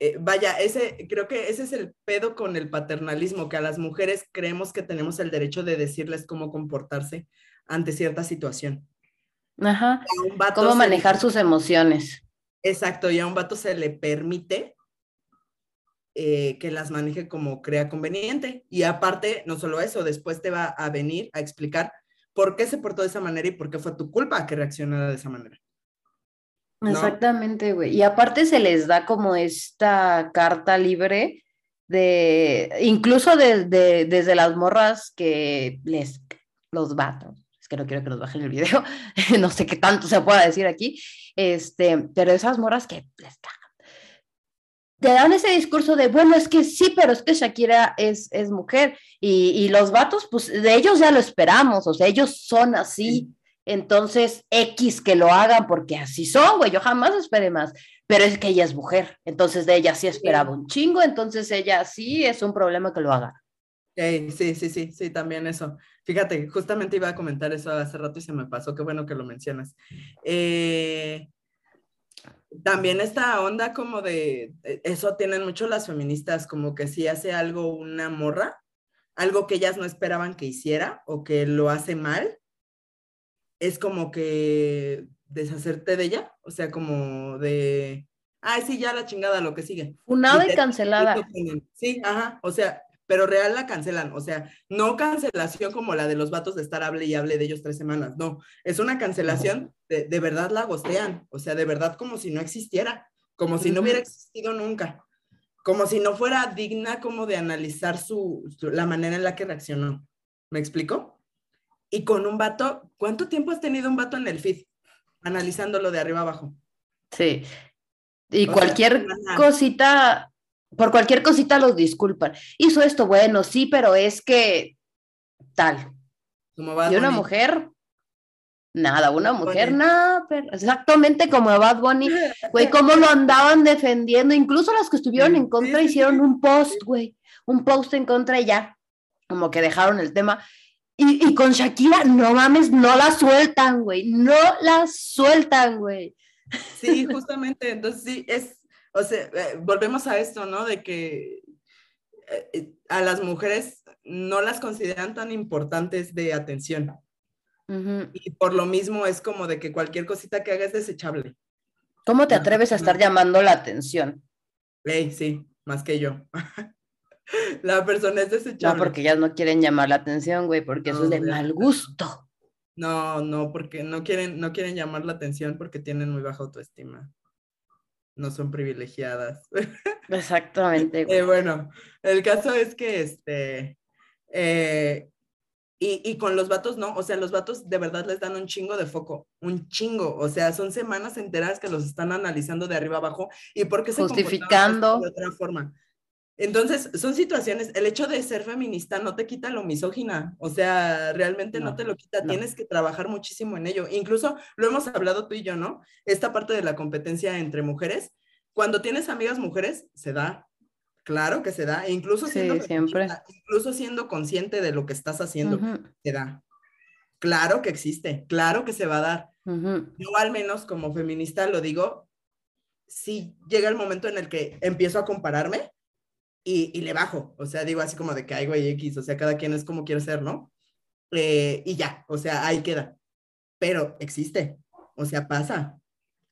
eh, 0.00 0.16
vaya, 0.20 0.52
ese, 0.60 1.06
creo 1.08 1.26
que 1.26 1.48
ese 1.48 1.64
es 1.64 1.72
el 1.72 1.94
pedo 2.04 2.36
con 2.36 2.56
el 2.56 2.70
paternalismo, 2.70 3.48
que 3.48 3.56
a 3.56 3.60
las 3.60 3.78
mujeres 3.78 4.28
creemos 4.32 4.72
que 4.72 4.82
tenemos 4.82 5.18
el 5.18 5.30
derecho 5.30 5.64
de 5.64 5.76
decirles 5.76 6.26
cómo 6.26 6.50
comportarse 6.50 7.26
ante 7.66 7.92
cierta 7.92 8.22
situación. 8.22 8.86
Ajá. 9.60 10.04
Cómo 10.54 10.76
manejar 10.76 11.18
sus 11.18 11.34
emociones. 11.34 12.24
Exacto, 12.62 13.10
y 13.10 13.18
a 13.18 13.26
un 13.26 13.34
vato 13.34 13.56
se 13.56 13.74
le 13.74 13.90
permite 13.90 14.76
eh, 16.20 16.58
que 16.58 16.72
las 16.72 16.90
maneje 16.90 17.28
como 17.28 17.62
crea 17.62 17.88
conveniente. 17.88 18.64
Y 18.68 18.82
aparte, 18.82 19.44
no 19.46 19.56
solo 19.56 19.80
eso, 19.80 20.02
después 20.02 20.42
te 20.42 20.50
va 20.50 20.64
a 20.64 20.90
venir 20.90 21.30
a 21.32 21.38
explicar 21.38 21.92
por 22.32 22.56
qué 22.56 22.66
se 22.66 22.78
portó 22.78 23.02
de 23.02 23.08
esa 23.08 23.20
manera 23.20 23.46
y 23.46 23.52
por 23.52 23.70
qué 23.70 23.78
fue 23.78 23.92
tu 23.92 24.10
culpa 24.10 24.44
que 24.44 24.56
reaccionara 24.56 25.10
de 25.10 25.14
esa 25.14 25.28
manera. 25.28 25.56
Exactamente, 26.80 27.72
güey. 27.72 27.94
Y 27.94 28.02
aparte 28.02 28.46
se 28.46 28.58
les 28.58 28.88
da 28.88 29.06
como 29.06 29.36
esta 29.36 30.32
carta 30.34 30.76
libre 30.76 31.44
de, 31.86 32.68
incluso 32.80 33.36
desde 33.36 34.34
las 34.34 34.56
morras 34.56 35.12
que 35.14 35.78
les, 35.84 36.20
los 36.72 36.96
vatos, 36.96 37.46
es 37.60 37.68
que 37.68 37.76
no 37.76 37.86
quiero 37.86 38.02
que 38.02 38.10
nos 38.10 38.18
bajen 38.18 38.42
el 38.42 38.48
video, 38.48 38.82
no 39.38 39.50
sé 39.50 39.66
qué 39.66 39.76
tanto 39.76 40.08
se 40.08 40.20
pueda 40.20 40.44
decir 40.44 40.66
aquí, 40.66 41.00
este, 41.36 42.08
pero 42.12 42.32
esas 42.32 42.58
morras 42.58 42.88
que 42.88 43.06
les 43.18 43.36
cagan. 43.38 43.57
Te 45.00 45.08
dan 45.08 45.32
ese 45.32 45.50
discurso 45.50 45.94
de, 45.94 46.08
bueno, 46.08 46.34
es 46.34 46.48
que 46.48 46.64
sí, 46.64 46.92
pero 46.96 47.12
es 47.12 47.22
que 47.22 47.34
Shakira 47.34 47.94
es, 47.96 48.28
es 48.32 48.50
mujer 48.50 48.98
y, 49.20 49.50
y 49.50 49.68
los 49.68 49.92
vatos, 49.92 50.26
pues 50.30 50.48
de 50.48 50.74
ellos 50.74 50.98
ya 50.98 51.10
lo 51.12 51.20
esperamos, 51.20 51.86
o 51.86 51.94
sea, 51.94 52.06
ellos 52.06 52.42
son 52.46 52.74
así. 52.74 53.28
Entonces, 53.68 54.44
X 54.50 55.02
que 55.02 55.14
lo 55.14 55.30
hagan 55.30 55.66
porque 55.66 55.98
así 55.98 56.24
son, 56.24 56.56
güey, 56.56 56.70
yo 56.70 56.80
jamás 56.80 57.14
esperé 57.14 57.50
más, 57.50 57.74
pero 58.06 58.24
es 58.24 58.38
que 58.38 58.48
ella 58.48 58.64
es 58.64 58.74
mujer, 58.74 59.18
entonces 59.26 59.66
de 59.66 59.76
ella 59.76 59.94
sí 59.94 60.06
esperaba 60.06 60.50
un 60.50 60.66
chingo, 60.66 61.02
entonces 61.02 61.50
ella 61.50 61.84
sí 61.84 62.24
es 62.24 62.42
un 62.42 62.54
problema 62.54 62.94
que 62.94 63.02
lo 63.02 63.12
haga. 63.12 63.34
sí, 63.94 64.30
sí, 64.30 64.70
sí, 64.70 64.90
sí, 64.90 65.10
también 65.10 65.46
eso. 65.46 65.76
Fíjate, 66.04 66.48
justamente 66.48 66.96
iba 66.96 67.08
a 67.08 67.14
comentar 67.14 67.52
eso 67.52 67.70
hace 67.70 67.98
rato 67.98 68.18
y 68.18 68.22
se 68.22 68.32
me 68.32 68.46
pasó, 68.46 68.74
qué 68.74 68.82
bueno 68.82 69.04
que 69.04 69.14
lo 69.14 69.26
mencionas. 69.26 69.76
Eh, 70.24 71.28
también 72.64 73.00
esta 73.00 73.40
onda 73.40 73.72
como 73.72 74.02
de, 74.02 74.54
e, 74.62 74.80
eso 74.84 75.16
tienen 75.16 75.44
mucho 75.44 75.68
las 75.68 75.86
feministas, 75.86 76.46
como 76.46 76.74
que 76.74 76.88
si 76.88 77.06
hace 77.06 77.32
algo 77.32 77.74
una 77.74 78.08
morra, 78.08 78.62
algo 79.16 79.46
que 79.46 79.56
ellas 79.56 79.76
no 79.76 79.84
esperaban 79.84 80.34
que 80.34 80.46
hiciera 80.46 81.02
o 81.06 81.24
que 81.24 81.46
lo 81.46 81.70
hace 81.70 81.96
mal, 81.96 82.38
es 83.60 83.78
como 83.78 84.10
que 84.10 85.08
deshacerte 85.26 85.96
de 85.96 86.04
ella, 86.04 86.32
o 86.42 86.50
sea, 86.50 86.70
como 86.70 87.38
de, 87.38 88.08
ay, 88.40 88.62
sí, 88.66 88.78
ya 88.78 88.92
la 88.92 89.06
chingada, 89.06 89.40
lo 89.40 89.54
que 89.54 89.62
sigue. 89.62 89.96
Una 90.06 90.46
y 90.46 90.54
cancelada. 90.54 91.16
Sí, 91.74 92.00
ajá, 92.04 92.38
o 92.42 92.50
sea, 92.50 92.82
pero 93.08 93.26
real 93.26 93.56
la 93.56 93.66
cancelan, 93.66 94.12
o 94.12 94.20
sea, 94.20 94.48
no 94.68 94.96
cancelación 94.96 95.72
como 95.72 95.96
la 95.96 96.06
de 96.06 96.14
los 96.14 96.30
vatos 96.30 96.54
de 96.54 96.62
estar 96.62 96.84
hable 96.84 97.06
y 97.06 97.16
hable 97.16 97.38
de 97.38 97.44
ellos 97.46 97.62
tres 97.62 97.76
semanas, 97.76 98.14
no, 98.16 98.38
es 98.62 98.78
una 98.78 98.98
cancelación, 98.98 99.74
de, 99.88 100.04
de 100.04 100.20
verdad 100.20 100.52
la 100.52 100.62
gostean, 100.62 101.26
o 101.30 101.40
sea, 101.40 101.56
de 101.56 101.64
verdad 101.64 101.96
como 101.96 102.16
si 102.16 102.30
no 102.30 102.40
existiera, 102.40 103.10
como 103.34 103.58
si 103.58 103.72
no 103.72 103.80
hubiera 103.80 103.98
existido 103.98 104.52
nunca, 104.52 105.04
como 105.64 105.86
si 105.86 105.98
no 105.98 106.16
fuera 106.16 106.52
digna 106.54 107.00
como 107.00 107.26
de 107.26 107.36
analizar 107.36 107.98
su, 107.98 108.44
la 108.60 108.86
manera 108.86 109.16
en 109.16 109.24
la 109.24 109.34
que 109.34 109.44
reaccionó. 109.44 110.06
¿Me 110.50 110.60
explico? 110.60 111.18
y 111.90 112.04
con 112.04 112.26
un 112.26 112.38
vato, 112.38 112.90
¿cuánto 112.96 113.28
tiempo 113.28 113.50
has 113.50 113.60
tenido 113.60 113.88
un 113.88 113.96
vato 113.96 114.16
en 114.16 114.28
el 114.28 114.38
feed? 114.38 114.64
Analizándolo 115.22 115.90
de 115.90 116.00
arriba 116.00 116.20
abajo. 116.20 116.54
Sí. 117.10 117.42
Y 118.30 118.46
cualquier 118.46 119.06
cosita, 119.36 120.32
por 120.76 120.90
cualquier 120.90 121.22
cosita 121.22 121.58
los 121.58 121.76
disculpan. 121.76 122.32
Hizo 122.58 122.82
esto, 122.82 123.06
bueno, 123.06 123.42
sí, 123.44 123.66
pero 123.66 123.94
es 123.94 124.22
que 124.22 124.76
tal. 125.54 125.92
y 126.56 126.96
una 126.96 127.10
mujer, 127.10 127.70
nada, 128.74 129.10
una 129.10 129.32
mujer, 129.32 129.72
nada, 129.72 130.26
exactamente 130.52 131.28
como 131.28 131.56
Bad 131.58 131.80
Bunny, 131.80 132.10
güey, 132.52 132.70
cómo 132.70 132.94
lo 132.94 133.08
andaban 133.08 133.64
defendiendo, 133.64 134.34
incluso 134.34 134.72
las 134.72 134.90
que 134.90 134.96
estuvieron 134.96 135.36
en 135.36 135.48
contra 135.48 135.82
hicieron 135.82 136.20
un 136.20 136.40
post, 136.40 136.82
güey, 136.84 137.16
un 137.46 137.64
post 137.64 137.94
en 137.94 138.04
contra 138.04 138.40
y 138.40 138.44
ya, 138.44 138.76
como 139.28 139.50
que 139.50 139.62
dejaron 139.62 140.00
el 140.00 140.12
tema. 140.12 140.44
Y, 141.00 141.32
con 141.36 141.52
Shakira, 141.52 142.02
no 142.02 142.34
mames, 142.34 142.72
no 142.72 142.96
la 142.96 143.12
sueltan, 143.12 143.82
güey, 143.82 144.10
no 144.10 144.34
la 144.62 144.84
sueltan, 144.88 145.78
güey. 145.78 146.16
Sí, 146.80 147.06
justamente, 147.06 147.70
entonces 147.70 148.02
sí, 148.02 148.24
es, 148.26 148.57
o 148.98 149.04
sea, 149.04 149.30
eh, 149.32 149.58
volvemos 149.60 150.06
a 150.06 150.18
esto, 150.18 150.46
¿no? 150.46 150.64
De 150.64 150.82
que 150.82 151.42
eh, 152.30 152.50
eh, 152.52 152.72
a 152.88 153.00
las 153.00 153.22
mujeres 153.22 153.84
no 154.04 154.40
las 154.42 154.60
consideran 154.60 155.14
tan 155.14 155.30
importantes 155.30 156.14
de 156.14 156.34
atención. 156.34 156.98
Y 158.14 158.30
por 158.30 158.54
lo 158.54 158.64
mismo 158.64 159.04
es 159.04 159.20
como 159.20 159.46
de 159.46 159.58
que 159.58 159.72
cualquier 159.72 160.06
cosita 160.06 160.42
que 160.42 160.52
haga 160.52 160.64
es 160.64 160.72
desechable. 160.72 161.36
¿Cómo 162.06 162.26
te 162.26 162.34
atreves 162.34 162.72
a 162.72 162.76
estar 162.76 162.96
llamando 162.96 163.42
la 163.42 163.52
atención? 163.52 164.22
sí, 165.12 165.46
más 165.66 165.82
que 165.82 165.98
yo. 165.98 166.26
La 167.62 167.84
persona 167.84 168.22
es 168.22 168.30
desechable. 168.30 168.78
No, 168.78 168.82
porque 168.82 169.02
ellas 169.02 169.18
no 169.18 169.34
quieren 169.34 169.60
llamar 169.60 169.90
la 169.90 169.96
atención, 169.96 170.46
güey, 170.46 170.62
porque 170.62 170.90
eso 170.90 171.04
es 171.04 171.10
de 171.10 171.20
mal 171.20 171.52
gusto. 171.52 172.26
No, 172.74 173.20
no, 173.20 173.52
porque 173.52 173.82
no 173.82 174.02
quieren, 174.02 174.40
no 174.40 174.54
quieren 174.54 174.74
llamar 174.74 175.04
la 175.04 175.12
atención 175.12 175.58
porque 175.58 175.78
tienen 175.78 176.10
muy 176.10 176.22
baja 176.22 176.42
autoestima. 176.42 177.12
No 178.18 178.30
son 178.30 178.50
privilegiadas. 178.50 179.48
Exactamente. 180.08 181.06
Eh, 181.08 181.22
bueno, 181.22 181.70
el 182.02 182.22
caso 182.22 182.52
es 182.52 182.74
que 182.74 183.00
este. 183.00 183.78
Eh, 184.32 185.08
y, 185.80 186.02
y, 186.04 186.18
con 186.18 186.34
los 186.34 186.48
vatos 186.48 186.76
no, 186.76 186.92
o 186.94 187.02
sea, 187.04 187.16
los 187.16 187.30
vatos 187.30 187.68
de 187.68 187.78
verdad 187.78 188.04
les 188.04 188.18
dan 188.18 188.34
un 188.34 188.46
chingo 188.46 188.76
de 188.76 188.84
foco, 188.84 189.28
un 189.40 189.68
chingo, 189.68 190.16
o 190.16 190.28
sea, 190.28 190.52
son 190.52 190.72
semanas 190.72 191.16
enteras 191.16 191.60
que 191.60 191.68
los 191.68 191.84
están 191.84 192.10
analizando 192.10 192.66
de 192.66 192.74
arriba 192.74 192.96
abajo 192.96 193.28
y 193.54 193.64
porque 193.66 193.92
se 193.92 194.02
justificando 194.02 194.98
de 194.98 195.08
otra 195.08 195.30
forma. 195.30 195.72
Entonces, 196.40 196.90
son 196.94 197.14
situaciones, 197.14 197.72
el 197.74 197.84
hecho 197.84 198.06
de 198.06 198.22
ser 198.22 198.44
feminista 198.44 199.00
no 199.00 199.16
te 199.16 199.26
quita 199.26 199.50
lo 199.50 199.64
misógina, 199.64 200.36
o 200.38 200.48
sea, 200.48 201.12
realmente 201.12 201.58
no, 201.58 201.74
te 201.74 201.82
lo 201.82 201.96
quita, 201.96 202.24
tienes 202.24 202.54
que 202.54 202.64
trabajar 202.64 203.08
muchísimo 203.08 203.56
en 203.56 203.66
ello. 203.66 203.88
Incluso 203.90 204.36
lo 204.56 204.68
hemos 204.68 204.86
hablado 204.86 205.26
tú 205.26 205.34
y 205.34 205.42
yo, 205.42 205.56
¿no? 205.56 205.82
Esta 206.04 206.32
parte 206.32 206.52
de 206.52 206.62
la 206.62 206.76
competencia 206.76 207.38
entre 207.38 207.62
mujeres, 207.62 208.12
cuando 208.52 208.80
tienes 208.80 209.08
amigas 209.08 209.40
mujeres, 209.40 209.86
se 209.94 210.12
da, 210.12 210.46
claro 211.02 211.42
que 211.42 211.50
se 211.50 211.66
da, 211.66 211.88
incluso 211.88 212.28
siendo, 212.28 212.62
siempre. 212.62 213.08
incluso 213.28 213.72
siendo 213.72 214.06
consciente 214.06 214.60
de 214.60 214.70
lo 214.70 214.86
que 214.86 214.92
estás 214.92 215.20
haciendo, 215.20 215.58
se 216.04 216.12
da. 216.12 216.44
Claro 217.18 217.62
que 217.62 217.68
existe, 217.68 218.26
claro 218.28 218.64
que 218.64 218.72
se 218.72 218.86
va 218.86 218.98
a 218.98 219.00
dar. 219.00 219.30
Yo 219.44 220.16
al 220.16 220.30
menos 220.30 220.66
como 220.66 220.94
feminista 220.94 221.48
lo 221.48 221.60
digo, 221.60 222.08
si 222.86 223.34
llega 223.48 223.68
el 223.68 223.74
momento 223.74 224.06
en 224.06 224.18
el 224.18 224.28
que 224.28 224.56
empiezo 224.60 225.00
a 225.00 225.04
compararme, 225.04 225.72
y, 226.50 226.80
le 226.80 226.92
bajo. 226.92 227.34
O 227.38 227.46
sea, 227.46 227.64
digo 227.64 227.80
así 227.80 227.96
como 227.96 228.14
de 228.14 228.24
que 228.24 228.34
hay 228.34 228.46
güey 228.46 228.68
X, 228.68 228.96
o 228.96 229.02
sea, 229.02 229.16
cada 229.16 229.36
quien 229.36 229.52
es 229.52 229.64
como 229.64 229.84
quiere 229.84 230.00
ser, 230.00 230.22
¿no? 230.22 230.50
eh, 231.12 231.62
y 231.64 231.76
ya, 231.76 232.04
o 232.08 232.18
sea, 232.18 232.46
ahí 232.46 232.62
queda. 232.62 232.96
Pero 233.58 233.96
existe, 234.00 234.58
o 234.94 235.04
sea, 235.04 235.28
pasa. 235.28 235.78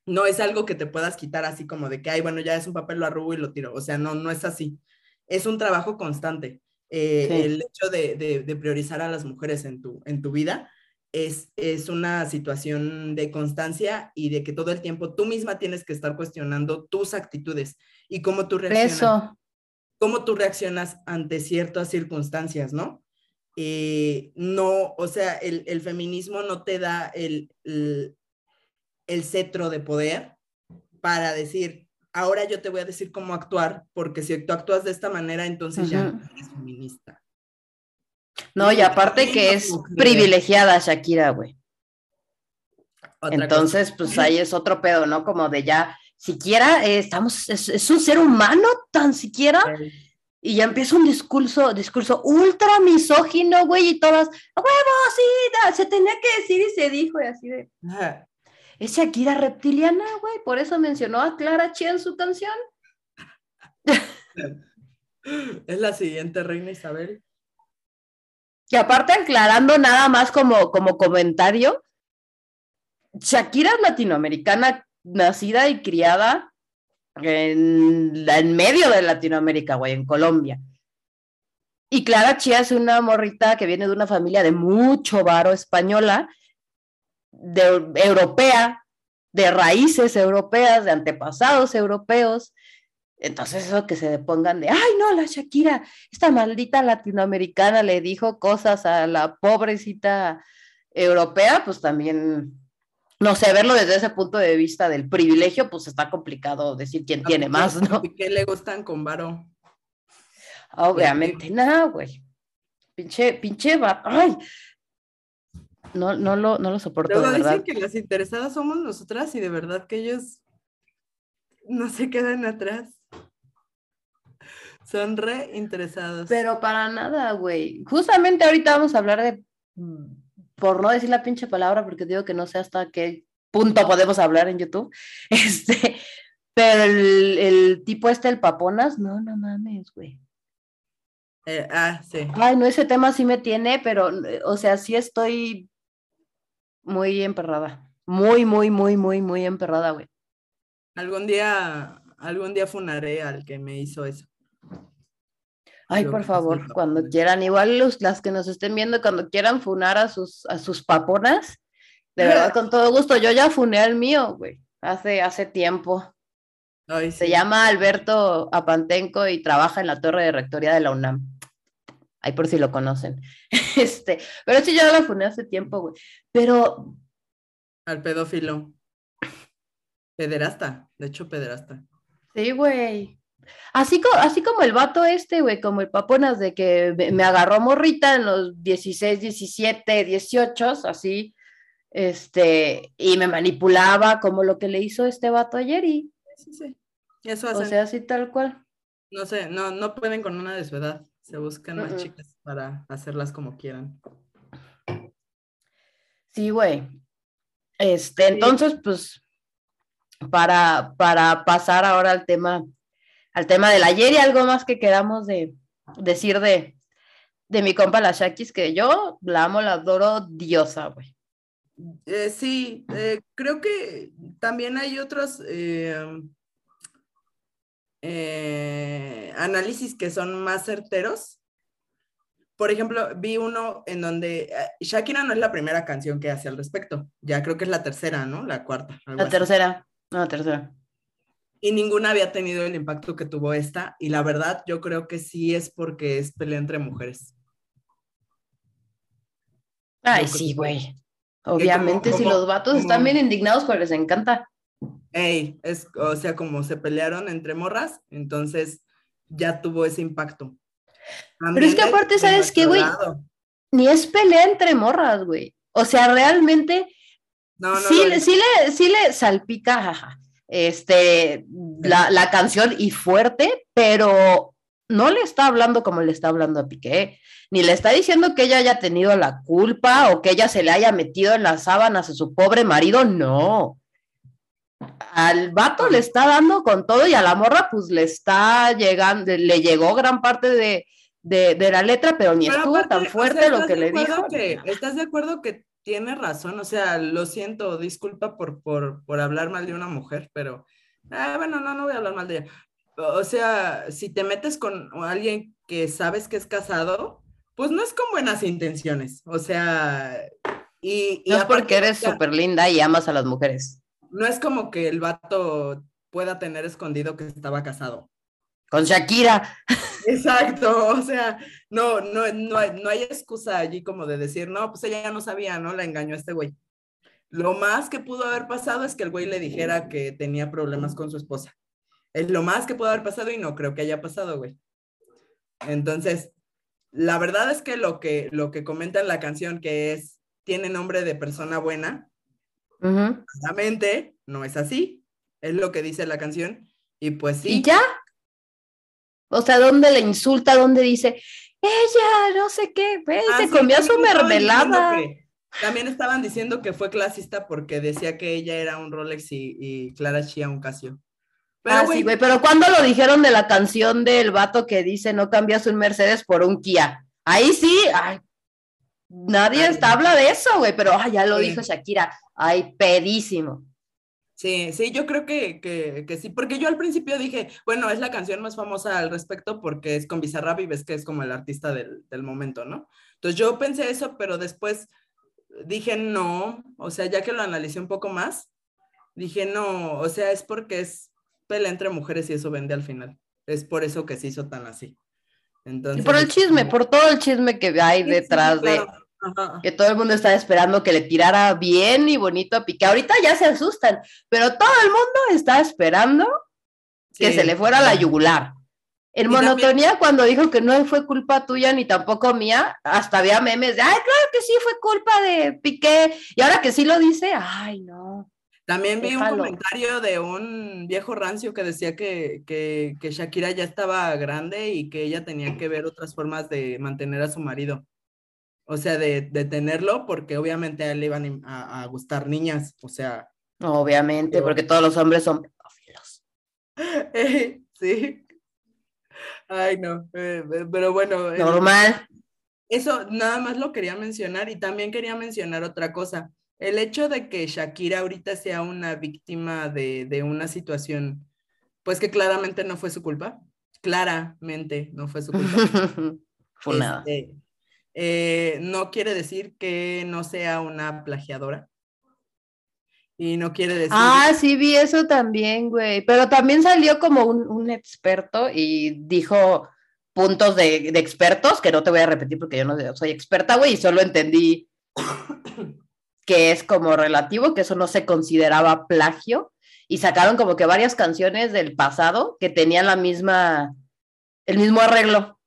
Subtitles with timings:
[0.06, 2.66] No es algo que te puedas quitar así como de que, ay, bueno, ya es
[2.66, 3.74] un papel, lo arrugo y lo tiro.
[3.74, 4.78] O sea, no, no es así.
[5.26, 6.62] Es un trabajo constante.
[6.88, 8.14] Eh, el hecho de,
[8.44, 10.70] de, priorizar a las mujeres en tu, en tu vida
[11.10, 15.84] es, es una situación de constancia y de que todo el tiempo tú misma tienes
[15.84, 17.76] que estar cuestionando tus actitudes
[18.08, 18.92] y cómo tú reaccionas.
[18.92, 19.38] Eso.
[19.98, 23.02] Cómo tú reaccionas ante ciertas circunstancias, ¿no?
[23.56, 30.36] Eh, no, o sea, el, el, feminismo no te da el, el, cetro de poder
[31.00, 34.90] para decir, ahora yo te voy a decir cómo actuar, porque si tú actúas de
[34.90, 37.22] esta manera, entonces ya eres feminista.
[38.54, 41.56] No, y aparte que es privilegiada Shakira, güey.
[43.30, 45.24] Entonces, pues ahí es otro pedo, ¿no?
[45.24, 49.62] Como de ya, siquiera eh, estamos, es, un ser humano tan siquiera
[50.40, 56.12] y ya empieza un discurso, discurso ultra misógino, güey, y todas, huevo, sí, se tenía
[56.22, 57.70] que decir y se dijo, y así de.
[58.78, 62.54] Es Shakira reptiliana, güey, por eso mencionó a Clara Chia en su canción.
[65.66, 67.20] Es la siguiente reina Isabel.
[68.70, 71.84] Y aparte aclarando nada más como, como comentario,
[73.12, 76.52] Shakira es latinoamericana, nacida y criada
[77.16, 80.60] en, en medio de Latinoamérica, güey, en Colombia.
[81.88, 86.28] Y Clara Chía es una morrita que viene de una familia de mucho varo española,
[87.30, 88.84] de europea,
[89.32, 92.52] de raíces europeas, de antepasados europeos.
[93.18, 98.38] Entonces eso que se pongan de, ay no, la Shakira, esta maldita latinoamericana le dijo
[98.38, 100.44] cosas a la pobrecita
[100.90, 102.65] europea, pues también
[103.20, 107.22] no sé, verlo desde ese punto de vista del privilegio, pues está complicado decir quién
[107.22, 108.00] tiene más, ¿no?
[108.02, 109.46] ¿Y qué le gustan con varo?
[110.72, 112.22] Obviamente, nada, güey.
[112.94, 114.36] Pinche, pinche, ay.
[115.94, 117.14] No, no lo, no lo soporto.
[117.14, 120.42] Luego de dicen que las interesadas somos nosotras y de verdad que ellos
[121.68, 123.00] no se quedan atrás.
[124.84, 126.28] Son re interesados.
[126.28, 127.82] Pero para nada, güey.
[127.84, 129.42] Justamente ahorita vamos a hablar de
[130.56, 134.18] por no decir la pinche palabra, porque digo que no sé hasta qué punto podemos
[134.18, 134.94] hablar en YouTube,
[135.30, 135.96] este,
[136.54, 140.18] pero el, tipo este, el paponas, no, no mames, güey.
[141.46, 142.26] Eh, ah, sí.
[142.34, 144.10] Ay, no, ese tema sí me tiene, pero,
[144.44, 145.70] o sea, sí estoy
[146.82, 147.88] muy emperrada.
[148.06, 150.06] Muy, muy, muy, muy, muy emperrada, güey.
[150.94, 154.26] Algún día, algún día funaré al que me hizo eso.
[155.88, 159.98] Ay, por favor, cuando quieran, igual los, las que nos estén viendo, cuando quieran funar
[159.98, 161.58] a sus, a sus paponas,
[162.16, 163.16] de verdad, con todo gusto.
[163.16, 166.14] Yo ya funé al mío, güey, hace, hace tiempo.
[167.10, 171.36] Se llama Alberto Apantenco y trabaja en la torre de rectoría de la UNAM.
[172.20, 173.20] Ahí por si lo conocen.
[173.76, 175.94] Este, pero sí, yo lo funé hace tiempo, güey.
[176.32, 176.96] Pero.
[177.86, 178.72] Al pedófilo.
[180.16, 181.84] Pederasta, de hecho, pederasta.
[182.34, 183.15] Sí, güey.
[183.72, 188.14] Así, así como el vato este, güey, como el paponas de que me, agarró morrita
[188.14, 191.34] en los 16, 17, 18, así,
[191.90, 196.12] este, y me manipulaba como lo que le hizo este vato ayer y...
[196.36, 196.76] Sí, sí.
[197.24, 198.64] Eso O sea, así tal cual.
[199.10, 201.04] No sé, no, no pueden con una de su edad.
[201.22, 204.00] Se buscan más chicas para hacerlas como quieran.
[206.32, 206.86] Sí, güey.
[207.78, 209.22] Este, entonces, pues,
[210.30, 212.64] para, para pasar ahora al tema
[213.36, 215.54] al tema del ayer y algo más que queramos de
[215.98, 216.74] decir de,
[217.48, 221.14] de mi compa la Shakis, que yo la amo, la adoro diosa, güey.
[222.06, 226.24] Eh, sí, eh, creo que también hay otros eh,
[229.36, 231.38] análisis que son más certeros.
[232.56, 236.56] Por ejemplo, vi uno en donde Shakira no es la primera canción que hace al
[236.56, 238.42] respecto, ya creo que es la tercera, ¿no?
[238.44, 238.98] La cuarta.
[239.04, 240.72] La tercera, no, la tercera
[241.60, 243.96] y ninguna había tenido el impacto que tuvo esta.
[243.98, 247.34] Y la verdad, yo creo que sí es porque es pelea entre mujeres.
[250.02, 250.94] Ay, sí, güey.
[251.44, 254.48] Obviamente, si los vatos están bien indignados, pues les encanta.
[255.12, 258.82] Ey, es, o sea, como se pelearon entre morras, entonces
[259.28, 260.56] ya tuvo ese impacto.
[261.38, 262.82] Pero es que aparte, ¿sabes qué, güey?
[263.70, 265.54] Ni es pelea entre morras, güey.
[265.72, 266.86] O sea, realmente
[267.58, 271.46] no, no, sí, sí, le, sí le salpica, jaja este,
[271.82, 274.54] la, canción y fuerte, pero
[274.88, 277.20] no le está hablando como le está hablando a Piqué,
[277.50, 280.70] ni le está diciendo que ella haya tenido la culpa o que ella se le
[280.70, 283.78] haya metido en las sábanas a su pobre marido, no.
[285.12, 289.36] Al vato le está dando con todo y a la morra pues le está llegando,
[289.36, 290.86] le llegó gran parte de,
[291.22, 294.26] de, de la letra, pero ni estuvo tan fuerte lo que le dijo.
[294.28, 296.58] Que, ¿Estás de acuerdo que tiene razón?
[296.58, 300.66] O sea, lo siento, disculpa por, por, por hablar mal de una mujer, pero
[301.12, 302.46] ah, bueno, no, no voy a hablar mal de ella.
[302.96, 307.22] O sea, si te metes con alguien que sabes que es casado,
[307.54, 309.22] pues no es con buenas intenciones.
[309.26, 310.20] O sea,
[310.80, 313.80] y, no es porque eres súper linda y amas a las mujeres.
[314.10, 318.10] No es como que el vato pueda tener escondido que estaba casado.
[318.70, 319.56] Con Shakira.
[320.06, 321.38] Exacto, o sea,
[321.70, 325.12] no, no, no, hay, no hay excusa allí como de decir, no, pues ella ya
[325.12, 325.74] no sabía, ¿no?
[325.74, 326.54] La engañó a este güey.
[327.28, 330.94] Lo más que pudo haber pasado es que el güey le dijera que tenía problemas
[330.94, 331.56] con su esposa.
[332.12, 334.56] Es lo más que pudo haber pasado y no creo que haya pasado, güey.
[335.60, 336.32] Entonces,
[336.92, 340.70] la verdad es que lo que, lo que comenta en la canción, que es, tiene
[340.70, 342.08] nombre de persona buena,
[342.78, 345.04] claramente no es así.
[345.40, 346.68] Es lo que dice la canción.
[347.00, 347.48] Y pues sí.
[347.48, 347.80] ¿Y ya?
[349.28, 350.54] O sea, ¿dónde le insulta?
[350.54, 351.20] ¿Dónde dice,
[351.60, 354.94] ella, no sé qué, ah, se comió su mermelada?
[355.60, 360.24] También estaban diciendo que fue clasista porque decía que ella era un Rolex y, Clara
[360.24, 360.98] Chia un Casio.
[361.62, 365.12] Pero, ah, sí, güey, pero ¿cuándo lo dijeron de la canción del vato que dice
[365.12, 367.04] no cambias un Mercedes por un Kia?
[367.24, 368.20] Ahí sí, ay,
[369.08, 373.64] nadie está, habla de eso, güey, pero ya lo dijo Shakira, ay, pedísimo.
[374.36, 378.10] Sí, sí, yo creo que, que, sí, porque yo al principio dije, bueno, es la
[378.10, 381.32] canción más famosa al respecto porque es con Bizarrap y ves que es como el
[381.32, 382.86] artista del, del momento, ¿no?
[383.14, 384.90] Entonces yo pensé eso, pero después
[385.64, 388.50] dije, no, o sea, ya que lo analicé un poco más,
[389.14, 391.10] dije, no, o sea, es porque es
[391.46, 393.18] pelea entre mujeres y eso vende al final.
[393.46, 394.98] Es por eso que se hizo tan así.
[395.64, 398.86] Entonces, por el chisme, por todo el chisme que hay detrás de
[399.62, 402.86] que todo el mundo está esperando que le tirara bien y bonito a Piqué.
[402.86, 403.98] Ahorita ya se asustan,
[404.28, 406.26] pero todo el mundo está esperando
[407.14, 408.52] que se le fuera la yugular.
[409.12, 413.76] En monotonía, cuando dijo que no fue culpa tuya ni tampoco mía, hasta había memes
[413.76, 416.14] de, ay, claro que sí fue culpa de Piqué.
[416.34, 418.30] Y ahora que sí lo dice, ay, no.
[418.66, 424.14] También vi un comentario de un viejo rancio que decía que, que, Shakira ya estaba
[424.16, 427.86] grande y que ella tenía que ver otras formas de mantener a su marido.
[428.66, 432.74] O sea, de, de tenerlo, porque obviamente a él le iban a, gustar niñas.
[432.82, 433.28] O sea.
[433.62, 436.24] Obviamente, porque todos los hombres son pedófilos.
[437.74, 438.26] sí.
[439.48, 440.08] Ay, no.
[440.12, 441.30] Eh, eh, pero bueno.
[441.30, 442.06] Normal.
[442.68, 447.28] Eso nada más lo quería mencionar y también quería mencionar otra cosa el hecho de
[447.28, 451.26] que Shakira ahorita sea una víctima de, una situación,
[451.82, 453.40] pues que claramente no fue su culpa,
[453.82, 455.56] claramente no fue su culpa.
[456.54, 457.04] fue nada.
[457.98, 461.70] Eh, no quiere decir que no sea una plagiadora.
[463.16, 463.92] Y no quiere decir.
[463.92, 466.04] Ah, sí, vi eso también, güey.
[466.04, 469.66] Pero también salió como un, experto y dijo
[470.12, 473.56] puntos de, de, expertos, que no te voy a repetir porque yo no soy experta,
[473.56, 474.68] güey, y solo entendí
[476.26, 479.52] que es como relativo, que eso no se consideraba plagio,
[479.88, 483.74] y sacaron como que varias canciones del pasado que tenían la misma,
[484.44, 485.38] el mismo arreglo.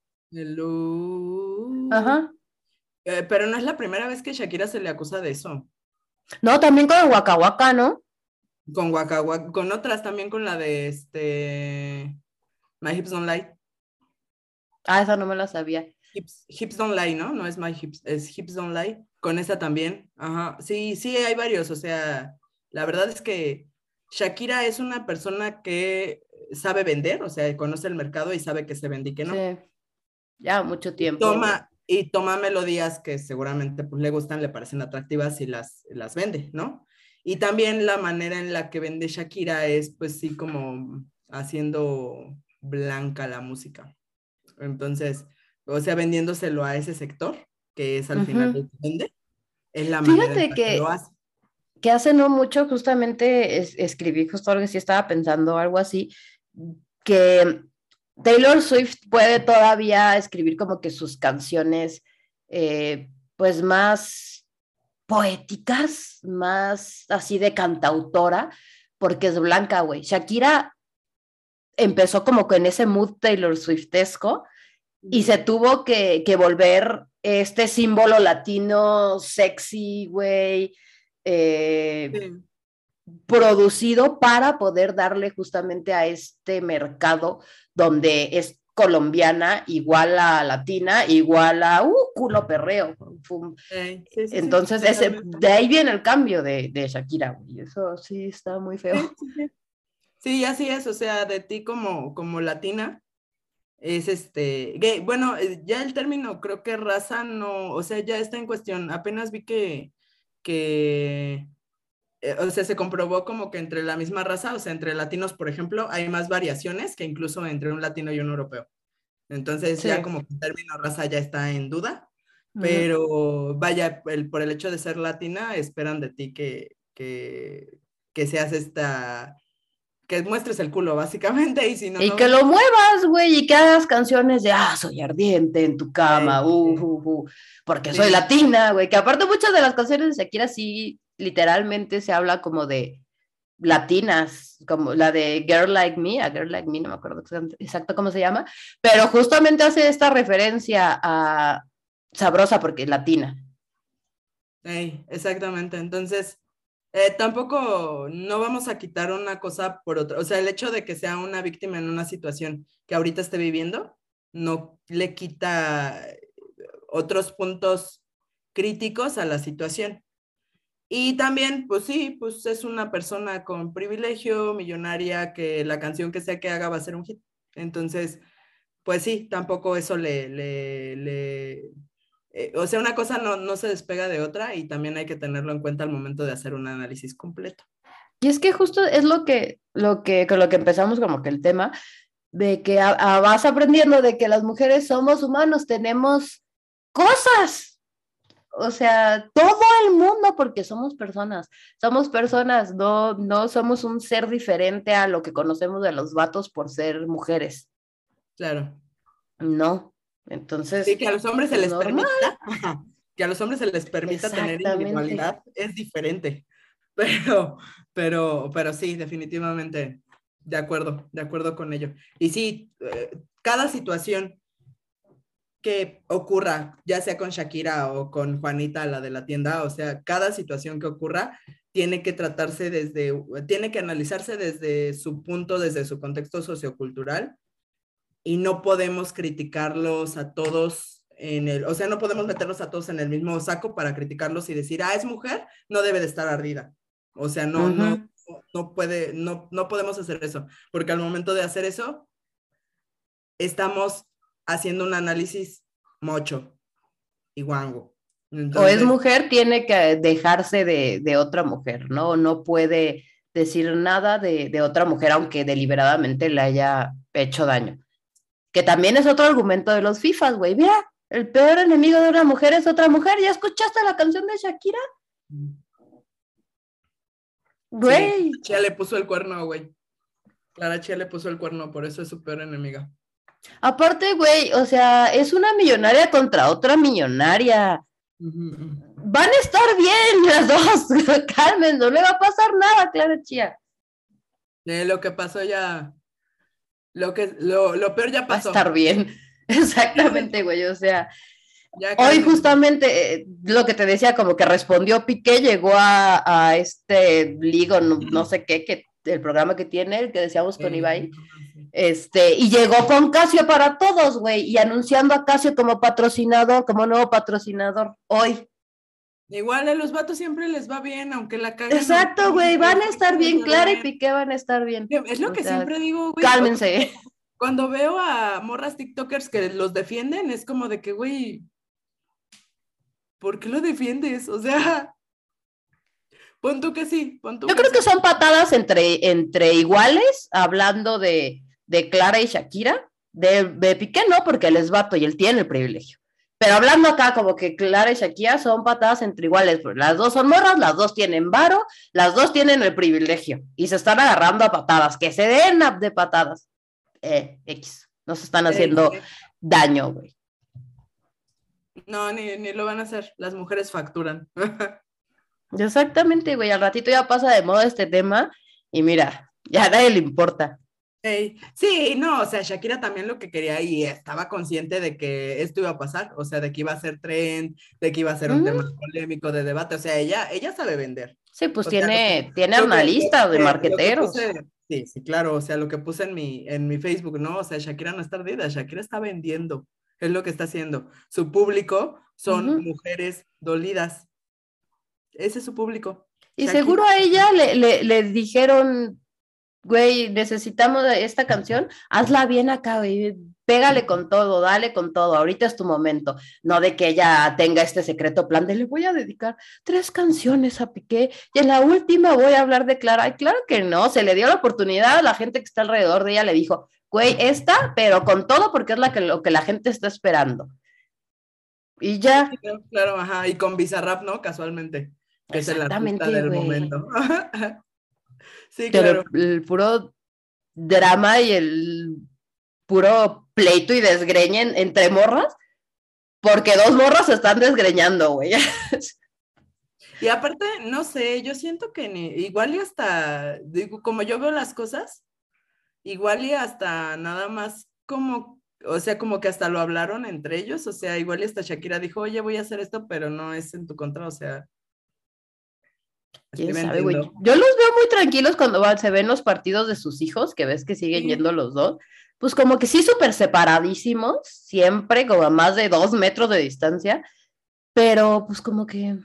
[1.92, 2.32] Ajá.
[3.10, 5.68] Eh, pero no es la primera vez que Shakira se le acusa de eso.
[6.44, 8.04] No, también con Waka Waka, ¿no?
[8.72, 12.16] Con Waka Waka, con otras también con la de este
[12.80, 13.52] My Hips Don't Lie.
[14.86, 15.92] Ah, esa no me la sabía.
[16.14, 17.34] Hips, hips Don't Lie, ¿no?
[17.34, 19.04] No es My Hips, es Hips Don't Lie.
[19.20, 20.58] Con esa también, ajá.
[20.62, 22.38] Sí, sí, hay varios, o sea,
[22.70, 23.68] la verdad es que
[24.12, 28.76] Shakira es una persona que sabe vender, o sea, conoce el mercado y sabe que
[28.76, 29.34] se vende y que no.
[29.34, 29.58] Sí.
[30.38, 31.20] Ya, mucho tiempo.
[31.20, 36.14] Toma, y toma melodías que seguramente pues, le gustan, le parecen atractivas y las, las
[36.14, 36.86] vende, ¿no?
[37.24, 43.28] Y también la manera en la que vende Shakira es, pues sí, como haciendo blanca
[43.28, 43.98] la música.
[44.60, 45.26] Entonces,
[45.66, 47.36] o sea, vendiéndoselo a ese sector
[47.74, 49.14] que es al final vende,
[49.74, 51.12] es la Fíjate que, lo hace.
[51.82, 56.14] Que hace no mucho, justamente escribí justo algo que sí estaba pensando, algo así,
[57.04, 57.62] que
[58.24, 62.04] Taylor Swift puede todavía escribir como que sus canciones,
[62.48, 64.46] eh, pues más
[65.06, 68.50] poéticas, más así de cantautora,
[68.98, 70.02] porque es blanca, güey.
[70.02, 70.76] Shakira
[71.78, 74.44] empezó como que en ese mood Taylor Swiftesco
[75.02, 80.76] y se tuvo que, que volver este símbolo latino sexy, güey,
[81.24, 82.34] eh,
[83.26, 87.40] producido para poder darle justamente a este mercado
[87.80, 92.96] donde es colombiana igual a latina, igual a uh, culo perreo.
[94.16, 98.78] Entonces, ese, de ahí viene el cambio de, de Shakira, y eso sí está muy
[98.78, 98.96] feo.
[100.18, 103.02] Sí, así es, o sea, de ti como, como latina,
[103.78, 105.00] es este, gay.
[105.00, 108.92] Bueno, eh, ya el término creo que raza no, o sea, ya está en cuestión.
[108.92, 109.94] Apenas vi que,
[110.42, 111.48] que,
[112.22, 115.34] eh, o sea, se comprobó como que entre la misma raza, o sea, entre latinos,
[115.34, 118.68] por ejemplo, hay más variaciones que incluso entre un latino y un europeo.
[119.30, 122.10] Entonces ya como que el término raza ya está en duda,
[122.60, 127.78] pero vaya, el, por el hecho de ser latina, esperan de ti que, que,
[128.12, 129.38] que seas esta
[130.10, 132.02] que muestres el culo, básicamente, y si no...
[132.02, 135.92] Y que lo muevas, güey, y que hagas canciones de, ah, soy ardiente en tu
[135.94, 137.30] cama, uh, uh, uh,
[137.64, 142.14] porque soy latina, güey, que aparte muchas de las canciones de Shakira sí, literalmente se
[142.14, 143.02] habla como de
[143.60, 147.22] latinas, como la de Girl Like Me, a Girl Like Me, no me acuerdo
[147.60, 148.46] exacto cómo se llama,
[148.82, 151.64] pero justamente hace esta referencia a
[152.14, 153.36] sabrosa porque es latina.
[154.64, 156.40] Exactamente, entonces
[156.94, 160.20] eh, tampoco no vamos a quitar una cosa por otra.
[160.20, 163.38] O sea, el hecho de que sea una víctima en una situación que ahorita esté
[163.38, 163.98] viviendo
[164.32, 166.06] no le quita
[166.88, 168.04] otros puntos
[168.54, 170.04] críticos a la situación.
[170.90, 176.20] Y también, pues sí, pues es una persona con privilegio, millonaria, que la canción que
[176.20, 177.22] sea que haga va a ser un hit.
[177.54, 178.20] Entonces,
[178.84, 181.72] pues sí, tampoco eso le, le,
[182.32, 185.16] eh, o sea, una cosa no, no se despega de otra y también hay que
[185.16, 187.66] tenerlo en cuenta al momento de hacer un análisis completo.
[188.22, 191.30] Y es que justo es lo que, lo que, con lo que empezamos como que
[191.30, 191.72] el tema,
[192.32, 196.44] de que vas aprendiendo de que las mujeres somos humanos, tenemos
[196.92, 197.69] cosas,
[198.52, 204.30] o sea, todo el mundo, porque somos personas, somos personas, no, no somos un ser
[204.30, 207.70] diferente a lo que conocemos de los vatos por ser mujeres.
[208.36, 208.80] Claro.
[209.38, 209.94] No,
[210.28, 210.86] entonces.
[210.86, 212.08] Sí, que a los hombres se les permita,
[213.16, 216.46] que a los hombres se les permita tener individualidad es diferente.
[217.00, 217.58] Pero,
[217.94, 220.02] pero, pero sí, definitivamente,
[220.42, 221.94] de acuerdo, de acuerdo con ello.
[222.18, 224.38] Y sí, eh, cada situación
[225.62, 230.04] que ocurra, ya sea con Shakira o con Juanita, la de la tienda, o sea,
[230.04, 231.40] cada situación que ocurra
[231.72, 233.14] tiene que tratarse desde,
[233.48, 237.36] tiene que analizarse desde su punto, desde su contexto sociocultural
[238.24, 242.90] y no podemos criticarlos a todos en el, o sea, no podemos meterlos a todos
[242.90, 246.28] en el mismo saco para criticarlos y decir, ah, es mujer, no debe de estar
[246.28, 246.74] ardida.
[247.14, 248.10] O sea, no, no,
[248.54, 252.08] no puede, no, no podemos hacer eso, porque al momento de hacer eso,
[253.38, 254.06] estamos
[254.54, 255.64] haciendo un análisis
[256.02, 256.54] mocho
[257.36, 257.96] y guango.
[258.32, 262.18] o es mujer, tiene que dejarse de, de, otra mujer, ¿no?
[262.18, 267.80] No puede decir nada de, de otra mujer, aunque deliberadamente le haya hecho daño.
[268.52, 270.56] Que también es otro argumento de los FIFAs, güey.
[270.56, 273.20] Mira, el peor enemigo de una mujer es otra mujer.
[273.22, 274.80] ¿Ya escuchaste la canción de Shakira?
[277.72, 278.12] Güey.
[278.12, 279.72] Sí, Chia le puso el cuerno, güey.
[280.54, 282.92] Clara Chia le puso el cuerno, por eso es su peor enemiga.
[283.62, 287.84] Aparte, güey, o sea, es una millonaria contra otra millonaria.
[288.18, 293.58] Van a estar bien las dos, Carmen, no le va a pasar nada, Clara Chia.
[294.66, 295.94] De lo que pasó ya
[296.94, 298.52] lo, que, lo, lo peor ya pasó.
[298.52, 299.16] Va a estar bien.
[299.48, 300.64] Exactamente, güey.
[300.66, 301.10] O sea,
[301.98, 307.38] hoy justamente eh, lo que te decía, como que respondió Piqué, llegó a, a este
[307.40, 311.12] Ligo, no, sé qué, que el programa que tiene, el que decíamos con Ibai.
[311.72, 316.86] Este, y llegó con Casio para todos, güey, y anunciando a Casio como patrocinador, como
[316.86, 318.48] nuevo patrocinador hoy.
[319.30, 321.78] Igual a los vatos siempre les va bien, aunque la caguen.
[321.78, 324.88] Exacto, güey, van a estar bien, Clara y Piqué van a estar bien.
[324.90, 326.26] Es lo que siempre digo, güey.
[326.26, 326.92] Cálmense.
[327.38, 331.44] Cuando, veo a morras TikTokers que los defienden, es como de que, güey,
[333.18, 334.28] ¿por qué lo defiendes?
[334.28, 334.94] O sea,
[336.40, 341.00] pon tú que sí, pon tú Yo creo que son patadas entre, entre iguales, hablando
[341.00, 342.86] de, de Clara y Shakira.
[343.12, 345.98] De, de Piqué no, porque él es vato y él tiene el privilegio.
[346.40, 350.14] Pero hablando acá como que Clara y Shakira son patadas entre iguales, pues las dos
[350.14, 351.62] son morras, las dos tienen varo,
[351.92, 355.92] las dos tienen el privilegio y se están agarrando a patadas, que se den de
[355.92, 356.48] patadas.
[357.02, 358.92] Eh, X, no se están haciendo
[359.42, 360.16] daño, güey.
[361.86, 364.30] No, ni, ni lo van a hacer, las mujeres facturan.
[365.58, 368.32] Exactamente, güey, al ratito ya pasa de moda este tema
[368.72, 370.60] y mira, ya a nadie le importa.
[371.02, 375.62] Sí, no, o sea, Shakira también lo que quería y estaba consciente de que esto
[375.62, 378.18] iba a pasar, o sea, de que iba a ser trend, de que iba a
[378.18, 381.18] ser un tema polémico de debate, o sea, ella, ella sabe vender.
[381.32, 384.12] Sí, pues tiene, tiene una lista de marqueteros.
[384.68, 387.38] sí, sí, claro, o sea, lo que puse en mi, en mi Facebook, ¿no?
[387.38, 389.66] O sea, Shakira no está ardida, Shakira está vendiendo,
[390.00, 390.90] es lo que está haciendo.
[391.10, 394.09] Su público son mujeres dolidas.
[395.20, 396.08] Ese es su público.
[396.36, 399.02] Y seguro a ella le, le, le dijeron,
[399.64, 405.46] güey, necesitamos esta canción, hazla bien acá, güey, pégale con todo, dale con todo, ahorita
[405.46, 408.94] es tu momento, no de que ella tenga este secreto plan de le voy a
[408.94, 413.14] dedicar tres canciones a Piqué y en la última voy a hablar de Clara, ay,
[413.14, 416.24] claro que no, se le dio la oportunidad, la gente que está alrededor de ella
[416.24, 419.70] le dijo, güey, esta, pero con todo porque es la que, lo que la gente
[419.70, 420.48] está esperando.
[421.82, 422.32] Y ya.
[422.70, 424.22] Claro, ajá, y con Bizarrap, ¿no?
[424.22, 424.92] Casualmente,
[425.32, 426.88] que es el artista del momento.
[428.52, 429.04] Sí, claro.
[429.14, 429.94] el puro
[430.54, 431.96] drama y el
[432.66, 435.34] puro pleito y desgreñen entre morras,
[436.20, 438.32] porque dos morras se están desgreñando, güey.
[440.02, 441.86] Y aparte, no sé, yo siento que
[442.18, 445.04] igual y hasta, digo, como yo veo las cosas,
[445.84, 450.68] igual y hasta nada más como, o sea, como que hasta lo hablaron entre ellos,
[450.68, 453.54] o sea, igual y hasta Shakira dijo, oye, voy a hacer esto, pero no es
[453.54, 454.48] en tu contra, o sea,
[456.34, 456.56] yo los
[457.24, 460.76] veo muy tranquilos cuando van, se ven los partidos de sus hijos, que ves que
[460.76, 461.78] siguen yendo los dos.
[462.20, 467.04] Pues como que sí, súper separadísimos, siempre como a más de dos metros de distancia,
[467.74, 468.98] pero pues como que...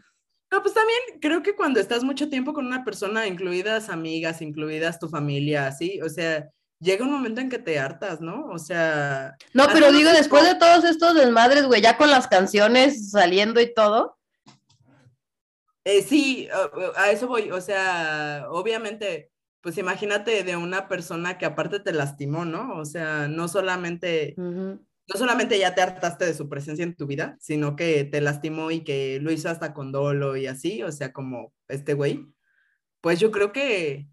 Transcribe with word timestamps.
No, 0.50 0.62
pues 0.62 0.74
también 0.74 0.98
creo 1.20 1.42
que 1.42 1.54
cuando 1.56 1.80
estás 1.80 2.04
mucho 2.04 2.28
tiempo 2.28 2.52
con 2.52 2.66
una 2.66 2.84
persona, 2.84 3.26
incluidas 3.26 3.88
amigas, 3.88 4.42
incluidas 4.42 4.98
tu 4.98 5.08
familia, 5.08 5.66
así, 5.66 6.00
o 6.02 6.08
sea, 6.08 6.48
llega 6.80 7.04
un 7.04 7.12
momento 7.12 7.40
en 7.40 7.48
que 7.48 7.58
te 7.58 7.78
hartas, 7.78 8.20
¿no? 8.20 8.46
O 8.48 8.58
sea... 8.58 9.34
No, 9.52 9.66
pero 9.72 9.90
digo, 9.92 10.10
después 10.10 10.44
de 10.44 10.56
todos 10.56 10.84
estos 10.84 11.14
desmadres, 11.14 11.66
güey, 11.66 11.80
ya 11.80 11.96
con 11.96 12.10
las 12.10 12.28
canciones 12.28 13.10
saliendo 13.10 13.60
y 13.60 13.72
todo, 13.72 14.18
eh, 15.85 16.03
sí, 16.03 16.49
a 16.97 17.11
eso 17.11 17.28
voy. 17.28 17.51
O 17.51 17.61
sea, 17.61 18.47
obviamente, 18.51 19.30
pues 19.61 19.78
imagínate 19.78 20.43
de 20.43 20.57
una 20.57 20.89
persona 20.89 21.39
que 21.39 21.47
aparte 21.47 21.80
te 21.80 21.93
lastimó, 21.93 22.45
¿no? 22.45 22.76
O 22.78 22.85
sea, 22.85 23.28
no 23.28 23.49
solamente, 23.49 24.35
no 24.37 24.78
solamente 25.14 25.59
ya 25.59 25.74
te 25.74 25.82
hartaste 25.82 26.26
de 26.26 26.35
su 26.35 26.49
presencia 26.49 26.82
en 26.82 26.97
tu 26.97 27.07
vida, 27.07 27.37
sino 27.41 27.76
que 27.76 28.05
te 28.05 28.20
lastimó 28.20 28.70
y 28.70 28.85
que 28.85 29.18
lo 29.20 29.30
hizo 29.30 29.49
hasta 29.49 29.74
con 29.74 29.93
dolo 29.93 30.37
y 30.37 30.47
así, 30.47 30.82
o 30.82 30.93
sea, 30.93 31.12
como 31.12 31.53
este 31.68 31.95
güey. 31.95 32.26
Pues 33.01 33.20
yo 33.20 33.30
creo 33.30 33.53
que, 33.53 34.07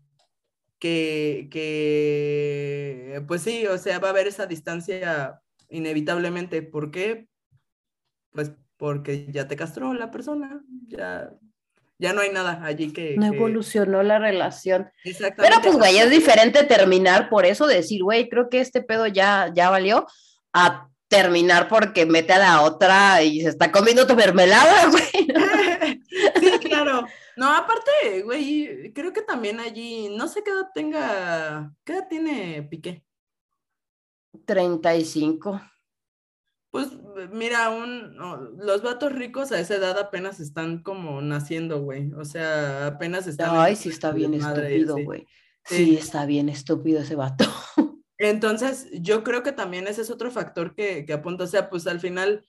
que, 0.80 1.48
que, 1.52 3.24
pues 3.28 3.42
sí, 3.44 3.66
o 3.68 3.78
sea, 3.78 4.00
va 4.00 4.10
a 4.10 4.12
haber 4.12 4.28
esa 4.28 4.46
distancia 4.46 5.42
inevitablemente. 5.70 6.62
¿Por 6.62 6.92
qué? 6.92 7.28
Pues 8.32 8.52
porque 8.78 9.28
ya 9.32 9.48
te 9.48 9.56
castró 9.56 9.94
la 9.94 10.12
persona, 10.12 10.64
ya 10.88 11.32
ya 12.02 12.14
no 12.14 12.22
hay 12.22 12.32
nada 12.32 12.60
allí 12.66 12.92
que... 12.92 13.16
No 13.16 13.28
evolucionó 13.28 14.02
la 14.02 14.18
relación. 14.18 14.92
Pero 15.04 15.62
pues, 15.62 15.76
güey, 15.76 16.00
es 16.00 16.10
diferente 16.10 16.64
terminar 16.64 17.30
por 17.30 17.46
eso, 17.46 17.68
decir, 17.68 18.02
güey, 18.02 18.28
creo 18.28 18.50
que 18.50 18.60
este 18.60 18.82
pedo 18.82 19.06
ya, 19.06 19.52
ya 19.54 19.70
valió, 19.70 20.08
a 20.52 20.90
terminar 21.08 21.68
porque 21.68 22.08
mete 22.08 22.34
a 22.34 22.40
la 22.40 22.62
otra 22.64 23.22
y 23.22 23.42
se 23.42 23.50
está 23.50 23.72
comiendo 23.72 24.08
tu 24.08 24.16
mermelada, 24.16 24.88
güey. 24.90 25.04
sí, 26.40 26.60
claro. 26.68 27.06
No, 27.36 27.56
aparte, 27.56 28.24
güey, 28.24 28.92
creo 28.94 29.14
que 29.14 29.22
también 29.22 29.60
allí, 29.60 30.10
no 30.10 30.28
sé 30.28 30.42
qué 30.44 30.50
edad 30.50 30.70
tenga, 30.74 31.72
¿qué 31.84 31.94
edad 31.94 32.08
tiene 32.10 32.64
Piqué? 32.64 33.06
35. 34.46 35.62
Pues 36.72 36.88
mira, 37.32 37.70
un, 37.70 38.16
los 38.58 38.82
vatos 38.82 39.12
ricos 39.12 39.52
a 39.52 39.60
esa 39.60 39.76
edad 39.76 40.00
apenas 40.00 40.40
están 40.40 40.82
como 40.82 41.22
naciendo, 41.22 41.82
güey. 41.82 42.14
O 42.14 42.24
sea, 42.24 42.88
apenas 42.88 43.28
están. 43.28 43.50
Ay, 43.52 43.76
sí 43.76 43.90
está 43.90 44.12
bien 44.12 44.34
estúpido, 44.34 44.96
güey. 45.04 45.28
Sí. 45.66 45.96
está 45.96 46.26
bien 46.26 46.48
estúpido 46.48 47.02
ese 47.02 47.16
vato. 47.16 47.46
Entonces, 48.18 48.88
yo 48.94 49.24
creo 49.24 49.44
que 49.44 49.52
también 49.52 49.88
ese 49.88 50.02
es 50.02 50.10
otro 50.10 50.32
factor 50.32 50.74
que, 50.74 51.06
que 51.06 51.14
apunta. 51.14 51.44
O 51.44 51.48
sea, 51.48 51.70
pues 51.70 51.88
al 51.88 52.00
final, 52.00 52.46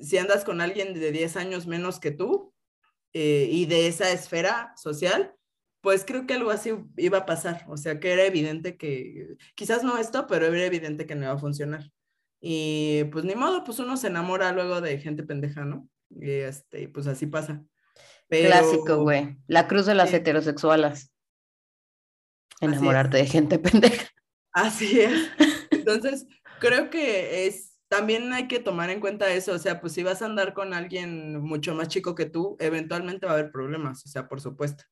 si 0.00 0.18
andas 0.18 0.44
con 0.44 0.60
alguien 0.60 0.94
de 0.94 1.10
10 1.10 1.36
años 1.36 1.66
menos 1.66 1.98
que 1.98 2.12
tú 2.12 2.54
eh, 3.12 3.48
y 3.50 3.66
de 3.66 3.88
esa 3.88 4.12
esfera 4.12 4.72
social, 4.76 5.34
pues 5.80 6.04
creo 6.04 6.26
que 6.26 6.34
algo 6.34 6.50
así 6.50 6.74
iba 6.96 7.18
a 7.18 7.26
pasar. 7.26 7.64
O 7.68 7.76
sea, 7.76 7.98
que 7.98 8.12
era 8.12 8.24
evidente 8.24 8.76
que, 8.76 9.36
quizás 9.54 9.82
no 9.82 9.98
esto, 9.98 10.26
pero 10.26 10.46
era 10.46 10.64
evidente 10.64 11.06
que 11.06 11.14
no 11.14 11.24
iba 11.24 11.32
a 11.32 11.38
funcionar. 11.38 11.90
Y 12.46 13.04
pues 13.04 13.24
ni 13.24 13.34
modo, 13.34 13.64
pues 13.64 13.78
uno 13.78 13.96
se 13.96 14.08
enamora 14.08 14.52
luego 14.52 14.82
de 14.82 14.98
gente 14.98 15.22
pendeja, 15.22 15.64
¿no? 15.64 15.88
Y 16.10 16.28
este, 16.28 16.90
pues 16.90 17.06
así 17.06 17.26
pasa. 17.26 17.64
Clásico, 18.28 18.98
güey. 18.98 19.38
La 19.46 19.66
cruz 19.66 19.86
de 19.86 19.94
las 19.94 20.12
heterosexuales. 20.12 21.10
Enamorarte 22.60 23.16
de 23.16 23.24
gente 23.24 23.58
pendeja. 23.58 24.10
Así 24.52 25.00
es. 25.00 25.30
Entonces, 25.70 26.26
creo 26.60 26.90
que 26.90 27.46
es, 27.46 27.78
también 27.88 28.30
hay 28.34 28.46
que 28.46 28.60
tomar 28.60 28.90
en 28.90 29.00
cuenta 29.00 29.32
eso, 29.32 29.54
o 29.54 29.58
sea, 29.58 29.80
pues 29.80 29.94
si 29.94 30.02
vas 30.02 30.20
a 30.20 30.26
andar 30.26 30.52
con 30.52 30.74
alguien 30.74 31.40
mucho 31.40 31.74
más 31.74 31.88
chico 31.88 32.14
que 32.14 32.26
tú, 32.26 32.58
eventualmente 32.60 33.24
va 33.24 33.32
a 33.32 33.34
haber 33.36 33.52
problemas, 33.52 34.04
o 34.04 34.08
sea, 34.10 34.28
por 34.28 34.42
supuesto, 34.42 34.84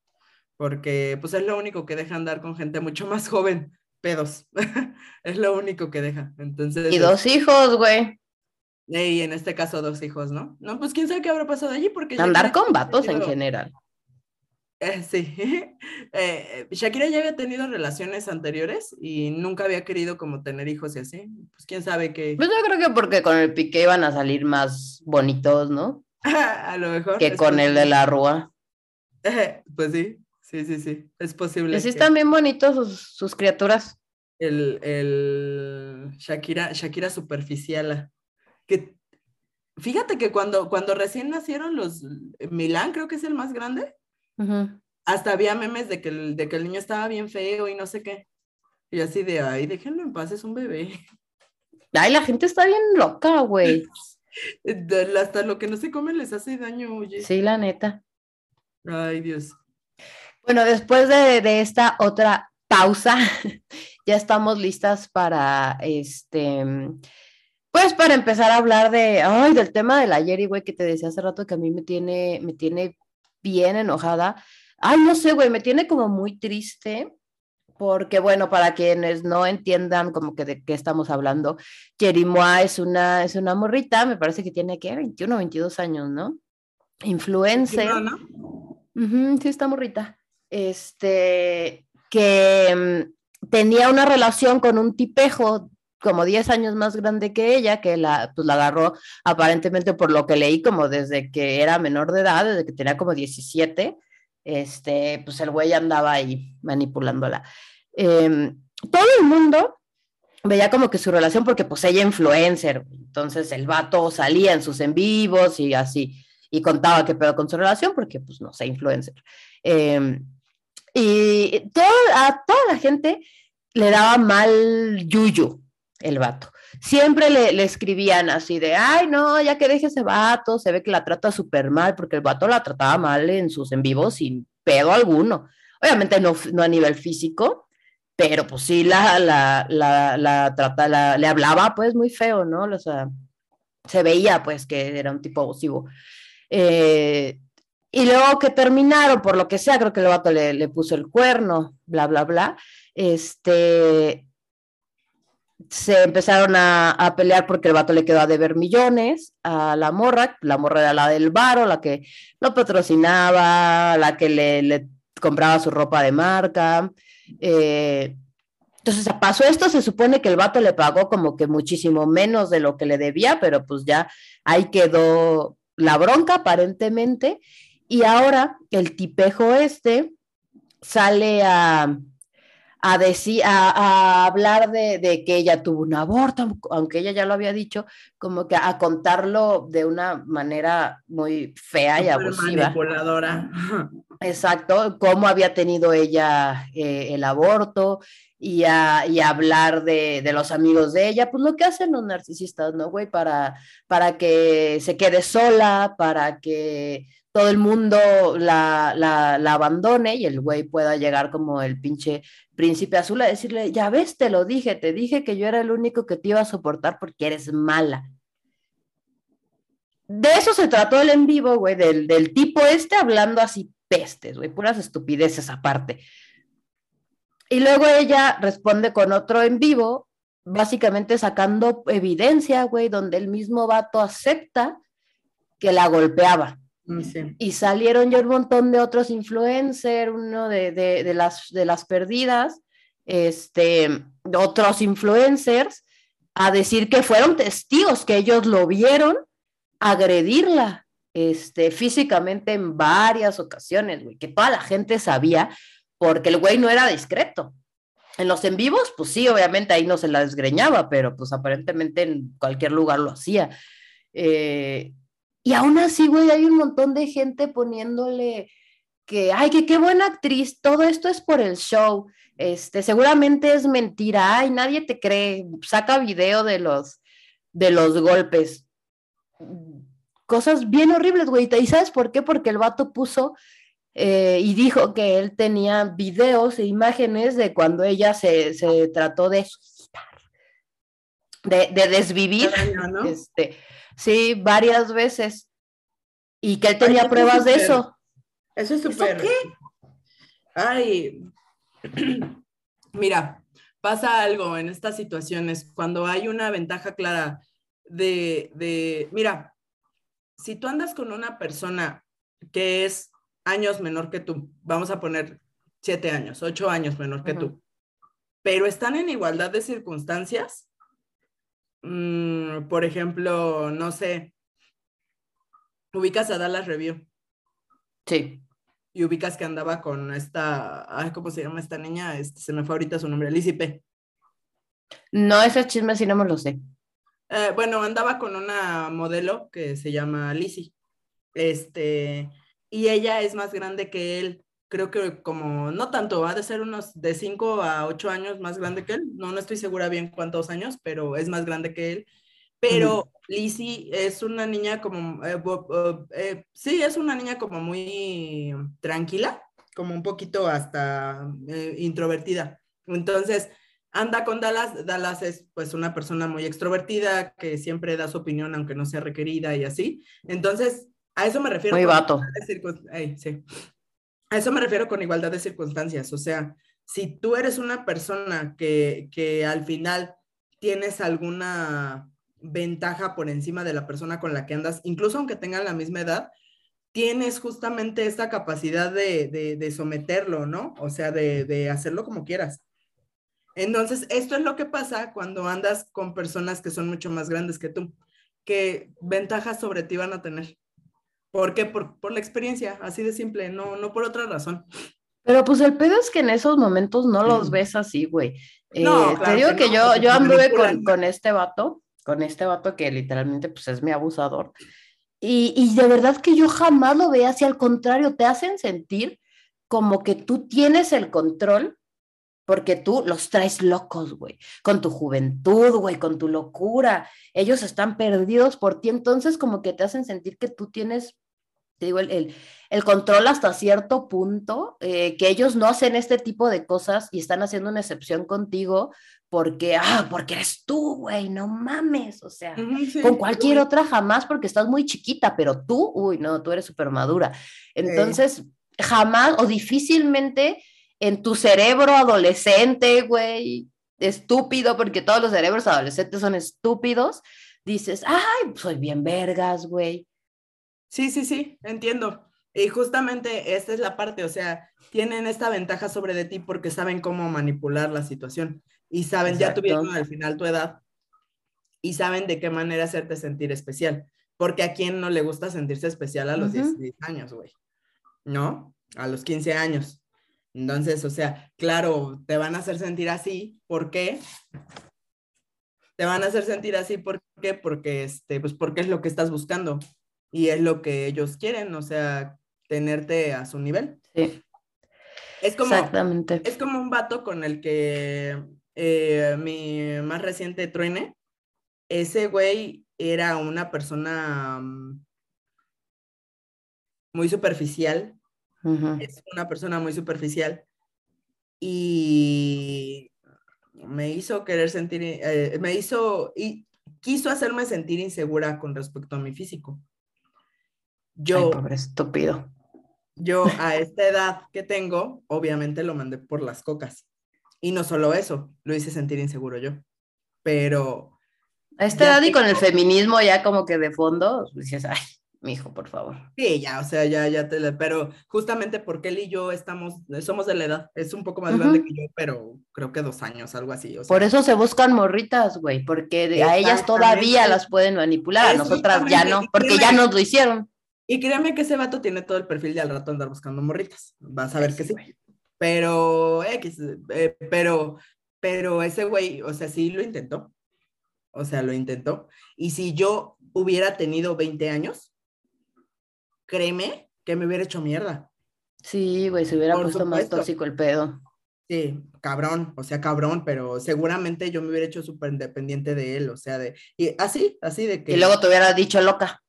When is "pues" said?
1.20-1.34, 10.78-10.92, 21.52-21.64, 22.36-22.48, 29.74-29.92, 67.70-67.94, 98.36-98.46, 105.24-105.40, 111.64-111.82, 118.20-118.40, 138.46-138.62, 141.74-141.94, 144.42-144.66, 173.64-173.84, 201.30-201.44, 258.96-259.10, 261.16-261.32, 365.52-365.74, 405.44-405.60, 413.48-413.66, 488.40-488.52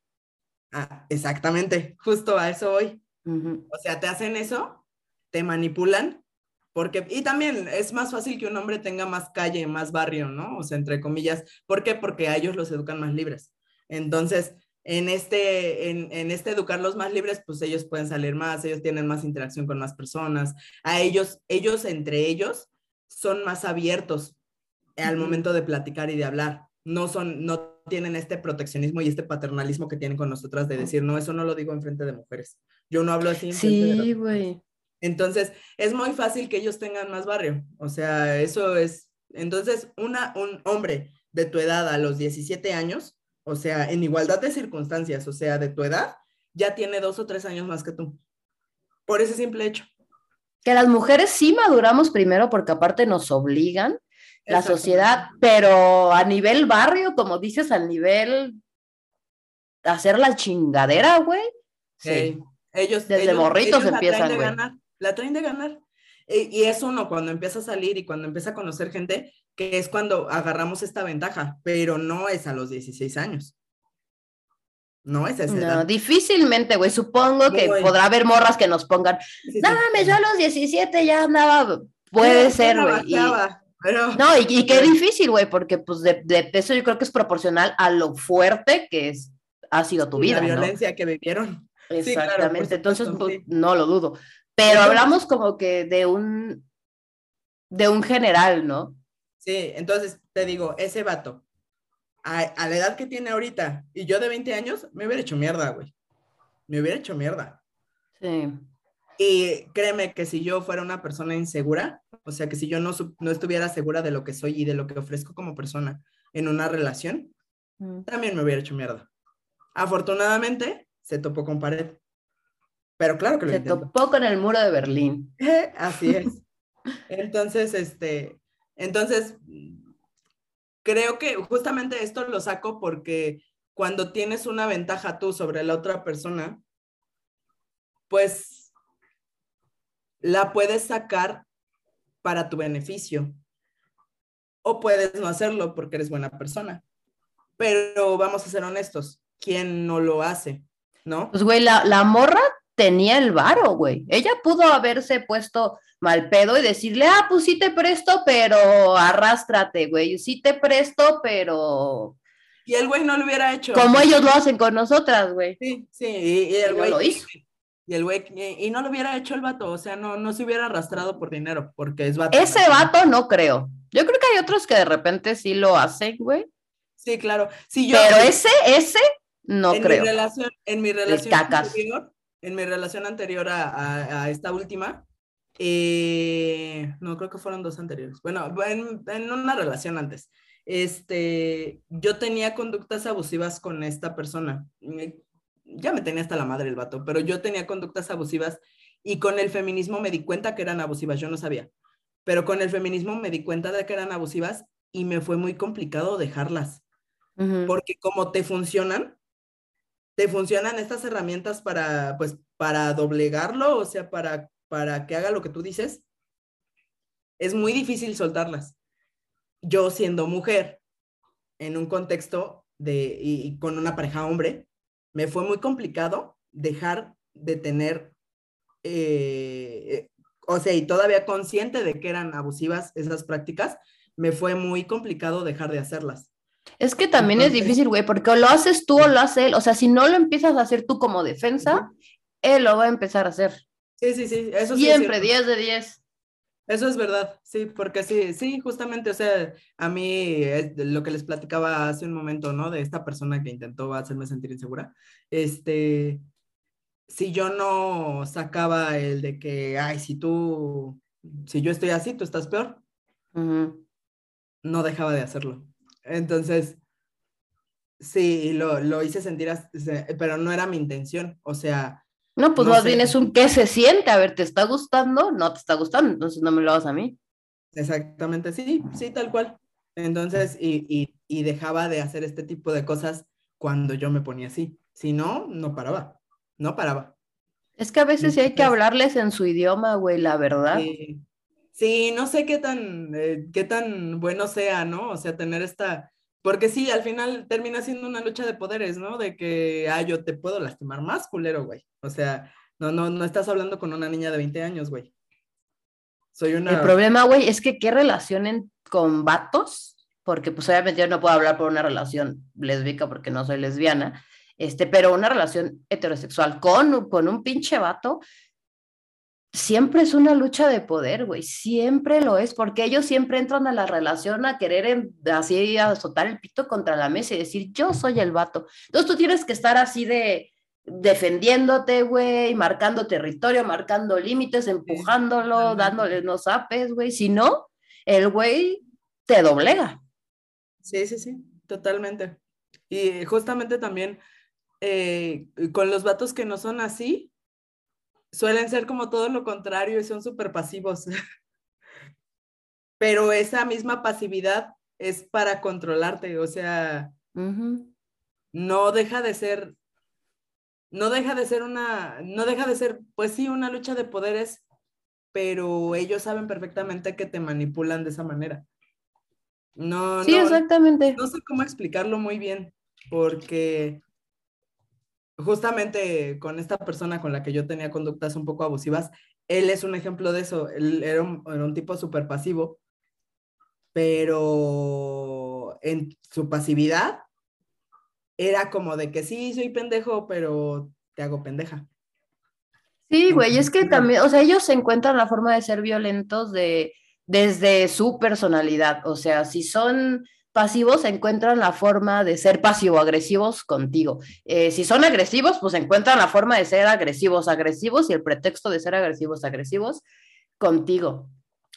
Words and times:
Ah, 0.76 1.06
exactamente, 1.08 1.96
justo 2.00 2.36
a 2.36 2.50
eso 2.50 2.72
voy. 2.72 3.00
O 3.24 3.78
sea, 3.80 4.00
te 4.00 4.08
hacen 4.08 4.34
eso, 4.34 4.84
te 5.30 5.44
manipulan, 5.44 6.24
porque, 6.72 7.06
y 7.08 7.22
también 7.22 7.68
es 7.68 7.92
más 7.92 8.10
fácil 8.10 8.40
que 8.40 8.48
un 8.48 8.56
hombre 8.56 8.80
tenga 8.80 9.06
más 9.06 9.30
calle, 9.30 9.68
más 9.68 9.92
barrio, 9.92 10.28
¿no? 10.28 10.58
O 10.58 10.64
sea, 10.64 10.76
entre 10.76 11.00
comillas, 11.00 11.44
¿por 11.66 11.84
qué? 11.84 11.94
Porque 11.94 12.26
a 12.26 12.36
ellos 12.36 12.56
los 12.56 12.72
educan 12.72 12.98
más 12.98 13.14
libres. 13.14 13.52
Entonces, 13.88 14.56
en 14.82 15.08
este, 15.08 15.90
en, 15.90 16.08
en, 16.10 16.32
este 16.32 16.50
educarlos 16.50 16.96
más 16.96 17.12
libres, 17.12 17.40
pues 17.46 17.62
ellos 17.62 17.84
pueden 17.84 18.08
salir 18.08 18.34
más, 18.34 18.64
ellos 18.64 18.82
tienen 18.82 19.06
más 19.06 19.22
interacción 19.22 19.68
con 19.68 19.78
más 19.78 19.94
personas, 19.94 20.54
a 20.82 21.00
ellos, 21.00 21.38
ellos 21.46 21.84
entre 21.84 22.26
ellos 22.26 22.68
son 23.06 23.44
más 23.44 23.64
abiertos 23.64 24.36
al 24.96 25.16
momento 25.16 25.52
de 25.52 25.62
platicar 25.62 26.10
y 26.10 26.16
de 26.16 26.24
hablar. 26.24 26.66
No 26.84 27.06
son, 27.06 27.46
no 27.46 27.73
tienen 27.88 28.16
este 28.16 28.38
proteccionismo 28.38 29.00
y 29.00 29.08
este 29.08 29.22
paternalismo 29.22 29.88
que 29.88 29.96
tienen 29.96 30.16
con 30.16 30.30
nosotras 30.30 30.68
de 30.68 30.76
decir, 30.76 31.02
no, 31.02 31.18
eso 31.18 31.32
no 31.32 31.44
lo 31.44 31.54
digo 31.54 31.72
en 31.72 31.82
frente 31.82 32.04
de 32.04 32.12
mujeres. 32.12 32.58
Yo 32.90 33.02
no 33.02 33.12
hablo 33.12 33.30
así. 33.30 33.52
sí, 33.52 34.12
güey. 34.12 34.60
Entonces, 35.00 35.52
es 35.76 35.92
muy 35.92 36.12
fácil 36.12 36.48
que 36.48 36.56
ellos 36.56 36.78
tengan 36.78 37.10
más 37.10 37.26
barrio. 37.26 37.64
O 37.78 37.88
sea, 37.88 38.40
eso 38.40 38.76
es. 38.76 39.10
Entonces, 39.30 39.88
una, 39.96 40.32
un 40.36 40.62
hombre 40.64 41.12
de 41.32 41.44
tu 41.44 41.58
edad 41.58 41.88
a 41.88 41.98
los 41.98 42.16
17 42.18 42.72
años 42.72 43.18
o 43.44 43.56
sea, 43.56 43.90
en 43.90 44.02
igualdad 44.02 44.40
de 44.40 44.50
circunstancias, 44.50 45.28
o 45.28 45.32
sea, 45.32 45.58
de 45.58 45.68
tu 45.68 45.84
edad, 45.84 46.16
ya 46.54 46.74
tiene 46.74 47.00
dos 47.00 47.18
o 47.18 47.26
tres 47.26 47.44
años 47.44 47.66
más 47.66 47.84
que 47.84 47.92
tú. 47.92 48.18
Por 49.04 49.20
ese 49.20 49.34
simple 49.34 49.66
hecho. 49.66 49.84
Que 50.62 50.72
las 50.72 50.88
mujeres 50.88 51.28
sí 51.28 51.52
maduramos 51.52 52.08
primero 52.08 52.48
porque 52.48 52.72
aparte 52.72 53.04
nos 53.04 53.30
obligan 53.30 53.98
la 54.46 54.62
sociedad, 54.62 55.28
pero 55.40 56.12
a 56.12 56.24
nivel 56.24 56.66
barrio, 56.66 57.14
como 57.14 57.38
dices, 57.38 57.72
al 57.72 57.88
nivel 57.88 58.54
hacer 59.82 60.18
la 60.18 60.36
chingadera, 60.36 61.18
güey. 61.18 61.42
Sí. 61.98 62.38
Ellos 62.72 63.08
desde 63.08 63.34
morritos 63.34 63.84
empiezan, 63.84 64.20
la 64.20 64.26
traen 64.26 64.38
de 64.38 64.44
ganar, 64.44 64.72
la 64.98 65.14
traen 65.14 65.32
de 65.32 65.40
ganar. 65.40 65.80
Y, 66.26 66.64
es 66.64 66.82
uno 66.82 67.08
cuando 67.08 67.30
empieza 67.30 67.58
a 67.58 67.62
salir 67.62 67.98
y 67.98 68.04
cuando 68.04 68.26
empieza 68.26 68.50
a 68.50 68.54
conocer 68.54 68.90
gente, 68.90 69.32
que 69.54 69.78
es 69.78 69.88
cuando 69.88 70.28
agarramos 70.30 70.82
esta 70.82 71.04
ventaja, 71.04 71.58
pero 71.62 71.98
no 71.98 72.28
es 72.28 72.46
a 72.46 72.54
los 72.54 72.70
16 72.70 73.16
años. 73.18 73.56
No 75.02 75.28
es 75.28 75.38
esa 75.38 75.54
No, 75.54 75.84
difícilmente, 75.84 76.76
güey. 76.76 76.90
Supongo 76.90 77.50
que 77.52 77.68
podrá 77.82 78.06
haber 78.06 78.24
morras 78.24 78.56
que 78.56 78.66
nos 78.66 78.86
pongan, 78.86 79.18
no 79.44 79.68
mames, 79.68 80.06
yo 80.06 80.14
a 80.14 80.20
los 80.20 80.38
17 80.38 81.04
ya 81.04 81.24
andaba, 81.24 81.82
puede 82.10 82.50
ser, 82.50 82.80
güey. 82.80 83.14
No, 83.92 84.38
y, 84.38 84.64
qué 84.64 84.80
difícil, 84.80 85.30
güey, 85.30 85.48
porque 85.48 85.76
pues 85.76 86.00
de, 86.00 86.22
de, 86.24 86.50
eso 86.54 86.72
yo 86.72 86.82
creo 86.82 86.96
que 86.96 87.04
es 87.04 87.10
proporcional 87.10 87.74
a 87.76 87.90
lo 87.90 88.14
fuerte 88.14 88.88
que 88.90 89.10
es, 89.10 89.30
ha 89.70 89.84
sido 89.84 90.08
tu 90.08 90.18
vida. 90.18 90.40
La 90.40 90.46
violencia 90.46 90.94
que 90.94 91.04
vivieron. 91.04 91.68
Exactamente, 91.90 92.76
entonces 92.76 93.08
pues, 93.18 93.40
no 93.46 93.74
lo 93.74 93.86
dudo. 93.86 94.18
Pero 94.54 94.80
hablamos 94.80 95.26
como 95.26 95.58
que 95.58 95.84
de 95.84 96.06
un, 96.06 96.64
de 97.68 97.88
un 97.88 98.02
general, 98.02 98.66
¿no? 98.66 98.96
Sí, 99.36 99.72
entonces 99.74 100.20
te 100.32 100.46
digo, 100.46 100.74
ese 100.78 101.02
vato, 101.02 101.44
a, 102.22 102.54
la 102.56 102.76
edad 102.76 102.96
que 102.96 103.06
tiene 103.06 103.30
ahorita, 103.30 103.84
y 103.92 104.06
yo 104.06 104.18
de 104.18 104.28
20 104.28 104.54
años, 104.54 104.88
me 104.92 105.06
hubiera 105.06 105.20
hecho 105.20 105.36
mierda, 105.36 105.70
güey. 105.70 105.94
Me 106.66 106.80
hubiera 106.80 106.96
hecho 106.96 107.14
mierda. 107.14 107.62
Sí. 108.18 108.50
Y 109.18 109.66
créeme 109.72 110.12
que 110.12 110.26
si 110.26 110.42
yo 110.42 110.62
fuera 110.62 110.82
una 110.82 111.02
persona 111.02 111.34
insegura, 111.34 112.02
o 112.24 112.32
sea, 112.32 112.48
que 112.48 112.56
si 112.56 112.68
yo 112.68 112.80
no, 112.80 112.92
no 113.20 113.30
estuviera 113.30 113.68
segura 113.68 114.02
de 114.02 114.10
lo 114.10 114.24
que 114.24 114.34
soy 114.34 114.60
y 114.60 114.64
de 114.64 114.74
lo 114.74 114.86
que 114.86 114.98
ofrezco 114.98 115.34
como 115.34 115.54
persona 115.54 116.02
en 116.32 116.48
una 116.48 116.68
relación, 116.68 117.32
mm. 117.78 118.02
también 118.02 118.34
me 118.34 118.42
hubiera 118.42 118.60
hecho 118.60 118.74
mierda. 118.74 119.10
Afortunadamente, 119.74 120.88
se 121.02 121.18
topó 121.18 121.44
con 121.44 121.58
pared 121.58 121.96
Pero 122.96 123.18
claro 123.18 123.38
que 123.38 123.46
lo 123.46 123.52
Se 123.52 123.60
topó 123.60 124.10
con 124.10 124.24
el 124.24 124.38
muro 124.38 124.60
de 124.60 124.70
Berlín. 124.70 125.34
Así 125.76 126.10
es. 126.10 126.42
Entonces, 127.08 127.74
este, 127.74 128.40
entonces, 128.76 129.36
creo 130.82 131.18
que 131.18 131.36
justamente 131.36 132.02
esto 132.02 132.26
lo 132.28 132.40
saco 132.40 132.80
porque 132.80 133.42
cuando 133.74 134.12
tienes 134.12 134.46
una 134.46 134.66
ventaja 134.66 135.18
tú 135.18 135.32
sobre 135.32 135.62
la 135.64 135.74
otra 135.74 136.04
persona, 136.04 136.60
pues 138.08 138.53
la 140.24 140.54
puedes 140.54 140.84
sacar 140.84 141.44
para 142.22 142.48
tu 142.48 142.56
beneficio. 142.56 143.30
O 144.62 144.80
puedes 144.80 145.14
no 145.16 145.26
hacerlo 145.26 145.74
porque 145.74 145.96
eres 145.96 146.08
buena 146.08 146.30
persona. 146.38 146.82
Pero 147.58 148.16
vamos 148.16 148.46
a 148.46 148.48
ser 148.48 148.64
honestos, 148.64 149.20
¿quién 149.38 149.86
no 149.86 150.00
lo 150.00 150.22
hace? 150.22 150.62
¿No? 151.04 151.30
Pues, 151.30 151.42
güey, 151.42 151.60
la, 151.60 151.84
la 151.84 152.04
morra 152.04 152.40
tenía 152.74 153.18
el 153.18 153.32
varo, 153.32 153.76
güey. 153.76 154.06
Ella 154.08 154.30
pudo 154.42 154.62
haberse 154.62 155.20
puesto 155.20 155.78
mal 156.00 156.30
pedo 156.30 156.56
y 156.56 156.62
decirle, 156.62 157.06
ah, 157.06 157.26
pues 157.28 157.44
sí 157.44 157.58
te 157.58 157.70
presto, 157.70 158.22
pero 158.24 158.96
arrástrate, 158.96 159.88
güey. 159.88 160.18
Sí 160.18 160.40
te 160.40 160.54
presto, 160.54 161.20
pero. 161.22 162.16
Y 162.64 162.74
el 162.74 162.88
güey 162.88 163.04
no 163.04 163.18
lo 163.18 163.26
hubiera 163.26 163.52
hecho. 163.52 163.74
Como 163.74 164.00
ellos 164.00 164.22
lo 164.22 164.30
hacen 164.30 164.56
con 164.56 164.72
nosotras, 164.72 165.34
güey. 165.34 165.58
Sí, 165.60 165.86
sí, 165.90 166.06
y, 166.06 166.56
el 166.56 166.74
güey. 166.74 166.88
lo 166.88 167.02
hizo. 167.02 167.26
Y 167.86 167.94
el 167.94 168.04
güey, 168.04 168.24
y, 168.58 168.70
no 168.70 168.80
lo 168.80 168.88
hubiera 168.88 169.16
hecho 169.16 169.34
el 169.34 169.42
vato, 169.42 169.70
o 169.70 169.76
sea, 169.76 169.94
no, 169.94 170.16
no 170.16 170.32
se 170.32 170.44
hubiera 170.44 170.66
arrastrado 170.66 171.18
por 171.18 171.30
dinero, 171.30 171.72
porque 171.76 172.06
es 172.06 172.16
vato. 172.16 172.38
Ese 172.38 172.66
vato 172.68 173.04
no 173.04 173.28
creo. 173.28 173.68
Yo 173.90 174.06
creo 174.06 174.18
que 174.18 174.26
hay 174.32 174.42
otros 174.42 174.66
que 174.66 174.74
de 174.74 174.86
repente 174.86 175.36
sí 175.36 175.54
lo 175.54 175.76
hacen, 175.76 176.16
güey. 176.18 176.46
Sí, 176.96 177.18
claro. 177.18 177.48
Sí, 177.68 177.86
yo, 177.86 177.98
Pero 177.98 178.22
ese, 178.22 178.48
ese, 178.66 178.98
no 179.42 179.74
en 179.74 179.82
creo. 179.82 180.02
Mi 180.02 180.08
relación, 180.08 180.50
en 180.64 180.80
mi 180.80 180.92
relación 180.92 181.34
anterior, 181.34 182.12
en 182.40 182.54
mi 182.54 182.64
relación 182.64 183.06
anterior 183.06 183.48
a, 183.50 184.22
a, 184.22 184.30
esta 184.30 184.52
última, 184.52 185.04
eh, 185.58 186.94
no, 187.00 187.18
creo 187.18 187.28
que 187.28 187.38
fueron 187.38 187.62
dos 187.62 187.78
anteriores. 187.78 188.20
Bueno, 188.22 188.52
en, 188.66 189.02
en, 189.06 189.30
una 189.30 189.54
relación 189.54 189.98
antes, 189.98 190.30
este, 190.64 191.82
yo 191.90 192.16
tenía 192.16 192.54
conductas 192.54 193.04
abusivas 193.04 193.60
con 193.60 193.82
esta 193.82 194.16
persona. 194.16 194.66
Ya 195.64 195.92
me 195.92 196.02
tenía 196.02 196.22
hasta 196.22 196.36
la 196.36 196.44
madre 196.44 196.68
el 196.68 196.74
vato, 196.74 197.04
pero 197.04 197.20
yo 197.20 197.40
tenía 197.40 197.66
conductas 197.66 198.10
abusivas 198.10 198.60
y 199.02 199.18
con 199.18 199.38
el 199.38 199.50
feminismo 199.50 200.00
me 200.00 200.10
di 200.10 200.24
cuenta 200.24 200.54
que 200.54 200.62
eran 200.62 200.80
abusivas, 200.80 201.20
yo 201.20 201.28
no 201.28 201.36
sabía. 201.36 201.70
Pero 202.24 202.44
con 202.44 202.62
el 202.62 202.70
feminismo 202.70 203.16
me 203.16 203.30
di 203.30 203.44
cuenta 203.44 203.72
de 203.72 203.84
que 203.86 203.92
eran 203.92 204.12
abusivas 204.12 204.64
y 204.92 205.04
me 205.04 205.20
fue 205.20 205.36
muy 205.36 205.54
complicado 205.54 206.16
dejarlas. 206.16 206.82
Porque 207.66 207.98
como 207.98 208.30
te 208.30 208.44
funcionan, 208.44 209.18
te 210.14 210.28
funcionan 210.28 210.78
estas 210.78 211.04
herramientas 211.04 211.60
para, 211.60 212.16
pues, 212.16 212.36
para 212.56 212.94
doblegarlo, 212.94 213.76
o 213.76 213.84
sea, 213.84 214.08
para, 214.08 214.50
para 214.68 215.06
que 215.06 215.16
haga 215.16 215.32
lo 215.32 215.42
que 215.42 215.48
tú 215.48 215.60
dices, 215.60 216.04
es 217.40 217.54
muy 217.54 217.72
difícil 217.72 218.14
soltarlas. 218.14 218.76
Yo 219.62 219.90
siendo 219.90 220.28
mujer, 220.28 220.80
en 221.58 221.76
un 221.76 221.86
contexto 221.86 222.66
de, 222.78 223.18
y, 223.20 223.58
con 223.58 223.78
una 223.78 223.96
pareja 223.96 224.26
hombre, 224.26 224.66
me 225.14 225.28
fue 225.28 225.44
muy 225.44 225.58
complicado 225.58 226.36
dejar 226.52 227.14
de 227.32 227.56
tener, 227.56 228.12
eh, 228.82 230.08
o 230.46 230.58
sea, 230.60 230.74
y 230.74 230.82
todavía 230.82 231.24
consciente 231.24 231.82
de 231.82 231.98
que 231.98 232.10
eran 232.10 232.34
abusivas 232.34 232.92
esas 232.94 233.24
prácticas, 233.24 233.78
me 234.16 234.32
fue 234.32 234.54
muy 234.54 234.84
complicado 234.84 235.44
dejar 235.44 235.72
de 235.72 235.78
hacerlas. 235.78 236.30
Es 236.78 236.94
que 236.94 237.08
también 237.08 237.40
es 237.40 237.52
difícil, 237.52 237.88
güey, 237.88 238.04
porque 238.04 238.30
o 238.30 238.36
lo 238.36 238.48
haces 238.48 238.86
tú 238.86 239.00
o 239.00 239.08
lo 239.08 239.20
hace 239.20 239.46
él. 239.46 239.54
O 239.54 239.60
sea, 239.60 239.74
si 239.74 239.88
no 239.88 240.08
lo 240.08 240.16
empiezas 240.16 240.56
a 240.56 240.62
hacer 240.62 240.84
tú 240.86 240.98
como 240.98 241.22
defensa, 241.22 241.90
él 242.42 242.64
lo 242.64 242.76
va 242.76 242.84
a 242.84 242.88
empezar 242.88 243.26
a 243.26 243.30
hacer. 243.30 243.52
Sí, 243.96 244.14
sí, 244.14 244.28
sí. 244.28 244.50
Eso 244.52 244.76
Siempre, 244.76 245.20
10 245.20 245.46
de 245.46 245.56
10. 245.56 246.03
Eso 246.66 246.88
es 246.88 246.96
verdad, 246.96 247.38
sí, 247.42 247.66
porque 247.66 248.02
sí, 248.02 248.32
sí, 248.32 248.58
justamente, 248.58 249.10
o 249.10 249.14
sea, 249.14 249.52
a 249.76 249.88
mí 249.90 250.40
lo 250.76 251.02
que 251.02 251.10
les 251.10 251.22
platicaba 251.22 251.88
hace 251.88 252.06
un 252.06 252.14
momento, 252.14 252.54
¿no? 252.54 252.70
De 252.70 252.80
esta 252.80 253.04
persona 253.04 253.42
que 253.42 253.50
intentó 253.50 253.92
hacerme 253.92 254.26
sentir 254.26 254.50
insegura, 254.52 254.94
este, 255.30 256.22
si 257.06 257.32
yo 257.32 257.50
no 257.50 258.24
sacaba 258.24 258.96
el 258.98 259.20
de 259.20 259.38
que, 259.38 259.78
ay, 259.78 259.98
si 259.98 260.16
tú, 260.16 261.00
si 261.46 261.60
yo 261.60 261.70
estoy 261.70 261.90
así, 261.90 262.14
tú 262.14 262.24
estás 262.24 262.48
peor, 262.48 262.82
no 264.62 264.82
dejaba 264.82 265.12
de 265.12 265.20
hacerlo. 265.20 265.66
Entonces, 266.02 266.78
sí, 268.00 268.52
lo, 268.54 268.80
lo 268.80 269.02
hice 269.02 269.20
sentir, 269.20 269.50
pero 270.18 270.38
no 270.38 270.52
era 270.52 270.66
mi 270.66 270.76
intención. 270.78 271.38
O 271.42 271.54
sea. 271.54 272.03
No, 272.36 272.54
pues 272.54 272.66
más 272.68 272.84
bien 272.84 273.00
es 273.00 273.14
un 273.14 273.32
qué 273.32 273.48
se 273.48 273.66
siente. 273.66 274.10
A 274.10 274.16
ver, 274.18 274.34
¿te 274.34 274.42
está 274.42 274.64
gustando? 274.64 275.32
No 275.32 275.52
te 275.52 275.58
está 275.60 275.74
gustando, 275.74 276.10
entonces 276.12 276.42
no 276.42 276.50
me 276.50 276.62
lo 276.62 276.72
hagas 276.72 276.86
a 276.86 276.92
mí. 276.92 277.18
Exactamente, 277.72 278.52
sí, 278.52 278.82
sí, 278.94 279.10
tal 279.10 279.30
cual. 279.30 279.58
Entonces, 279.96 280.56
y, 280.60 280.86
y, 280.88 281.14
y 281.28 281.42
dejaba 281.42 281.88
de 281.88 282.00
hacer 282.00 282.24
este 282.24 282.42
tipo 282.42 282.72
de 282.72 282.84
cosas 282.84 283.26
cuando 283.58 283.94
yo 283.94 284.10
me 284.10 284.20
ponía 284.20 284.48
así. 284.48 284.78
Si 284.92 285.12
no, 285.12 285.46
no 285.48 285.74
paraba, 285.74 286.20
no 286.58 286.76
paraba. 286.76 287.16
Es 287.76 287.92
que 287.92 288.00
a 288.00 288.04
veces 288.04 288.34
sí 288.34 288.40
hay 288.40 288.54
que 288.56 288.64
hablarles 288.64 289.14
en 289.16 289.30
su 289.30 289.46
idioma, 289.46 289.94
güey, 289.94 290.18
la 290.20 290.36
verdad. 290.36 290.80
Sí, 290.80 291.20
Sí, 291.72 292.12
no 292.16 292.26
sé 292.28 292.46
qué 292.46 292.58
tan, 292.58 293.14
eh, 293.14 293.48
qué 293.52 293.64
tan 293.64 294.20
bueno 294.20 294.48
sea, 294.48 294.84
¿no? 294.84 295.10
O 295.10 295.16
sea, 295.16 295.36
tener 295.36 295.62
esta, 295.62 296.12
porque 296.44 296.68
sí, 296.68 296.90
al 296.90 297.02
final 297.02 297.46
termina 297.48 297.80
siendo 297.80 298.06
una 298.06 298.20
lucha 298.20 298.44
de 298.44 298.52
poderes, 298.52 298.98
¿no? 298.98 299.16
De 299.16 299.34
que, 299.34 299.88
ah, 299.90 300.02
yo 300.02 300.24
te 300.24 300.34
puedo 300.34 300.60
lastimar 300.60 301.00
más, 301.00 301.26
culero, 301.28 301.64
güey. 301.64 301.86
O 302.02 302.10
sea, 302.10 302.52
no, 302.78 302.92
no, 302.92 303.08
no 303.08 303.24
estás 303.24 303.48
hablando 303.48 303.78
con 303.78 303.94
una 303.94 304.10
niña 304.10 304.30
de 304.30 304.36
20 304.36 304.62
años, 304.62 304.90
güey. 304.90 305.14
Soy 306.32 306.52
una... 306.52 306.72
El 306.72 306.80
problema, 306.82 307.22
güey, 307.22 307.48
es 307.48 307.62
que 307.62 307.78
qué 307.78 307.90
relacionen 307.90 308.70
con 308.90 309.24
vatos, 309.24 309.96
porque 310.22 310.52
pues 310.52 310.68
obviamente 310.68 311.00
yo 311.00 311.08
no 311.08 311.18
puedo 311.18 311.34
hablar 311.34 311.56
por 311.56 311.70
una 311.70 311.80
relación 311.80 312.44
lésbica 312.54 313.08
porque 313.08 313.30
no 313.30 313.46
soy 313.46 313.56
lesbiana, 313.56 314.22
este, 314.58 314.86
pero 314.86 315.14
una 315.14 315.30
relación 315.30 315.86
heterosexual 315.88 316.60
con, 316.60 317.08
con 317.08 317.26
un 317.26 317.42
pinche 317.42 317.78
vato, 317.78 318.20
siempre 319.54 320.02
es 320.02 320.14
una 320.14 320.34
lucha 320.34 320.68
de 320.68 320.80
poder, 320.80 321.26
güey, 321.26 321.44
siempre 321.44 322.20
lo 322.20 322.38
es, 322.38 322.54
porque 322.54 322.84
ellos 322.84 323.06
siempre 323.06 323.38
entran 323.38 323.68
a 323.68 323.72
la 323.72 323.86
relación 323.86 324.44
a 324.44 324.58
querer 324.58 325.10
así 325.32 325.78
azotar 325.78 326.26
el 326.26 326.40
pito 326.40 326.66
contra 326.66 326.96
la 326.96 327.08
mesa 327.08 327.34
y 327.34 327.38
decir, 327.38 327.70
yo 327.72 327.94
soy 327.94 328.18
el 328.18 328.32
vato. 328.32 328.66
Entonces 328.86 329.10
tú 329.10 329.16
tienes 329.16 329.44
que 329.44 329.52
estar 329.52 329.76
así 329.76 330.04
de 330.04 330.50
defendiéndote, 330.84 332.02
güey, 332.02 332.54
marcando 332.56 333.06
territorio, 333.06 333.64
marcando 333.64 334.18
límites, 334.18 334.66
empujándolo, 334.66 335.76
dándole 335.76 336.18
unos 336.18 336.48
apes, 336.48 336.92
güey, 336.92 337.12
si 337.12 337.28
no, 337.28 337.68
el 338.04 338.28
güey 338.28 338.84
te 339.24 339.40
doblega. 339.40 340.02
Sí, 340.82 341.06
sí, 341.06 341.16
sí, 341.16 341.36
totalmente. 341.68 342.38
Y 342.88 343.24
justamente 343.24 343.78
también 343.78 344.18
eh, 344.80 345.46
con 345.72 345.90
los 345.90 346.02
vatos 346.02 346.34
que 346.34 346.44
no 346.44 346.58
son 346.58 346.80
así, 346.80 347.30
suelen 348.34 348.68
ser 348.68 348.86
como 348.86 349.10
todo 349.10 349.28
lo 349.28 349.44
contrario 349.44 349.98
y 349.98 350.04
son 350.04 350.22
súper 350.22 350.52
pasivos. 350.52 351.06
Pero 352.98 353.32
esa 353.32 353.64
misma 353.64 354.02
pasividad 354.02 354.74
es 354.98 355.22
para 355.24 355.60
controlarte, 355.60 356.38
o 356.38 356.46
sea, 356.46 357.12
no 358.52 358.92
deja 358.92 359.22
de 359.22 359.34
ser, 359.34 359.74
no 360.90 361.10
deja 361.10 361.34
de 361.34 361.46
ser 361.46 361.62
una, 361.62 362.20
no 362.22 362.46
deja 362.46 362.66
de 362.66 362.76
ser, 362.76 363.00
pues 363.14 363.32
sí, 363.32 363.48
una 363.48 363.70
lucha 363.70 363.94
de 363.94 364.04
poderes, 364.04 364.64
pero 365.32 365.94
ellos 365.96 366.22
saben 366.22 366.46
perfectamente 366.46 367.16
que 367.16 367.26
te 367.26 367.40
manipulan 367.40 368.04
de 368.04 368.10
esa 368.10 368.22
manera. 368.22 368.64
No, 369.74 370.22
sí, 370.22 370.36
exactamente. 370.36 371.14
No 371.18 371.26
sé 371.26 371.42
cómo 371.42 371.62
explicarlo 371.62 372.18
muy 372.18 372.38
bien, 372.38 372.72
porque 373.10 374.00
justamente 375.38 376.38
con 376.38 376.58
esta 376.58 376.78
persona 376.78 377.20
con 377.20 377.32
la 377.32 377.42
que 377.42 377.52
yo 377.52 377.66
tenía 377.66 377.90
conductas 377.90 378.36
un 378.36 378.44
poco 378.44 378.64
abusivas, 378.64 379.10
él 379.48 379.70
es 379.70 379.84
un 379.84 379.94
ejemplo 379.94 380.32
de 380.32 380.40
eso. 380.40 380.68
Él 380.68 381.02
era 381.02 381.22
un, 381.22 381.74
tipo 381.74 381.96
súper 381.96 382.26
pasivo, 382.26 382.78
pero 383.92 385.78
en 385.82 386.16
su 386.30 386.48
pasividad 386.48 387.20
era 388.36 388.70
como 388.70 388.96
de 388.96 389.10
que 389.10 389.22
sí, 389.22 389.54
soy 389.54 389.68
pendejo, 389.68 390.26
pero 390.26 390.90
te 391.14 391.22
hago 391.22 391.42
pendeja. 391.42 391.86
Sí, 393.10 393.32
güey, 393.32 393.58
es 393.58 393.70
que 393.70 393.84
también, 393.84 394.22
o 394.22 394.28
sea, 394.28 394.40
ellos 394.40 394.68
encuentran 394.68 395.16
la 395.16 395.28
forma 395.28 395.54
de 395.54 395.62
ser 395.62 395.82
violentos 395.82 396.50
de, 396.50 396.94
desde 397.26 397.86
su 397.86 398.18
personalidad, 398.18 399.06
o 399.06 399.14
sea, 399.14 399.44
si 399.44 399.62
son 399.62 400.24
pasivos 400.54 401.04
encuentran 401.04 401.58
la 401.58 401.72
forma 401.72 402.22
de 402.22 402.38
ser 402.38 402.60
pasivo-agresivos 402.60 403.64
contigo. 403.64 404.20
Eh, 404.44 404.70
si 404.70 404.84
son 404.84 405.04
agresivos, 405.04 405.58
pues 405.60 405.74
encuentran 405.74 406.16
la 406.16 406.28
forma 406.28 406.56
de 406.56 406.64
ser 406.64 406.86
agresivos, 406.86 407.48
agresivos 407.48 408.08
y 408.08 408.12
el 408.12 408.22
pretexto 408.22 408.70
de 408.70 408.78
ser 408.78 408.94
agresivos, 408.94 409.42
agresivos 409.44 410.02
contigo. 410.56 411.28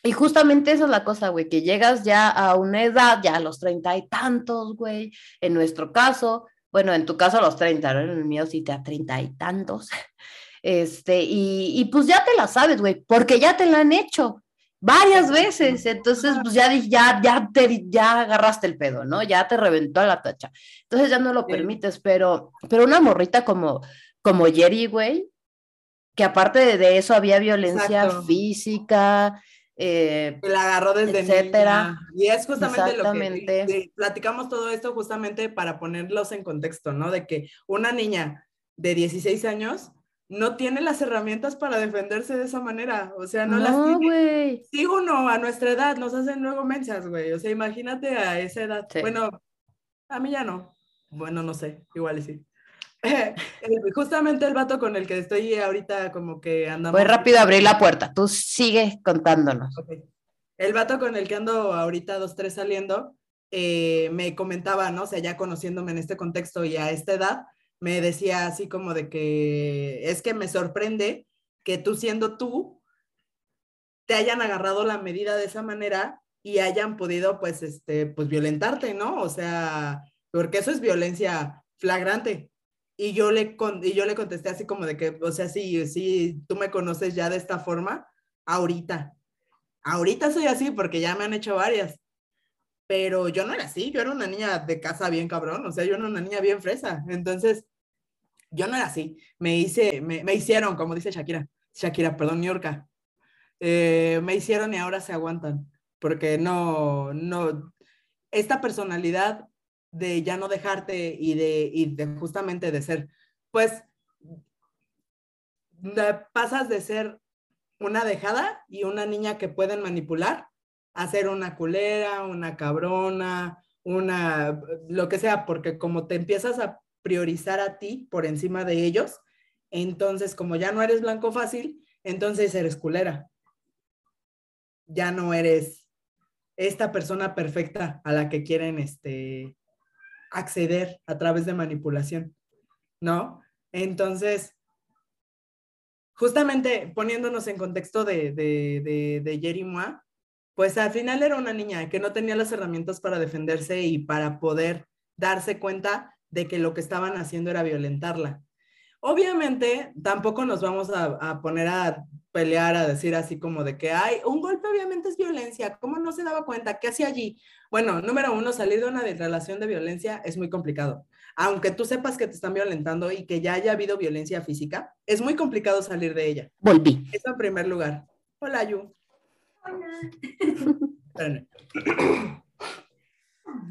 Y 0.03 0.11
justamente 0.11 0.71
esa 0.71 0.83
es 0.83 0.91
la 0.91 1.03
cosa, 1.03 1.29
güey, 1.29 1.49
que 1.49 1.63
llegas 1.63 2.03
ya 2.03 2.29
a 2.29 2.53
una 2.55 2.83
edad, 2.83 3.19
ya 3.23 3.37
a 3.37 3.39
los 3.39 3.59
treinta 3.59 3.97
y 3.97 4.07
tantos, 4.07 4.75
güey, 4.75 5.11
en 5.41 5.55
nuestro 5.55 5.91
caso, 5.91 6.45
bueno, 6.71 6.93
en 6.93 7.07
tu 7.07 7.17
caso 7.17 7.39
a 7.39 7.41
los 7.41 7.55
treinta, 7.55 7.95
¿no? 7.95 8.01
en 8.01 8.11
el 8.11 8.25
mío 8.25 8.45
sí 8.45 8.61
te 8.61 8.73
a 8.73 8.83
treinta 8.83 9.19
y 9.19 9.33
tantos, 9.33 9.89
este, 10.61 11.23
y, 11.23 11.81
y 11.81 11.85
pues 11.85 12.05
ya 12.05 12.23
te 12.23 12.35
la 12.37 12.45
sabes, 12.45 12.79
güey, 12.79 13.03
porque 13.07 13.39
ya 13.39 13.57
te 13.57 13.65
la 13.65 13.79
han 13.79 13.91
hecho 13.91 14.43
varias 14.79 15.31
veces, 15.31 15.85
entonces 15.85 16.35
pues 16.41 16.53
ya, 16.53 16.73
ya, 16.73 17.19
ya, 17.23 17.49
te, 17.53 17.83
ya 17.87 18.21
agarraste 18.21 18.67
el 18.67 18.77
pedo, 18.77 19.05
¿no? 19.05 19.23
Ya 19.23 19.47
te 19.47 19.57
reventó 19.57 20.05
la 20.05 20.21
tacha. 20.21 20.51
Entonces 20.83 21.09
ya 21.09 21.19
no 21.19 21.33
lo 21.33 21.47
permites, 21.47 21.99
pero, 21.99 22.51
pero 22.69 22.83
una 22.83 23.01
morrita 23.01 23.43
como, 23.43 23.81
como 24.21 24.45
Jerry, 24.45 24.87
güey, 24.87 25.29
que 26.15 26.23
aparte 26.23 26.77
de 26.77 26.97
eso 26.97 27.13
había 27.13 27.39
violencia 27.39 28.21
física, 28.21 29.41
eh, 29.79 30.39
la 30.41 30.63
agarró 30.63 30.93
desde 30.93 31.19
etcétera. 31.19 31.99
Y 32.15 32.27
es 32.27 32.47
justamente 32.47 32.97
lo 32.97 33.13
que 33.13 33.91
platicamos 33.95 34.49
todo 34.49 34.69
esto 34.71 34.93
justamente 34.93 35.49
para 35.49 35.79
ponerlos 35.79 36.31
en 36.31 36.43
contexto, 36.43 36.93
¿no? 36.93 37.11
De 37.11 37.27
que 37.27 37.49
una 37.67 37.91
niña 37.91 38.47
de 38.75 38.95
16 38.95 39.45
años 39.45 39.91
no 40.29 40.57
tiene 40.57 40.81
las 40.81 41.01
herramientas 41.01 41.55
para 41.55 41.77
defenderse 41.77 42.35
de 42.35 42.45
esa 42.45 42.59
manera. 42.59 43.13
O 43.17 43.27
sea, 43.27 43.45
no, 43.45 43.57
las 43.57 43.99
tiene. 43.99 44.61
Sí, 44.69 44.85
uno 44.85 45.29
a 45.29 45.37
nuestra 45.37 45.71
edad 45.71 45.97
nos 45.97 46.13
hacen 46.13 46.41
luego 46.41 46.65
mensas, 46.65 47.07
güey. 47.07 47.31
O 47.31 47.39
sea, 47.39 47.51
imagínate 47.51 48.09
a 48.09 48.39
esa 48.39 48.63
edad. 48.63 48.87
Bueno, 49.01 49.29
a 50.09 50.19
mí 50.19 50.31
ya 50.31 50.43
no. 50.43 50.75
Bueno, 51.09 51.43
no 51.43 51.53
sé, 51.53 51.85
igual 51.95 52.21
sí. 52.21 52.45
justamente 53.95 54.45
el 54.45 54.53
vato 54.53 54.79
con 54.79 54.95
el 54.95 55.07
que 55.07 55.19
estoy 55.19 55.55
ahorita 55.55 56.11
como 56.11 56.41
que 56.41 56.69
andamos. 56.69 56.99
Voy 56.99 57.07
rápido 57.07 57.39
a 57.39 57.43
abrir 57.43 57.63
la 57.63 57.77
puerta, 57.77 58.13
tú 58.13 58.27
sigue 58.27 58.99
contándonos. 59.03 59.73
El 60.57 60.73
vato 60.73 60.99
con 60.99 61.15
el 61.15 61.27
que 61.27 61.35
ando 61.35 61.73
ahorita 61.73 62.17
dos, 62.17 62.35
tres 62.35 62.55
saliendo, 62.55 63.15
eh, 63.51 64.09
me 64.11 64.35
comentaba, 64.35 64.91
¿no? 64.91 65.03
O 65.03 65.07
sea, 65.07 65.19
ya 65.19 65.37
conociéndome 65.37 65.91
en 65.91 65.99
este 65.99 66.17
contexto 66.17 66.65
y 66.65 66.77
a 66.77 66.89
esta 66.89 67.13
edad, 67.13 67.45
me 67.79 68.01
decía 68.01 68.47
así 68.47 68.67
como 68.67 68.93
de 68.93 69.09
que 69.09 70.09
es 70.09 70.21
que 70.21 70.33
me 70.33 70.47
sorprende 70.47 71.27
que 71.63 71.77
tú 71.77 71.95
siendo 71.95 72.37
tú 72.37 72.81
te 74.05 74.15
hayan 74.15 74.41
agarrado 74.41 74.85
la 74.85 74.97
medida 74.97 75.35
de 75.35 75.45
esa 75.45 75.61
manera 75.61 76.21
y 76.41 76.59
hayan 76.59 76.97
podido 76.97 77.39
pues 77.39 77.61
este 77.61 78.05
pues 78.05 78.29
violentarte, 78.29 78.93
¿no? 78.93 79.21
O 79.21 79.29
sea, 79.29 80.03
porque 80.31 80.59
eso 80.59 80.71
es 80.71 80.79
violencia 80.79 81.63
flagrante. 81.77 82.51
Y 82.97 83.13
yo 83.13 83.31
le 83.31 83.57
y 83.83 83.93
yo 83.93 84.05
le 84.05 84.15
contesté 84.15 84.49
así 84.49 84.65
como 84.65 84.85
de 84.85 84.97
que, 84.97 85.19
o 85.21 85.31
sea, 85.31 85.49
sí, 85.49 85.85
sí, 85.87 86.41
tú 86.47 86.55
me 86.55 86.71
conoces 86.71 87.15
ya 87.15 87.29
de 87.29 87.37
esta 87.37 87.59
forma 87.59 88.07
ahorita. 88.45 89.13
Ahorita 89.83 90.31
soy 90.31 90.47
así 90.47 90.71
porque 90.71 90.99
ya 91.01 91.15
me 91.15 91.25
han 91.25 91.33
hecho 91.33 91.55
varias 91.55 91.99
pero 92.87 93.27
yo 93.27 93.45
no 93.45 93.53
era 93.53 93.65
así, 93.65 93.91
yo 93.91 94.01
era 94.01 94.11
una 94.11 94.27
niña 94.27 94.59
de 94.59 94.79
casa 94.79 95.09
bien 95.09 95.27
cabrón, 95.27 95.65
o 95.65 95.71
sea, 95.71 95.83
yo 95.83 95.95
era 95.95 96.07
una 96.07 96.21
niña 96.21 96.39
bien 96.39 96.61
fresa, 96.61 97.03
entonces 97.09 97.65
yo 98.49 98.67
no 98.67 98.77
era 98.77 98.85
así, 98.85 99.17
me 99.37 99.57
hice, 99.57 100.01
me, 100.01 100.23
me 100.23 100.33
hicieron, 100.33 100.75
como 100.77 100.95
dice 100.95 101.11
Shakira, 101.11 101.47
Shakira, 101.73 102.15
perdón, 102.15 102.41
Yorka, 102.41 102.87
eh, 103.59 104.21
me 104.23 104.35
hicieron 104.35 104.73
y 104.73 104.77
ahora 104.77 105.01
se 105.01 105.11
aguantan, 105.11 105.69
porque 105.99 106.37
no, 106.37 107.13
no, 107.13 107.73
esta 108.31 108.61
personalidad 108.61 109.47
de 109.91 110.23
ya 110.23 110.37
no 110.37 110.47
dejarte 110.47 111.17
y 111.19 111.33
de, 111.33 111.69
y 111.73 111.95
de 111.95 112.07
justamente 112.15 112.71
de 112.71 112.81
ser, 112.81 113.09
pues, 113.51 113.83
pasas 116.33 116.69
de 116.69 116.81
ser 116.81 117.19
una 117.79 118.05
dejada 118.05 118.65
y 118.67 118.83
una 118.83 119.05
niña 119.05 119.37
que 119.37 119.49
pueden 119.49 119.81
manipular 119.81 120.47
hacer 120.97 121.29
una 121.29 121.55
culera, 121.55 122.23
una 122.23 122.57
cabrona, 122.57 123.63
una, 123.83 124.59
lo 124.89 125.07
que 125.07 125.19
sea, 125.19 125.45
porque 125.45 125.77
como 125.77 126.07
te 126.07 126.15
empiezas 126.15 126.57
a 126.59 126.81
priorizar 127.03 127.59
a 127.59 127.77
ti 127.77 128.07
por 128.09 128.25
encima 128.25 128.65
de 128.65 128.83
ellos, 128.83 129.19
entonces 129.69 130.33
como 130.33 130.55
ya 130.55 130.71
no 130.71 130.81
eres 130.81 131.01
blanco 131.01 131.31
fácil, 131.31 131.85
entonces 132.03 132.55
eres 132.55 132.75
culera. 132.75 133.29
Ya 134.87 135.11
no 135.11 135.35
eres 135.35 135.87
esta 136.55 136.91
persona 136.91 137.35
perfecta 137.35 138.01
a 138.03 138.11
la 138.11 138.27
que 138.27 138.43
quieren 138.43 138.79
este, 138.79 139.55
acceder 140.31 140.99
a 141.05 141.19
través 141.19 141.45
de 141.45 141.53
manipulación, 141.53 142.35
¿no? 142.99 143.43
Entonces, 143.71 144.55
justamente 146.15 146.91
poniéndonos 146.95 147.45
en 147.45 147.57
contexto 147.57 148.03
de, 148.03 148.31
de, 148.31 148.81
de, 148.83 149.21
de 149.23 149.39
Jerry 149.39 149.63
Moa, 149.63 150.06
pues 150.57 150.75
al 150.79 150.89
final 150.89 151.21
era 151.21 151.37
una 151.37 151.53
niña 151.53 151.87
que 151.87 151.99
no 151.99 152.13
tenía 152.13 152.35
las 152.35 152.51
herramientas 152.51 152.99
para 152.99 153.19
defenderse 153.19 153.83
y 153.83 153.99
para 153.99 154.39
poder 154.39 154.87
darse 155.15 155.59
cuenta 155.59 156.17
de 156.31 156.47
que 156.47 156.57
lo 156.57 156.73
que 156.73 156.81
estaban 156.81 157.15
haciendo 157.15 157.51
era 157.51 157.61
violentarla. 157.61 158.41
Obviamente, 158.99 159.93
tampoco 160.01 160.45
nos 160.45 160.61
vamos 160.61 160.89
a, 160.89 161.43
poner 161.43 161.67
a 161.67 162.03
pelear, 162.31 162.75
a 162.75 162.87
decir 162.87 163.13
así 163.13 163.37
como 163.37 163.63
de 163.63 163.77
que, 163.77 163.91
hay 163.91 164.15
un 164.25 164.41
golpe 164.41 164.67
obviamente 164.67 165.09
es 165.09 165.17
violencia, 165.17 165.77
¿cómo 165.79 165.99
no 165.99 166.11
se 166.11 166.23
daba 166.23 166.43
cuenta? 166.43 166.79
¿Qué 166.79 166.87
hacía 166.87 167.05
allí? 167.05 167.39
Bueno, 167.69 168.01
número 168.01 168.33
uno, 168.33 168.51
salir 168.51 168.79
de 168.79 168.87
una 168.87 169.01
relación 169.01 169.59
de 169.59 169.67
violencia 169.67 170.23
es 170.25 170.37
muy 170.37 170.49
complicado. 170.49 171.05
Aunque 171.35 171.69
tú 171.69 171.85
sepas 171.85 172.17
que 172.17 172.25
te 172.25 172.33
están 172.33 172.55
violentando 172.55 173.11
y 173.11 173.27
que 173.27 173.41
ya 173.41 173.53
haya 173.53 173.73
habido 173.73 173.95
violencia 173.99 174.41
física, 174.41 174.95
es 175.05 175.21
muy 175.21 175.35
complicado 175.35 175.83
salir 175.83 176.15
de 176.15 176.25
ella. 176.25 176.51
Volví. 176.57 177.07
Eso 177.13 177.29
en 177.29 177.37
primer 177.37 177.67
lugar. 177.67 178.07
Hola, 178.39 178.63
Yu. 178.63 178.96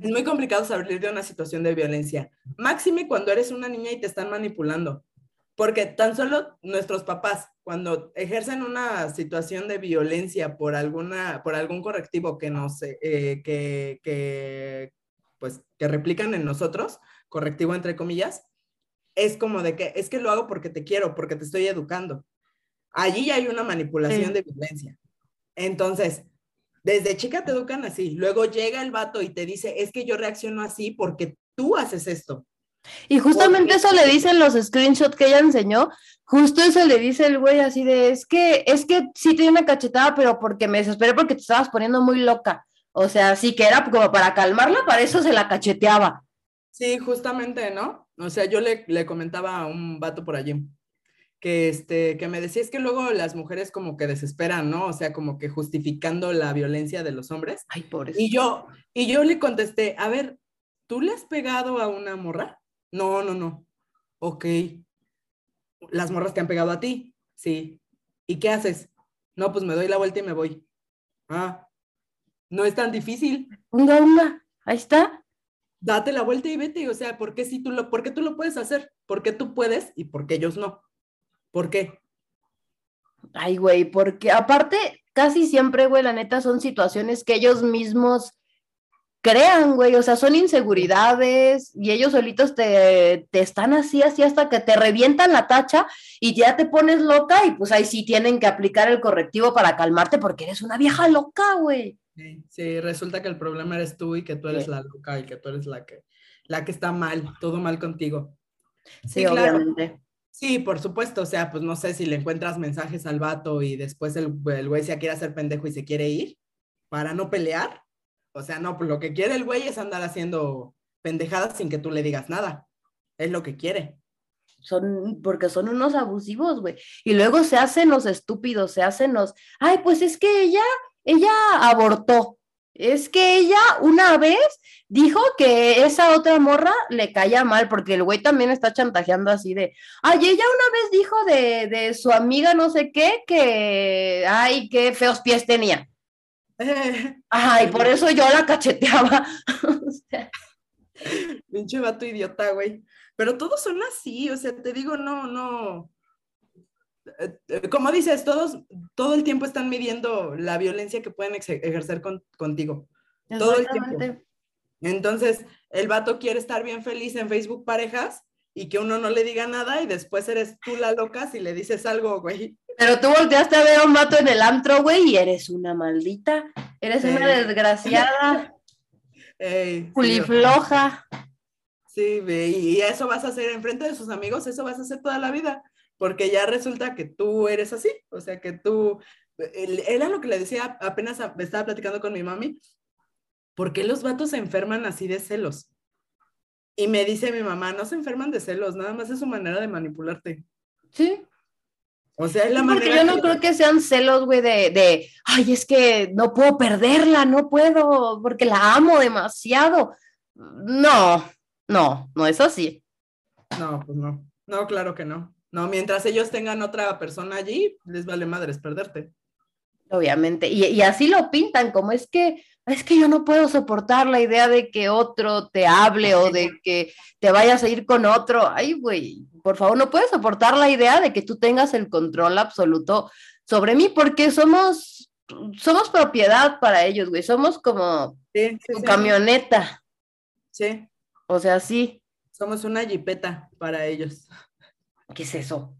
Es 0.02 0.10
muy 0.10 0.24
complicado 0.24 0.64
salir 0.64 1.00
de 1.00 1.10
una 1.10 1.22
situación 1.22 1.62
de 1.62 1.74
violencia. 1.74 2.30
Máxime 2.58 3.08
cuando 3.08 3.32
eres 3.32 3.50
una 3.50 3.68
niña 3.68 3.92
y 3.92 4.00
te 4.00 4.06
están 4.06 4.30
manipulando. 4.30 5.04
Porque 5.54 5.86
tan 5.86 6.14
solo 6.14 6.58
nuestros 6.62 7.02
papás, 7.02 7.48
cuando 7.62 8.12
ejercen 8.14 8.62
una 8.62 9.08
situación 9.14 9.68
de 9.68 9.78
violencia 9.78 10.58
por, 10.58 10.74
alguna, 10.74 11.42
por 11.42 11.54
algún 11.54 11.82
correctivo 11.82 12.36
que, 12.36 12.50
no 12.50 12.68
sé, 12.68 12.98
eh, 13.00 13.42
que, 13.42 14.00
que, 14.02 14.92
pues, 15.38 15.62
que 15.78 15.88
replican 15.88 16.34
en 16.34 16.44
nosotros, 16.44 17.00
correctivo 17.30 17.74
entre 17.74 17.96
comillas, 17.96 18.46
es 19.14 19.38
como 19.38 19.62
de 19.62 19.74
que 19.76 19.94
es 19.96 20.10
que 20.10 20.20
lo 20.20 20.30
hago 20.30 20.46
porque 20.46 20.68
te 20.68 20.84
quiero, 20.84 21.14
porque 21.14 21.36
te 21.36 21.44
estoy 21.44 21.66
educando. 21.66 22.24
Allí 22.92 23.26
ya 23.26 23.36
hay 23.36 23.48
una 23.48 23.62
manipulación 23.62 24.34
de 24.34 24.42
violencia. 24.42 24.98
Entonces, 25.56 26.22
desde 26.84 27.16
chica 27.16 27.44
te 27.44 27.50
educan 27.50 27.84
así. 27.84 28.10
Luego 28.12 28.44
llega 28.44 28.82
el 28.82 28.92
vato 28.92 29.20
y 29.20 29.30
te 29.30 29.44
dice, 29.44 29.74
es 29.78 29.90
que 29.90 30.04
yo 30.04 30.16
reacciono 30.16 30.62
así 30.62 30.92
porque 30.92 31.36
tú 31.56 31.76
haces 31.76 32.06
esto. 32.06 32.46
Y 33.08 33.18
justamente 33.18 33.74
eso 33.74 33.92
le 33.92 34.06
dicen 34.06 34.38
los 34.38 34.54
screenshots 34.54 35.16
que 35.16 35.26
ella 35.26 35.40
enseñó. 35.40 35.88
Justo 36.24 36.62
eso 36.62 36.84
le 36.84 36.98
dice 36.98 37.26
el 37.26 37.38
güey 37.38 37.58
así 37.58 37.82
de, 37.82 38.10
es 38.10 38.26
que, 38.26 38.62
es 38.66 38.84
que 38.84 39.08
sí 39.14 39.34
te 39.34 39.48
una 39.48 39.64
cachetada, 39.64 40.14
pero 40.14 40.38
porque 40.38 40.68
me 40.68 40.78
desesperé 40.78 41.14
porque 41.14 41.34
te 41.34 41.40
estabas 41.40 41.68
poniendo 41.68 42.00
muy 42.00 42.20
loca. 42.20 42.64
O 42.92 43.08
sea, 43.08 43.34
sí 43.34 43.54
que 43.56 43.64
era 43.64 43.84
como 43.90 44.12
para 44.12 44.34
calmarla, 44.34 44.78
para 44.86 45.02
eso 45.02 45.22
se 45.22 45.32
la 45.32 45.48
cacheteaba. 45.48 46.22
Sí, 46.70 46.98
justamente, 46.98 47.70
¿no? 47.70 48.08
O 48.18 48.30
sea, 48.30 48.44
yo 48.44 48.60
le, 48.60 48.84
le 48.86 49.04
comentaba 49.06 49.56
a 49.56 49.66
un 49.66 49.98
vato 49.98 50.24
por 50.24 50.36
allí 50.36 50.54
que, 51.46 51.68
este, 51.68 52.16
que 52.16 52.26
me 52.26 52.40
decía 52.40 52.60
es 52.60 52.72
que 52.72 52.80
luego 52.80 53.12
las 53.12 53.36
mujeres 53.36 53.70
como 53.70 53.96
que 53.96 54.08
desesperan, 54.08 54.68
¿no? 54.68 54.86
O 54.86 54.92
sea, 54.92 55.12
como 55.12 55.38
que 55.38 55.48
justificando 55.48 56.32
la 56.32 56.52
violencia 56.52 57.04
de 57.04 57.12
los 57.12 57.30
hombres. 57.30 57.64
Ay, 57.68 57.82
pobre. 57.82 58.14
Y 58.18 58.32
yo, 58.32 58.66
y 58.92 59.06
yo 59.06 59.22
le 59.22 59.38
contesté, 59.38 59.94
a 59.96 60.08
ver, 60.08 60.40
¿tú 60.88 61.00
le 61.00 61.12
has 61.12 61.24
pegado 61.24 61.78
a 61.78 61.86
una 61.86 62.16
morra? 62.16 62.60
No, 62.90 63.22
no, 63.22 63.34
no. 63.34 63.64
Ok. 64.18 64.44
¿Las 65.92 66.10
morras 66.10 66.34
te 66.34 66.40
han 66.40 66.48
pegado 66.48 66.72
a 66.72 66.80
ti? 66.80 67.14
Sí. 67.36 67.80
¿Y 68.26 68.40
qué 68.40 68.50
haces? 68.50 68.90
No, 69.36 69.52
pues 69.52 69.64
me 69.64 69.76
doy 69.76 69.86
la 69.86 69.98
vuelta 69.98 70.18
y 70.18 70.24
me 70.24 70.32
voy. 70.32 70.66
Ah, 71.28 71.68
no 72.50 72.64
es 72.64 72.74
tan 72.74 72.90
difícil. 72.90 73.56
Una, 73.70 74.02
una, 74.02 74.44
ahí 74.64 74.78
está. 74.78 75.24
Date 75.78 76.10
la 76.10 76.22
vuelta 76.22 76.48
y 76.48 76.56
vete. 76.56 76.88
O 76.88 76.94
sea, 76.94 77.16
¿por 77.16 77.36
qué, 77.36 77.44
si 77.44 77.62
tú 77.62 77.70
lo, 77.70 77.88
¿por 77.88 78.02
qué 78.02 78.10
tú 78.10 78.20
lo 78.20 78.34
puedes 78.34 78.56
hacer? 78.56 78.92
¿Por 79.06 79.22
qué 79.22 79.30
tú 79.30 79.54
puedes 79.54 79.92
y 79.94 80.06
por 80.06 80.26
qué 80.26 80.34
ellos 80.34 80.56
no? 80.56 80.82
¿Por 81.56 81.70
qué? 81.70 81.98
Ay, 83.32 83.56
güey, 83.56 83.86
porque 83.86 84.30
aparte, 84.30 84.76
casi 85.14 85.46
siempre, 85.46 85.86
güey, 85.86 86.02
la 86.02 86.12
neta, 86.12 86.42
son 86.42 86.60
situaciones 86.60 87.24
que 87.24 87.36
ellos 87.36 87.62
mismos 87.62 88.34
crean, 89.22 89.74
güey, 89.74 89.94
o 89.94 90.02
sea, 90.02 90.16
son 90.16 90.34
inseguridades 90.34 91.74
y 91.74 91.92
ellos 91.92 92.12
solitos 92.12 92.54
te, 92.54 93.26
te, 93.30 93.40
están 93.40 93.72
así, 93.72 94.02
así 94.02 94.22
hasta 94.22 94.50
que 94.50 94.60
te 94.60 94.76
revientan 94.76 95.32
la 95.32 95.46
tacha 95.46 95.86
y 96.20 96.34
ya 96.34 96.58
te 96.58 96.66
pones 96.66 97.00
loca 97.00 97.46
y 97.46 97.52
pues 97.52 97.72
ahí 97.72 97.86
sí 97.86 98.04
tienen 98.04 98.38
que 98.38 98.46
aplicar 98.46 98.90
el 98.90 99.00
correctivo 99.00 99.54
para 99.54 99.78
calmarte 99.78 100.18
porque 100.18 100.44
eres 100.44 100.60
una 100.60 100.76
vieja 100.76 101.08
loca, 101.08 101.54
güey. 101.54 101.98
Sí, 102.50 102.80
resulta 102.80 103.22
que 103.22 103.28
el 103.28 103.38
problema 103.38 103.76
eres 103.76 103.96
tú 103.96 104.14
y 104.14 104.24
que 104.24 104.36
tú 104.36 104.48
eres 104.48 104.68
la 104.68 104.82
loca 104.82 105.18
y 105.18 105.24
que 105.24 105.36
tú 105.36 105.48
eres 105.48 105.64
la 105.64 105.86
que, 105.86 106.04
la 106.48 106.66
que 106.66 106.72
está 106.72 106.92
mal, 106.92 107.32
todo 107.40 107.56
mal 107.56 107.78
contigo. 107.78 108.36
Sí, 109.06 109.24
obviamente. 109.24 110.02
Sí, 110.38 110.58
por 110.58 110.78
supuesto, 110.80 111.22
o 111.22 111.26
sea, 111.26 111.50
pues 111.50 111.62
no 111.64 111.76
sé 111.76 111.94
si 111.94 112.04
le 112.04 112.16
encuentras 112.16 112.58
mensajes 112.58 113.06
al 113.06 113.18
vato 113.18 113.62
y 113.62 113.74
después 113.74 114.14
el, 114.16 114.34
el 114.52 114.68
güey 114.68 114.82
se 114.84 114.98
quiere 114.98 115.14
hacer 115.14 115.34
pendejo 115.34 115.66
y 115.66 115.72
se 115.72 115.86
quiere 115.86 116.10
ir 116.10 116.36
para 116.90 117.14
no 117.14 117.30
pelear. 117.30 117.82
O 118.34 118.42
sea, 118.42 118.58
no, 118.58 118.76
pues 118.76 118.86
lo 118.90 119.00
que 119.00 119.14
quiere 119.14 119.34
el 119.34 119.44
güey 119.44 119.62
es 119.66 119.78
andar 119.78 120.02
haciendo 120.02 120.74
pendejadas 121.00 121.56
sin 121.56 121.70
que 121.70 121.78
tú 121.78 121.90
le 121.90 122.02
digas 122.02 122.28
nada. 122.28 122.66
Es 123.16 123.30
lo 123.30 123.42
que 123.42 123.56
quiere. 123.56 123.96
son, 124.60 125.22
porque 125.22 125.48
son 125.48 125.70
unos 125.70 125.94
abusivos, 125.94 126.60
güey. 126.60 126.76
Y 127.02 127.14
luego 127.14 127.42
se 127.42 127.56
hacen 127.56 127.88
los 127.88 128.04
estúpidos, 128.04 128.72
se 128.72 128.82
hacen 128.82 129.14
los, 129.14 129.32
ay, 129.58 129.78
pues 129.82 130.02
es 130.02 130.18
que 130.18 130.42
ella, 130.42 130.64
ella 131.04 131.32
abortó. 131.62 132.35
Es 132.78 133.08
que 133.08 133.38
ella 133.38 133.58
una 133.80 134.16
vez 134.18 134.38
dijo 134.88 135.20
que 135.36 135.84
esa 135.84 136.14
otra 136.16 136.38
morra 136.38 136.72
le 136.90 137.12
caía 137.12 137.44
mal, 137.44 137.68
porque 137.68 137.94
el 137.94 138.02
güey 138.02 138.22
también 138.22 138.50
está 138.50 138.72
chantajeando 138.72 139.30
así 139.30 139.54
de, 139.54 139.74
ay, 140.02 140.18
ella 140.20 140.44
una 140.54 140.70
vez 140.72 140.90
dijo 140.92 141.24
de, 141.24 141.66
de 141.66 141.94
su 141.94 142.10
amiga 142.10 142.54
no 142.54 142.70
sé 142.70 142.92
qué, 142.92 143.22
que, 143.26 144.24
ay, 144.28 144.68
qué 144.68 144.92
feos 144.92 145.20
pies 145.20 145.46
tenía. 145.46 145.88
Ay, 147.28 147.66
por 147.66 147.86
eso 147.86 148.10
yo 148.10 148.24
la 148.30 148.46
cacheteaba. 148.46 149.26
Pinche 151.50 151.78
vato 151.80 152.06
idiota, 152.06 152.52
güey. 152.52 152.82
Pero 153.14 153.36
todos 153.36 153.62
son 153.62 153.78
así, 153.82 154.30
o 154.30 154.36
sea, 154.36 154.56
te 154.62 154.72
digo, 154.72 154.96
no, 154.96 155.26
no. 155.26 155.90
Eh, 157.18 157.38
eh, 157.48 157.68
como 157.68 157.90
dices, 157.92 158.24
todos 158.24 158.58
todo 158.94 159.14
el 159.14 159.24
tiempo 159.24 159.44
están 159.44 159.68
midiendo 159.68 160.34
la 160.34 160.58
violencia 160.58 161.02
que 161.02 161.10
pueden 161.10 161.34
ejercer 161.34 162.02
contigo. 162.36 162.88
Todo 163.28 163.56
el 163.56 163.66
tiempo. 163.68 164.22
Entonces, 164.80 165.44
el 165.70 165.88
vato 165.88 166.18
quiere 166.18 166.38
estar 166.38 166.62
bien 166.62 166.82
feliz 166.82 167.16
en 167.16 167.28
Facebook 167.28 167.64
parejas 167.64 168.22
y 168.54 168.68
que 168.68 168.78
uno 168.78 168.98
no 168.98 169.10
le 169.10 169.24
diga 169.24 169.46
nada 169.46 169.82
y 169.82 169.86
después 169.86 170.28
eres 170.28 170.58
tú 170.60 170.76
la 170.76 170.92
loca 170.92 171.30
si 171.30 171.40
le 171.40 171.54
dices 171.54 171.86
algo, 171.86 172.20
güey. 172.20 172.56
Pero 172.78 173.00
tú 173.00 173.08
volteaste 173.08 173.56
a 173.56 173.64
ver 173.64 173.80
a 173.80 173.84
un 173.84 173.92
vato 173.92 174.18
en 174.18 174.28
el 174.28 174.42
antro, 174.42 174.82
güey, 174.82 175.10
y 175.10 175.16
eres 175.16 175.48
una 175.48 175.74
maldita, 175.74 176.44
eres 176.80 177.04
una 177.04 177.26
desgraciada, 177.26 178.54
pulifloja. 179.94 181.06
Sí, 181.86 182.22
y 182.28 182.80
eso 182.82 183.06
vas 183.06 183.24
a 183.24 183.28
hacer 183.28 183.50
enfrente 183.50 183.86
de 183.86 183.94
sus 183.94 184.10
amigos, 184.10 184.46
eso 184.46 184.64
vas 184.64 184.78
a 184.78 184.82
hacer 184.82 185.00
toda 185.00 185.18
la 185.18 185.30
vida, 185.30 185.62
porque 185.98 186.30
ya 186.30 186.46
resulta 186.46 186.94
que 186.94 187.04
tú 187.04 187.48
eres 187.48 187.72
así, 187.72 187.90
o 188.10 188.20
sea, 188.20 188.40
que 188.40 188.52
tú, 188.52 189.00
era 189.38 190.08
lo 190.08 190.20
que 190.20 190.28
le 190.28 190.38
decía, 190.38 190.78
apenas 190.80 191.20
estaba 191.38 191.64
platicando 191.64 192.00
con 192.00 192.12
mi 192.12 192.22
mami, 192.22 192.60
¿por 193.54 193.72
qué 193.72 193.84
los 193.84 194.02
vatos 194.02 194.30
se 194.30 194.36
enferman 194.36 194.86
así 194.86 195.08
de 195.08 195.18
celos? 195.18 195.70
Y 196.76 196.88
me 196.88 197.04
dice 197.04 197.32
mi 197.32 197.42
mamá, 197.42 197.72
no 197.72 197.86
se 197.86 197.94
enferman 197.94 198.30
de 198.30 198.40
celos, 198.40 198.76
nada 198.76 198.92
más 198.92 199.08
es 199.08 199.20
su 199.20 199.26
manera 199.26 199.60
de 199.60 199.68
manipularte. 199.68 200.44
Sí. 200.90 201.22
O 202.18 202.28
sea, 202.28 202.44
es 202.44 202.52
la 202.52 202.62
manera. 202.62 202.86
Porque 202.86 202.96
yo 202.96 203.04
no 203.04 203.20
creo 203.20 203.40
que 203.40 203.54
sean 203.54 203.80
celos, 203.80 204.24
güey, 204.24 204.40
de, 204.40 204.70
de, 204.70 205.10
ay, 205.24 205.52
es 205.52 205.66
que 205.66 206.12
no 206.14 206.32
puedo 206.32 206.56
perderla, 206.56 207.24
no 207.24 207.48
puedo, 207.48 208.20
porque 208.22 208.46
la 208.46 208.74
amo 208.74 208.98
demasiado. 208.98 209.94
No, 210.34 211.24
no, 211.68 212.10
no 212.14 212.26
es 212.26 212.40
así. 212.40 212.82
No, 213.58 213.82
pues 213.84 213.96
no. 213.96 214.26
No, 214.46 214.66
claro 214.66 214.94
que 214.94 215.04
no. 215.04 215.35
No, 215.56 215.68
mientras 215.68 216.04
ellos 216.04 216.28
tengan 216.28 216.60
otra 216.60 216.98
persona 216.98 217.36
allí, 217.36 217.78
les 217.86 218.04
vale 218.04 218.26
madres 218.26 218.58
perderte. 218.58 219.10
Obviamente. 219.88 220.48
Y, 220.48 220.82
así 220.82 221.08
lo 221.08 221.30
pintan, 221.30 221.72
como 221.72 221.92
es 221.92 222.06
que, 222.06 222.44
es 222.66 222.84
que 222.84 223.00
yo 223.00 223.08
no 223.08 223.24
puedo 223.24 223.48
soportar 223.48 224.06
la 224.06 224.20
idea 224.20 224.48
de 224.48 224.70
que 224.70 224.90
otro 224.90 225.48
te 225.48 225.66
hable 225.66 226.14
o 226.14 226.30
de 226.30 226.50
que 226.62 226.92
te 227.20 227.32
vayas 227.32 227.62
a 227.62 227.70
ir 227.70 227.86
con 227.86 228.04
otro. 228.04 228.46
Ay, 228.46 228.74
güey, 228.74 229.22
por 229.42 229.56
favor, 229.56 229.78
no 229.78 229.88
puedes 229.88 230.10
soportar 230.10 230.58
la 230.58 230.68
idea 230.68 231.00
de 231.00 231.14
que 231.14 231.22
tú 231.22 231.38
tengas 231.38 231.72
el 231.72 231.88
control 231.88 232.36
absoluto 232.36 233.10
sobre 233.46 233.74
mí, 233.74 233.88
porque 233.88 234.30
somos, 234.30 235.10
somos 235.56 235.88
propiedad 235.88 236.60
para 236.60 236.84
ellos, 236.84 237.08
güey. 237.08 237.22
Somos 237.22 237.58
como 237.58 238.18
tu 238.34 238.82
camioneta. 238.82 239.82
Sí. 240.50 240.86
O 241.26 241.38
sea, 241.38 241.60
sí. 241.60 242.02
Somos 242.30 242.64
una 242.64 242.84
jipeta 242.84 243.48
para 243.56 243.86
ellos. 243.86 244.28
¿Qué 245.14 245.22
es 245.22 245.34
eso? 245.34 245.76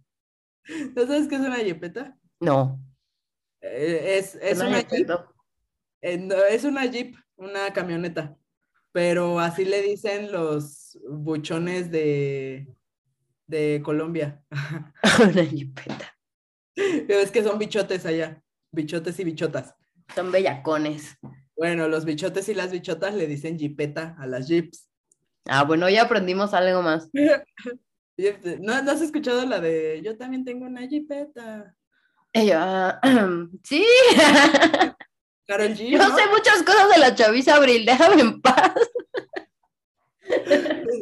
¿No 0.94 1.07
sabes 1.07 1.28
qué 1.28 1.36
es 1.36 1.40
una 1.40 1.57
jipeta? 1.57 2.16
No. 2.40 2.81
Eh, 3.61 4.19
es, 4.19 4.59
una, 4.61 4.81
jeep. 4.81 5.11
Eh, 6.03 6.28
es 6.51 6.65
una 6.65 6.85
jeep, 6.86 7.16
una 7.36 7.73
camioneta. 7.73 8.36
Pero 8.93 9.40
así 9.40 9.65
le 9.65 9.82
dicen 9.82 10.32
los 10.32 10.98
buchones 11.09 11.90
de, 11.90 12.66
de 13.47 13.82
Colombia. 13.85 14.43
una 15.31 15.44
jipeta. 15.44 16.16
Es 16.74 17.31
que 17.31 17.43
son 17.43 17.59
bichotes 17.59 18.07
allá. 18.07 18.43
Bichotes 18.73 19.19
y 19.20 19.24
bichotas. 19.24 19.74
Son 20.15 20.31
bellacones. 20.31 21.16
Bueno, 21.57 21.89
los 21.89 22.05
bichotes 22.05 22.48
y 22.48 22.55
las 22.55 22.70
bichotas 22.70 23.15
le 23.15 23.27
dicen 23.27 23.59
jipeta 23.59 24.15
a 24.19 24.27
las 24.27 24.48
jeeps. 24.48 24.90
Ah, 25.47 25.65
bueno, 25.65 25.89
ya 25.89 26.03
aprendimos 26.03 26.55
algo 26.55 26.82
más. 26.82 27.09
¿No, 28.60 28.82
¿No, 28.82 28.93
has 28.93 29.02
escuchado 29.02 29.44
la 29.44 29.60
de 29.60 30.01
yo 30.02 30.16
también 30.16 30.44
tengo 30.44 30.66
una 30.66 30.86
jipeta? 30.86 31.74
Ella, 32.32 32.98
sí. 33.62 33.84
Carol 35.47 35.74
G, 35.74 35.90
Yo 35.90 36.16
sé 36.16 36.22
muchas 36.30 36.62
cosas 36.64 36.88
de 36.93 36.98
la 36.98 37.14
chaviza 37.14 37.55
Abril, 37.55 37.86
déjame 37.86 38.20
en 38.20 38.40
paz. 38.40 38.72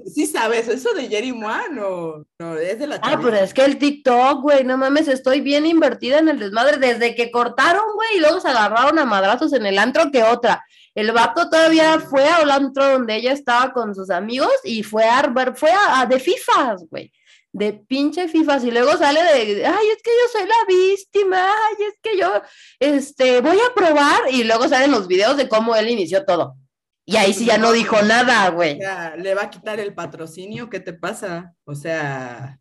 Sí 0.06 0.26
sabes, 0.26 0.68
eso 0.68 0.92
de 0.92 1.08
Jerry 1.08 1.32
Moa 1.32 1.62
no, 1.70 2.26
no, 2.38 2.58
es 2.58 2.78
de 2.78 2.86
la 2.86 3.00
chaviza. 3.00 3.18
Ah, 3.18 3.20
pero 3.22 3.36
es 3.36 3.54
que 3.54 3.64
el 3.64 3.78
TikTok, 3.78 4.42
güey, 4.42 4.62
no 4.62 4.76
mames, 4.76 5.08
estoy 5.08 5.40
bien 5.40 5.64
invertida 5.64 6.18
en 6.18 6.28
el 6.28 6.38
desmadre 6.38 6.76
desde 6.76 7.14
que 7.14 7.30
cortaron, 7.30 7.84
güey, 7.94 8.16
y 8.16 8.20
luego 8.20 8.38
se 8.38 8.48
agarraron 8.48 8.98
a 8.98 9.06
madrazos 9.06 9.54
en 9.54 9.64
el 9.64 9.78
antro 9.78 10.10
que 10.12 10.22
otra. 10.22 10.62
El 10.94 11.10
vato 11.10 11.48
todavía 11.50 11.98
fue 11.98 12.28
a 12.28 12.42
un 12.42 12.50
antro 12.50 12.88
donde 12.88 13.16
ella 13.16 13.32
estaba 13.32 13.72
con 13.72 13.94
sus 13.94 14.10
amigos 14.10 14.52
y 14.62 14.84
fue 14.84 15.04
a, 15.04 15.32
fue 15.54 15.70
a, 15.72 16.06
de 16.06 16.20
FIFAs, 16.20 16.86
güey. 16.88 17.12
De 17.52 17.72
pinche 17.72 18.28
FIFAs. 18.28 18.64
Y 18.64 18.70
luego 18.70 18.96
sale 18.96 19.20
de, 19.20 19.66
ay, 19.66 19.86
es 19.88 20.02
que 20.02 20.10
yo 20.10 20.38
soy 20.38 20.48
la 20.48 20.54
víctima, 20.68 21.48
ay, 21.48 21.84
es 21.88 21.98
que 22.00 22.16
yo, 22.16 22.42
este, 22.78 23.40
voy 23.40 23.58
a 23.58 23.74
probar. 23.74 24.22
Y 24.30 24.44
luego 24.44 24.68
salen 24.68 24.92
los 24.92 25.08
videos 25.08 25.36
de 25.36 25.48
cómo 25.48 25.74
él 25.74 25.88
inició 25.88 26.24
todo. 26.24 26.56
Y 27.04 27.16
ahí 27.16 27.34
sí 27.34 27.44
ya 27.44 27.58
no 27.58 27.72
dijo 27.72 28.00
nada, 28.02 28.48
güey. 28.50 28.78
Le 29.18 29.34
va 29.34 29.42
a 29.42 29.50
quitar 29.50 29.80
el 29.80 29.94
patrocinio, 29.94 30.70
¿qué 30.70 30.80
te 30.80 30.94
pasa? 30.94 31.54
O 31.64 31.74
sea, 31.74 32.58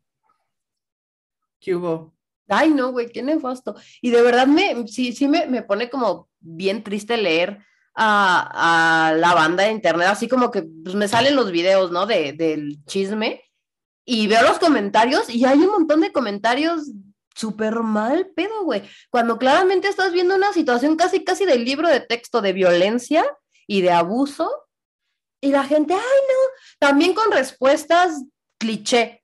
¿qué 1.59 1.75
hubo? 1.75 2.13
Ay, 2.49 2.71
no, 2.71 2.91
güey, 2.91 3.09
qué 3.09 3.21
nefasto. 3.21 3.75
Y 4.01 4.09
de 4.09 4.21
verdad 4.21 4.47
me, 4.47 4.87
sí, 4.87 5.13
sí 5.13 5.27
me, 5.27 5.45
me 5.45 5.61
pone 5.61 5.89
como 5.89 6.29
bien 6.39 6.83
triste 6.83 7.15
leer 7.15 7.63
a, 7.95 9.13
la 9.17 9.33
banda 9.33 9.63
de 9.63 9.71
internet, 9.71 10.07
así 10.09 10.27
como 10.27 10.51
que 10.51 10.63
pues, 10.83 10.95
me 10.95 11.07
salen 11.07 11.35
los 11.35 11.51
videos, 11.51 11.91
¿no? 11.91 12.05
De, 12.05 12.33
del 12.33 12.83
chisme 12.85 13.43
y 14.05 14.27
veo 14.27 14.41
los 14.43 14.59
comentarios 14.59 15.29
y 15.29 15.45
hay 15.45 15.59
un 15.59 15.71
montón 15.71 16.01
de 16.01 16.11
comentarios 16.11 16.91
súper 17.35 17.75
mal 17.81 18.27
pedo, 18.35 18.63
güey. 18.63 18.83
Cuando 19.09 19.37
claramente 19.37 19.87
estás 19.87 20.11
viendo 20.13 20.35
una 20.35 20.53
situación 20.53 20.95
casi, 20.95 21.23
casi 21.23 21.45
del 21.45 21.65
libro 21.65 21.87
de 21.87 21.99
texto 21.99 22.41
de 22.41 22.53
violencia 22.53 23.25
y 23.67 23.81
de 23.81 23.91
abuso 23.91 24.49
y 25.41 25.51
la 25.51 25.63
gente, 25.63 25.93
ay, 25.93 25.99
no, 25.99 26.63
también 26.79 27.13
con 27.13 27.31
respuestas 27.31 28.23
cliché. 28.57 29.23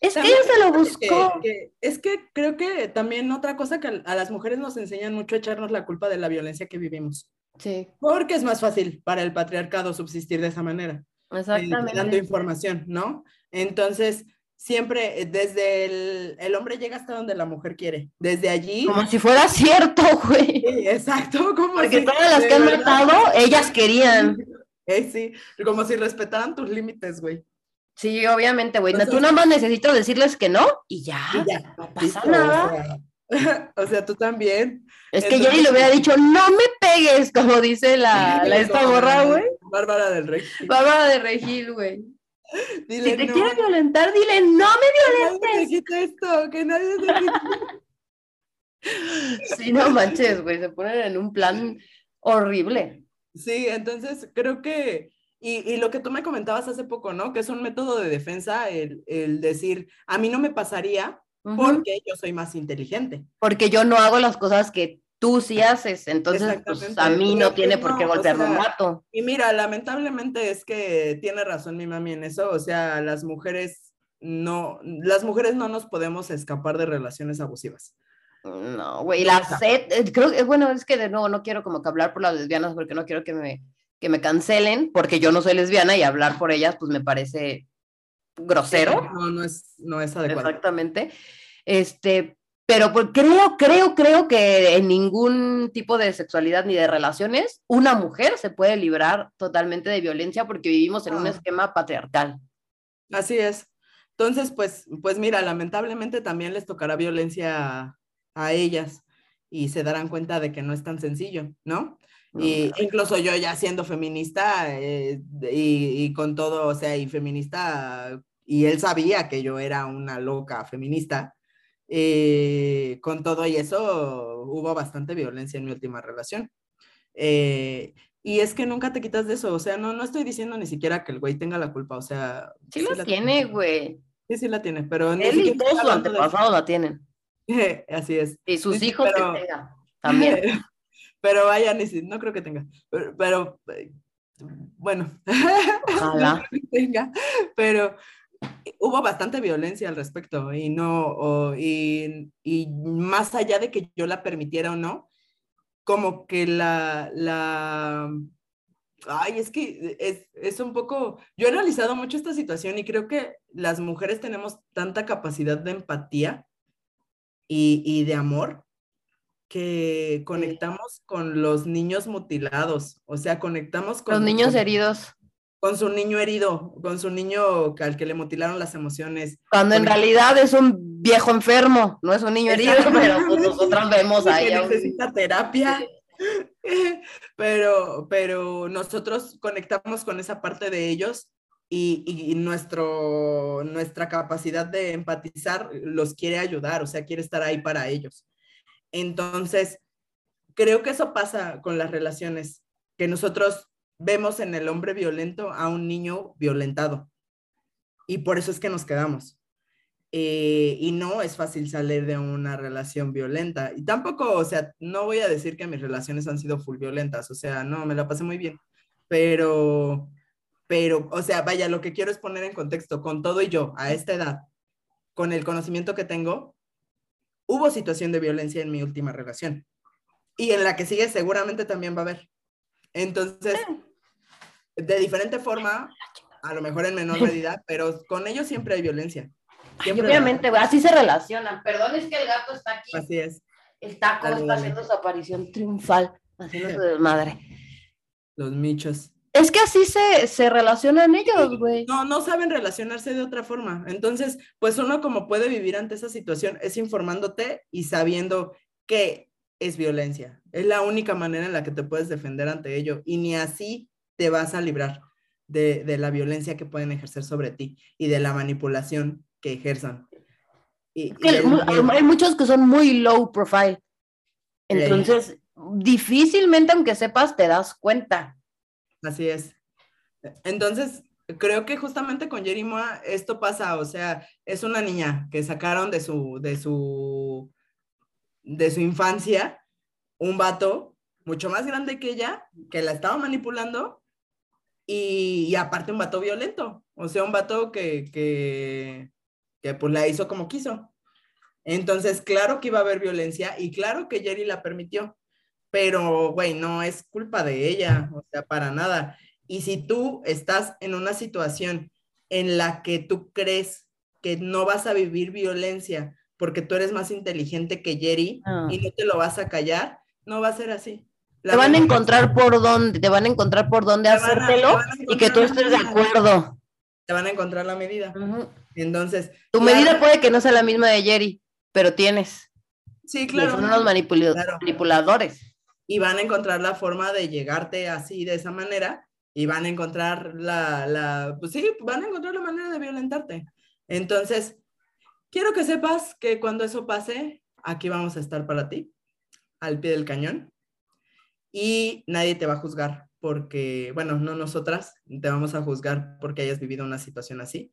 Es 0.00 0.14
que 0.14 0.20
ella 0.20 0.42
se 0.44 0.60
lo 0.60 0.72
buscó. 0.72 1.40
es 1.80 1.98
que 1.98 2.28
creo 2.32 2.56
que 2.56 2.86
también 2.88 3.32
otra 3.32 3.56
cosa 3.56 3.80
que 3.80 3.88
a 4.04 4.14
las 4.14 4.30
mujeres 4.30 4.58
nos 4.58 4.76
enseñan 4.76 5.14
mucho 5.14 5.34
a 5.34 5.38
echarnos 5.38 5.70
la 5.70 5.84
culpa 5.86 6.08
de 6.08 6.18
la 6.18 6.28
violencia 6.28 6.66
que 6.66 6.78
vivimos. 6.78 7.28
Sí. 7.58 7.88
Porque 7.98 8.34
es 8.34 8.44
más 8.44 8.60
fácil 8.60 9.02
para 9.04 9.22
el 9.22 9.32
patriarcado 9.32 9.92
subsistir 9.94 10.40
de 10.40 10.48
esa 10.48 10.62
manera. 10.62 11.04
Eh, 11.30 11.40
Exactamente. 11.40 11.96
dando 11.96 12.16
información, 12.16 12.84
¿no? 12.86 13.24
Entonces, 13.50 14.24
siempre 14.56 15.20
eh, 15.20 15.26
desde 15.26 15.84
el, 15.84 16.36
el, 16.38 16.54
hombre 16.54 16.78
llega 16.78 16.96
hasta 16.96 17.14
donde 17.14 17.34
la 17.34 17.46
mujer 17.46 17.76
quiere. 17.76 18.10
Desde 18.18 18.48
allí. 18.48 18.86
Como 18.86 19.06
si 19.06 19.18
fuera 19.18 19.48
cierto, 19.48 20.02
güey. 20.28 20.62
Sí, 20.66 20.88
exacto. 20.88 21.54
Como 21.54 21.74
Porque 21.74 22.02
todas 22.02 22.30
las 22.30 22.44
que 22.44 22.54
han 22.54 22.64
matado, 22.64 23.12
ellas 23.34 23.70
querían. 23.70 24.36
Eh, 24.90 25.10
sí, 25.12 25.34
como 25.66 25.84
si 25.84 25.96
respetaran 25.96 26.54
tus 26.54 26.70
límites, 26.70 27.20
güey. 27.20 27.44
Sí, 27.94 28.24
obviamente, 28.26 28.78
güey. 28.78 28.94
Tú 29.10 29.20
nada 29.20 29.32
más 29.32 29.46
necesitas 29.46 29.92
decirles 29.92 30.34
que 30.34 30.48
no 30.48 30.66
y 30.88 31.04
ya. 31.04 31.20
no 31.76 31.92
pasa 31.92 32.24
nada. 32.24 32.98
O 33.76 33.86
sea, 33.86 34.04
tú 34.06 34.14
también. 34.14 34.86
Es 35.12 35.24
que 35.24 35.38
Jerry 35.38 35.62
le 35.62 35.70
hubiera 35.70 35.90
dicho, 35.90 36.16
no 36.16 36.50
me 36.50 36.64
pegues, 36.80 37.32
como 37.32 37.60
dice 37.60 37.96
la, 37.96 38.42
la 38.44 38.58
esta 38.58 38.86
borra, 38.86 39.24
güey. 39.24 39.44
Bárbara 39.62 40.10
del 40.10 40.26
Rey. 40.26 40.42
Bárbara 40.66 41.06
del 41.06 41.22
Regil, 41.22 41.72
güey. 41.72 42.04
si 42.88 43.02
te 43.02 43.16
quiere 43.16 43.54
violentar, 43.54 44.12
dile, 44.12 44.40
no 44.42 44.68
me 44.68 45.36
violentes. 45.38 45.82
Que 45.86 46.02
esto, 46.04 46.50
que 46.50 46.64
nadie 46.64 46.96
te 46.98 47.06
Sí, 49.56 49.72
no 49.72 49.90
manches, 49.90 50.42
güey, 50.42 50.58
se 50.58 50.68
ponen 50.68 51.00
en 51.00 51.16
un 51.16 51.32
plan 51.32 51.78
horrible. 52.20 53.02
Sí, 53.34 53.66
entonces 53.68 54.30
creo 54.34 54.62
que, 54.62 55.10
y, 55.40 55.70
y, 55.70 55.76
lo 55.76 55.90
que 55.90 56.00
tú 56.00 56.10
me 56.10 56.22
comentabas 56.22 56.68
hace 56.68 56.84
poco, 56.84 57.12
¿no? 57.12 57.32
Que 57.32 57.40
es 57.40 57.48
un 57.48 57.62
método 57.62 57.98
de 58.00 58.08
defensa 58.08 58.68
el, 58.68 59.02
el 59.06 59.40
decir, 59.40 59.88
a 60.06 60.18
mí 60.18 60.28
no 60.28 60.38
me 60.38 60.50
pasaría, 60.50 61.20
porque 61.42 62.00
yo 62.06 62.16
soy 62.16 62.32
más 62.32 62.54
inteligente. 62.54 63.24
Porque 63.38 63.70
yo 63.70 63.84
no 63.84 63.96
hago 63.96 64.18
las 64.18 64.36
cosas 64.36 64.70
que 64.70 65.00
tú 65.18 65.40
sí 65.40 65.60
haces, 65.60 66.06
entonces 66.06 66.60
pues, 66.64 66.96
a 66.96 67.10
mí 67.10 67.34
no 67.34 67.52
tiene 67.52 67.78
por 67.78 67.98
qué 67.98 68.06
golpearme 68.06 68.44
un 68.44 69.02
Y 69.10 69.22
mira, 69.22 69.52
lamentablemente 69.52 70.50
es 70.50 70.64
que 70.64 71.18
tiene 71.20 71.42
razón 71.44 71.76
mi 71.76 71.86
mami 71.86 72.12
en 72.12 72.24
eso, 72.24 72.50
o 72.50 72.58
sea, 72.58 73.00
las 73.00 73.24
mujeres 73.24 73.88
no, 74.20 74.80
las 74.82 75.24
mujeres 75.24 75.54
no 75.54 75.68
nos 75.68 75.86
podemos 75.86 76.30
escapar 76.30 76.78
de 76.78 76.86
relaciones 76.86 77.40
abusivas. 77.40 77.94
No, 78.44 79.02
güey, 79.02 79.24
la 79.24 79.44
sed, 79.44 79.90
eh, 79.90 80.12
creo 80.12 80.30
que, 80.30 80.42
bueno, 80.44 80.70
es 80.70 80.84
que 80.84 80.96
de 80.96 81.08
nuevo 81.08 81.28
no 81.28 81.42
quiero 81.42 81.62
como 81.62 81.82
que 81.82 81.88
hablar 81.88 82.12
por 82.12 82.22
las 82.22 82.34
lesbianas 82.34 82.74
porque 82.74 82.94
no 82.94 83.04
quiero 83.04 83.24
que 83.24 83.34
me, 83.34 83.62
que 84.00 84.08
me 84.08 84.20
cancelen, 84.20 84.90
porque 84.92 85.20
yo 85.20 85.32
no 85.32 85.42
soy 85.42 85.54
lesbiana 85.54 85.96
y 85.96 86.02
hablar 86.02 86.38
por 86.38 86.52
ellas 86.52 86.76
pues 86.78 86.90
me 86.90 87.00
parece 87.00 87.66
grosero. 88.38 89.10
No, 89.12 89.30
no 89.30 89.44
es, 89.44 89.74
no 89.78 90.00
es 90.00 90.16
adecuado. 90.16 90.48
Exactamente. 90.48 91.10
Este, 91.64 92.38
pero 92.66 92.92
pues 92.92 93.06
creo, 93.14 93.56
creo, 93.56 93.94
creo 93.94 94.28
que 94.28 94.76
en 94.76 94.88
ningún 94.88 95.70
tipo 95.72 95.96
de 95.96 96.12
sexualidad 96.12 96.66
ni 96.66 96.74
de 96.74 96.86
relaciones 96.86 97.62
una 97.66 97.94
mujer 97.94 98.36
se 98.36 98.50
puede 98.50 98.76
librar 98.76 99.30
totalmente 99.38 99.88
de 99.88 100.02
violencia 100.02 100.46
porque 100.46 100.68
vivimos 100.68 101.06
en 101.06 101.14
un 101.14 101.26
Ah. 101.26 101.30
esquema 101.30 101.72
patriarcal. 101.72 102.38
Así 103.10 103.38
es. 103.38 103.66
Entonces, 104.18 104.52
pues, 104.54 104.84
pues 105.00 105.18
mira, 105.18 105.40
lamentablemente 105.40 106.20
también 106.20 106.52
les 106.52 106.66
tocará 106.66 106.96
violencia 106.96 107.96
a, 108.34 108.52
ellas 108.52 109.02
y 109.48 109.70
se 109.70 109.82
darán 109.82 110.08
cuenta 110.08 110.38
de 110.38 110.52
que 110.52 110.60
no 110.60 110.74
es 110.74 110.82
tan 110.84 110.98
sencillo, 111.00 111.50
¿no? 111.64 111.98
Y 112.38 112.70
incluso 112.78 113.16
yo 113.16 113.34
ya 113.34 113.56
siendo 113.56 113.82
feminista 113.82 114.78
eh, 114.78 115.22
y, 115.50 116.04
y 116.04 116.12
con 116.12 116.34
todo, 116.34 116.66
o 116.66 116.74
sea, 116.74 116.96
y 116.96 117.06
feminista, 117.06 118.20
y 118.50 118.64
él 118.64 118.80
sabía 118.80 119.28
que 119.28 119.42
yo 119.42 119.58
era 119.58 119.84
una 119.84 120.18
loca 120.20 120.64
feminista, 120.64 121.34
eh, 121.86 122.98
con 123.02 123.22
todo 123.22 123.46
y 123.46 123.56
eso 123.56 124.42
hubo 124.46 124.72
bastante 124.74 125.14
violencia 125.14 125.58
en 125.58 125.66
mi 125.66 125.72
última 125.72 126.00
relación. 126.00 126.50
Eh, 127.12 127.94
y 128.22 128.40
es 128.40 128.54
que 128.54 128.64
nunca 128.64 128.92
te 128.92 129.00
quitas 129.02 129.26
de 129.26 129.34
eso, 129.34 129.52
o 129.54 129.58
sea, 129.58 129.76
no, 129.76 129.92
no 129.92 130.02
estoy 130.02 130.24
diciendo 130.24 130.56
ni 130.56 130.66
siquiera 130.66 131.04
que 131.04 131.12
el 131.12 131.18
güey 131.20 131.34
tenga 131.34 131.58
la 131.58 131.72
culpa, 131.72 131.96
o 131.98 132.02
sea... 132.02 132.52
Sí, 132.72 132.80
la 132.82 132.94
la 132.94 133.04
tiene, 133.04 133.44
güey. 133.44 134.00
Sí, 134.28 134.36
sí 134.38 134.48
la 134.48 134.62
tiene, 134.62 134.82
pero 134.82 135.12
Él 135.12 135.46
y 135.46 135.56
todos 135.56 135.78
sus 135.80 135.90
antepasados 135.90 136.50
la 136.52 136.64
tienen. 136.64 137.06
Así 137.88 138.18
es. 138.18 138.38
Y 138.46 138.56
sus 138.58 138.78
Sí, 138.78 138.88
hijos 138.88 139.08
pero- 139.14 139.34
que 139.34 139.40
tenga 139.40 139.76
también. 140.00 140.40
Pero 141.20 141.46
vaya, 141.46 141.74
ni 141.74 141.84
si- 141.88 142.02
no 142.02 142.18
creo 142.20 142.32
que 142.32 142.42
tenga. 142.42 142.64
Pero, 142.90 143.16
pero, 143.16 143.60
eh, 143.74 143.90
bueno, 144.76 145.20
Ojalá. 145.96 146.34
no 146.36 146.42
creo 146.48 146.48
que 146.62 146.66
tenga, 146.70 147.10
pero 147.56 147.96
hubo 148.80 149.02
bastante 149.02 149.40
violencia 149.40 149.88
al 149.88 149.96
respecto 149.96 150.52
y 150.52 150.68
no, 150.70 151.06
o- 151.08 151.54
y, 151.56 152.30
y 152.42 152.68
más 152.68 153.34
allá 153.34 153.58
de 153.58 153.70
que 153.70 153.90
yo 153.96 154.06
la 154.06 154.22
permitiera 154.22 154.72
o 154.72 154.76
no, 154.76 155.08
como 155.84 156.26
que 156.26 156.46
la, 156.46 157.10
la, 157.14 158.10
ay, 159.06 159.38
es 159.38 159.50
que 159.50 159.96
es, 159.98 160.26
es 160.34 160.60
un 160.60 160.72
poco, 160.72 161.18
yo 161.36 161.46
he 161.46 161.50
analizado 161.50 161.96
mucho 161.96 162.16
esta 162.16 162.34
situación 162.34 162.78
y 162.78 162.84
creo 162.84 163.08
que 163.08 163.36
las 163.52 163.80
mujeres 163.80 164.20
tenemos 164.20 164.58
tanta 164.74 165.06
capacidad 165.06 165.58
de 165.58 165.70
empatía 165.72 166.46
y, 167.48 167.82
y 167.84 168.04
de 168.04 168.14
amor 168.14 168.64
que 169.48 170.22
conectamos 170.26 171.00
con 171.06 171.40
los 171.40 171.66
niños 171.66 172.06
mutilados, 172.06 173.00
o 173.06 173.16
sea, 173.16 173.38
conectamos 173.38 174.02
con 174.02 174.14
Los 174.16 174.22
niños 174.22 174.54
heridos. 174.54 175.14
Con 175.60 175.76
su 175.76 175.88
niño 175.88 176.18
herido, 176.18 176.74
con 176.82 176.98
su 176.98 177.10
niño 177.10 177.74
que- 177.74 177.84
al 177.84 177.96
que 177.96 178.06
le 178.06 178.14
mutilaron 178.14 178.58
las 178.58 178.74
emociones. 178.74 179.38
Cuando 179.50 179.74
en 179.74 179.84
realidad 179.86 180.38
es 180.38 180.52
un 180.52 181.02
viejo 181.02 181.30
enfermo, 181.30 181.98
no 182.02 182.12
es 182.12 182.22
un 182.22 182.34
niño 182.34 182.52
herido, 182.52 182.74
pero 182.92 183.18
pues 183.26 183.40
nosotras 183.42 183.90
vemos 183.90 184.24
que 184.24 184.30
ahí 184.30 184.54
un- 184.54 184.68
necesita 184.68 185.12
terapia. 185.12 185.80
Pero, 187.36 188.08
pero 188.10 188.68
nosotros 188.68 189.38
conectamos 189.40 190.04
con 190.04 190.18
esa 190.20 190.40
parte 190.42 190.68
de 190.68 190.88
ellos 190.88 191.30
y, 191.70 192.02
y 192.06 192.34
nuestro, 192.34 193.62
nuestra 193.64 194.08
capacidad 194.08 194.66
de 194.66 194.92
empatizar 194.92 195.70
los 195.72 196.14
quiere 196.14 196.38
ayudar, 196.38 196.82
o 196.82 196.86
sea, 196.86 197.04
quiere 197.04 197.22
estar 197.22 197.42
ahí 197.42 197.62
para 197.62 197.88
ellos. 197.88 198.26
Entonces, 198.92 199.78
creo 200.54 200.82
que 200.82 200.90
eso 200.90 201.12
pasa 201.14 201.60
con 201.62 201.78
las 201.78 201.90
relaciones, 201.90 202.62
que 202.96 203.06
nosotros 203.06 203.68
vemos 203.98 204.40
en 204.40 204.54
el 204.54 204.68
hombre 204.68 204.94
violento 204.94 205.52
a 205.52 205.68
un 205.68 205.88
niño 205.88 206.34
violentado. 206.36 207.10
Y 208.06 208.18
por 208.18 208.38
eso 208.38 208.50
es 208.50 208.60
que 208.60 208.70
nos 208.70 208.84
quedamos. 208.84 209.38
Eh, 210.10 210.78
y 210.80 210.92
no 210.92 211.20
es 211.20 211.36
fácil 211.36 211.68
salir 211.68 212.06
de 212.06 212.16
una 212.16 212.56
relación 212.56 213.12
violenta. 213.12 213.72
Y 213.76 213.84
tampoco, 213.84 214.32
o 214.32 214.44
sea, 214.44 214.74
no 214.78 215.04
voy 215.04 215.18
a 215.18 215.28
decir 215.28 215.56
que 215.56 215.66
mis 215.66 215.80
relaciones 215.80 216.26
han 216.26 216.38
sido 216.38 216.58
full 216.58 216.78
violentas, 216.78 217.30
o 217.30 217.34
sea, 217.34 217.64
no, 217.64 217.84
me 217.84 217.94
la 217.94 218.08
pasé 218.08 218.24
muy 218.24 218.38
bien. 218.38 218.58
Pero, 219.08 220.08
pero, 220.66 221.08
o 221.12 221.22
sea, 221.22 221.42
vaya, 221.42 221.68
lo 221.68 221.80
que 221.82 221.92
quiero 221.92 222.10
es 222.10 222.18
poner 222.18 222.44
en 222.44 222.54
contexto, 222.54 223.02
con 223.02 223.22
todo 223.22 223.42
y 223.42 223.48
yo, 223.48 223.74
a 223.76 223.92
esta 223.92 224.14
edad, 224.14 224.40
con 225.12 225.32
el 225.32 225.44
conocimiento 225.44 225.94
que 225.94 226.04
tengo, 226.04 226.56
hubo 227.46 227.70
situación 227.70 228.12
de 228.12 228.20
violencia 228.20 228.62
en 228.62 228.70
mi 228.70 228.82
última 228.82 229.12
relación. 229.12 229.66
Y 230.38 230.52
en 230.52 230.64
la 230.64 230.76
que 230.76 230.86
sigue 230.86 231.08
seguramente 231.08 231.66
también 231.66 231.94
va 231.94 232.00
a 232.00 232.02
haber. 232.02 232.30
Entonces, 232.94 233.58
de 234.78 234.98
diferente 234.98 235.38
forma, 235.38 235.94
a 236.42 236.54
lo 236.54 236.62
mejor 236.62 236.86
en 236.86 236.94
menor 236.94 237.20
medida, 237.20 237.62
pero 237.66 238.02
con 238.08 238.26
ellos 238.26 238.46
siempre 238.46 238.74
hay 238.74 238.82
violencia. 238.82 239.28
Siempre 239.82 240.06
obviamente, 240.06 240.48
así 240.48 240.80
se 240.80 240.90
relacionan. 240.90 241.62
Perdón, 241.62 241.94
es 241.94 242.06
que 242.06 242.16
el 242.16 242.26
gato 242.26 242.52
está 242.52 242.78
aquí. 242.78 242.96
Así 242.96 243.18
es. 243.18 243.42
El 243.80 243.98
taco 243.98 244.24
Dale, 244.24 244.40
está 244.40 244.46
dale. 244.46 244.60
haciendo 244.60 244.84
su 244.84 244.92
aparición 244.92 245.52
triunfal, 245.52 246.12
haciendo 246.38 246.70
su 246.70 246.80
desmadre. 246.80 247.38
Los 248.36 248.52
michos. 248.52 249.12
Es 249.32 249.52
que 249.52 249.60
así 249.60 249.84
se, 249.84 250.26
se 250.26 250.50
relacionan 250.50 251.14
ellos, 251.14 251.58
güey. 251.58 251.84
No, 251.86 252.04
no 252.04 252.20
saben 252.22 252.50
relacionarse 252.50 253.14
de 253.14 253.22
otra 253.22 253.44
forma. 253.44 253.84
Entonces, 253.86 254.38
pues 254.58 254.78
uno 254.78 255.00
como 255.00 255.28
puede 255.28 255.48
vivir 255.48 255.76
ante 255.76 255.94
esa 255.94 256.08
situación 256.08 256.58
es 256.60 256.76
informándote 256.76 257.62
y 257.70 257.84
sabiendo 257.84 258.56
que 258.86 259.30
es 259.60 259.76
violencia. 259.76 260.40
Es 260.50 260.66
la 260.66 260.82
única 260.82 261.14
manera 261.14 261.46
en 261.46 261.52
la 261.52 261.62
que 261.62 261.70
te 261.70 261.84
puedes 261.84 262.08
defender 262.08 262.48
ante 262.48 262.74
ello 262.74 263.02
y 263.04 263.18
ni 263.18 263.36
así 263.36 263.87
te 264.18 264.28
vas 264.28 264.52
a 264.54 264.60
librar 264.60 265.00
de, 265.46 265.84
de 265.84 265.96
la 265.96 266.10
violencia 266.10 266.56
que 266.56 266.66
pueden 266.66 266.92
ejercer 266.92 267.24
sobre 267.24 267.50
ti 267.50 267.78
y 267.96 268.08
de 268.08 268.20
la 268.20 268.34
manipulación 268.34 269.24
que 269.40 269.54
ejerzan. 269.54 270.08
Y, 270.92 271.12
Es 271.12 271.18
que 271.18 271.42
hay 271.90 272.02
muchos 272.02 272.36
que 272.36 272.44
son 272.44 272.68
muy 272.68 272.98
low 273.00 273.32
profile. 273.32 273.80
Entonces, 274.68 275.38
difícilmente, 275.76 276.72
aunque 276.72 276.94
sepas, 276.94 277.36
te 277.36 277.46
das 277.46 277.74
cuenta. 277.74 278.36
Así 279.02 279.28
es. 279.28 279.54
Entonces, 280.44 281.04
creo 281.38 281.64
que 281.64 281.76
justamente 281.76 282.28
con 282.28 282.44
Jerimoa 282.44 283.00
esto 283.04 283.38
pasa, 283.38 283.78
o 283.78 283.84
sea, 283.84 284.26
es 284.44 284.64
una 284.64 284.82
niña 284.82 285.28
que 285.30 285.42
sacaron 285.42 285.90
de 285.90 286.00
su, 286.00 286.40
de 286.40 286.56
su, 286.56 287.52
de 288.42 288.70
su 288.70 288.80
infancia, 288.80 289.64
un 290.18 290.36
vato 290.36 290.96
mucho 291.24 291.48
más 291.50 291.66
grande 291.66 292.00
que 292.00 292.10
ella, 292.10 292.44
que 292.70 292.82
la 292.82 292.92
estaba 292.92 293.16
manipulando, 293.18 294.02
y, 294.88 295.46
y 295.48 295.54
aparte 295.54 295.92
un 295.92 295.98
vato 295.98 296.18
violento, 296.18 296.82
o 296.94 297.08
sea, 297.08 297.22
un 297.22 297.30
vato 297.30 297.70
que, 297.70 298.10
que, 298.10 299.12
que 299.62 299.74
pues 299.74 299.92
la 299.92 300.08
hizo 300.08 300.26
como 300.26 300.48
quiso. 300.48 300.90
Entonces, 301.64 302.22
claro 302.22 302.58
que 302.58 302.68
iba 302.68 302.78
a 302.78 302.80
haber 302.80 302.98
violencia 302.98 303.54
y 303.58 303.70
claro 303.70 304.08
que 304.08 304.20
Jerry 304.20 304.46
la 304.46 304.62
permitió, 304.62 305.18
pero, 305.70 306.32
güey, 306.32 306.54
no 306.54 306.82
es 306.82 307.04
culpa 307.10 307.44
de 307.44 307.68
ella, 307.68 308.10
o 308.14 308.24
sea, 308.32 308.42
para 308.42 308.70
nada. 308.70 309.18
Y 309.46 309.60
si 309.60 309.86
tú 309.86 310.22
estás 310.24 310.76
en 310.80 310.94
una 310.94 311.12
situación 311.12 311.90
en 312.30 312.56
la 312.56 312.82
que 312.82 312.98
tú 312.98 313.30
crees 313.32 313.86
que 314.22 314.38
no 314.38 314.64
vas 314.64 314.86
a 314.86 314.94
vivir 314.94 315.30
violencia 315.30 316.16
porque 316.38 316.62
tú 316.62 316.76
eres 316.76 316.92
más 316.92 317.10
inteligente 317.10 317.82
que 317.82 317.98
Jerry 317.98 318.40
Ah. 318.46 318.68
y 318.70 318.78
no 318.78 318.90
te 318.92 319.04
lo 319.04 319.18
vas 319.18 319.38
a 319.38 319.48
callar, 319.48 319.98
no 320.24 320.40
va 320.40 320.48
a 320.48 320.56
ser 320.56 320.70
así. 320.70 321.07
La 321.42 321.52
Te 321.52 321.56
van 321.58 321.74
a 321.74 321.78
encontrar 321.78 322.34
por 322.34 322.60
dónde, 322.60 322.98
te 322.98 323.08
van 323.08 323.24
a 323.24 323.28
encontrar 323.28 323.68
por 323.68 323.84
dónde 323.84 324.08
hacértelo 324.08 324.76
a 324.78 324.84
y 324.98 325.16
que 325.16 325.30
tú 325.30 325.40
estés 325.40 325.70
de 325.70 325.76
acuerdo. 325.76 326.58
Te 327.06 327.12
van 327.14 327.26
a 327.26 327.30
encontrar 327.30 327.64
la 327.64 327.76
medida. 327.76 328.12
Ujú. 328.16 328.48
Entonces, 328.74 329.30
Tu 329.52 329.60
claro- 329.60 329.76
medida 329.76 329.98
puede 329.98 330.20
que 330.20 330.30
no 330.30 330.40
sea 330.40 330.52
la 330.52 330.62
misma 330.62 330.88
de 330.88 331.02
Jerry, 331.02 331.40
pero 331.72 331.94
tienes. 331.94 332.50
Sí, 333.06 333.26
claro. 333.26 333.52
son 333.52 333.64
unos 333.64 333.84
manipula- 333.84 334.32
Claro. 334.32 334.58
manipuladores. 334.60 335.44
y 335.90 335.98
van 336.00 336.18
a 336.18 336.20
encontrar 336.20 336.60
la 336.60 336.74
forma 336.74 337.12
de 337.14 337.30
llegarte 337.30 337.88
así, 337.88 338.26
de 338.26 338.34
esa 338.34 338.50
manera, 338.50 339.08
y 339.32 339.46
van 339.46 339.64
a 339.64 339.68
encontrar 339.68 340.32
la, 340.34 340.86
la, 340.86 341.36
pues 341.40 341.52
sí, 341.52 341.66
van 341.80 342.04
a 342.04 342.08
encontrar 342.08 342.34
la 342.34 342.42
manera 342.42 342.68
de 342.68 342.78
violentarte. 342.78 343.46
Entonces, 343.88 344.56
quiero 345.30 345.54
que 345.54 345.64
sepas 345.64 346.14
que 346.20 346.40
cuando 346.40 346.62
eso 346.64 346.86
pase, 346.86 347.42
aquí 347.62 347.88
vamos 347.88 348.18
a 348.18 348.20
estar 348.20 348.46
para 348.46 348.68
ti, 348.68 348.92
al 349.60 349.80
pie 349.80 349.92
del 349.92 350.04
cañón, 350.04 350.52
y 351.52 352.04
nadie 352.06 352.34
te 352.34 352.46
va 352.46 352.54
a 352.54 352.58
juzgar 352.58 353.08
porque, 353.20 353.90
bueno, 353.94 354.16
no 354.18 354.34
nosotras, 354.34 354.94
te 355.06 355.28
vamos 355.28 355.54
a 355.54 355.62
juzgar 355.62 356.18
porque 356.20 356.42
hayas 356.42 356.60
vivido 356.60 356.84
una 356.84 356.98
situación 356.98 357.40
así. 357.40 357.72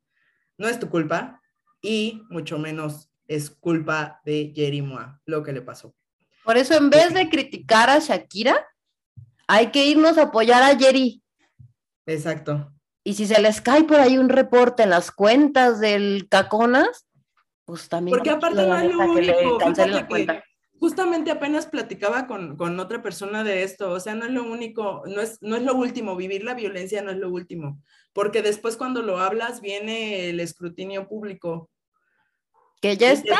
No 0.58 0.68
es 0.68 0.80
tu 0.80 0.90
culpa 0.90 1.42
y 1.82 2.24
mucho 2.30 2.58
menos 2.58 3.12
es 3.28 3.50
culpa 3.50 4.22
de 4.26 4.52
Jerimoa 4.56 5.22
lo 5.26 5.44
que 5.44 5.54
le 5.54 5.62
pasó. 5.62 5.96
Por 6.44 6.58
eso, 6.58 6.76
en 6.76 6.90
vez 6.90 7.14
de 7.14 7.30
criticar 7.30 7.90
a 7.90 8.00
Shakira, 8.00 8.66
hay 9.48 9.68
que 9.72 9.86
irnos 9.86 10.18
a 10.18 10.24
apoyar 10.24 10.64
a 10.64 10.78
Jerry. 10.78 11.22
Exacto. 12.06 12.72
Y 13.04 13.14
si 13.14 13.28
se 13.28 13.42
les 13.42 13.62
cae 13.62 13.84
por 13.84 14.00
ahí 14.00 14.18
un 14.18 14.30
reporte 14.30 14.84
en 14.84 14.90
las 14.90 15.12
cuentas 15.12 15.80
del 15.80 16.28
Caconas, 16.30 17.08
pues 17.66 17.90
también. 17.90 18.16
Porque 18.18 18.32
aparte 18.32 18.66
no 18.66 18.84
lo 18.84 19.12
único. 19.12 19.60
Justamente 20.80 21.32
apenas 21.32 21.68
platicaba 21.68 22.28
con, 22.28 22.58
con, 22.58 22.80
otra 22.80 23.02
persona 23.02 23.44
de 23.44 23.64
esto, 23.64 23.92
o 23.92 24.00
sea, 24.00 24.16
no 24.16 24.26
es 24.26 24.32
lo 24.32 24.44
único, 24.44 25.04
no 25.08 25.22
es, 25.22 25.42
no 25.42 25.56
es 25.56 25.64
lo 25.64 25.76
último, 25.76 26.16
vivir 26.16 26.44
la 26.44 26.54
violencia 26.54 27.02
no 27.02 27.12
es 27.12 27.18
lo 27.18 27.30
último, 27.30 27.82
porque 28.14 28.42
después 28.42 28.78
cuando 28.78 29.02
lo 29.02 29.20
hablas 29.20 29.62
viene 29.62 30.30
el 30.30 30.40
escrutinio 30.40 31.08
público. 31.08 31.70
Que 32.82 32.98
ya 32.98 33.12
está. 33.12 33.38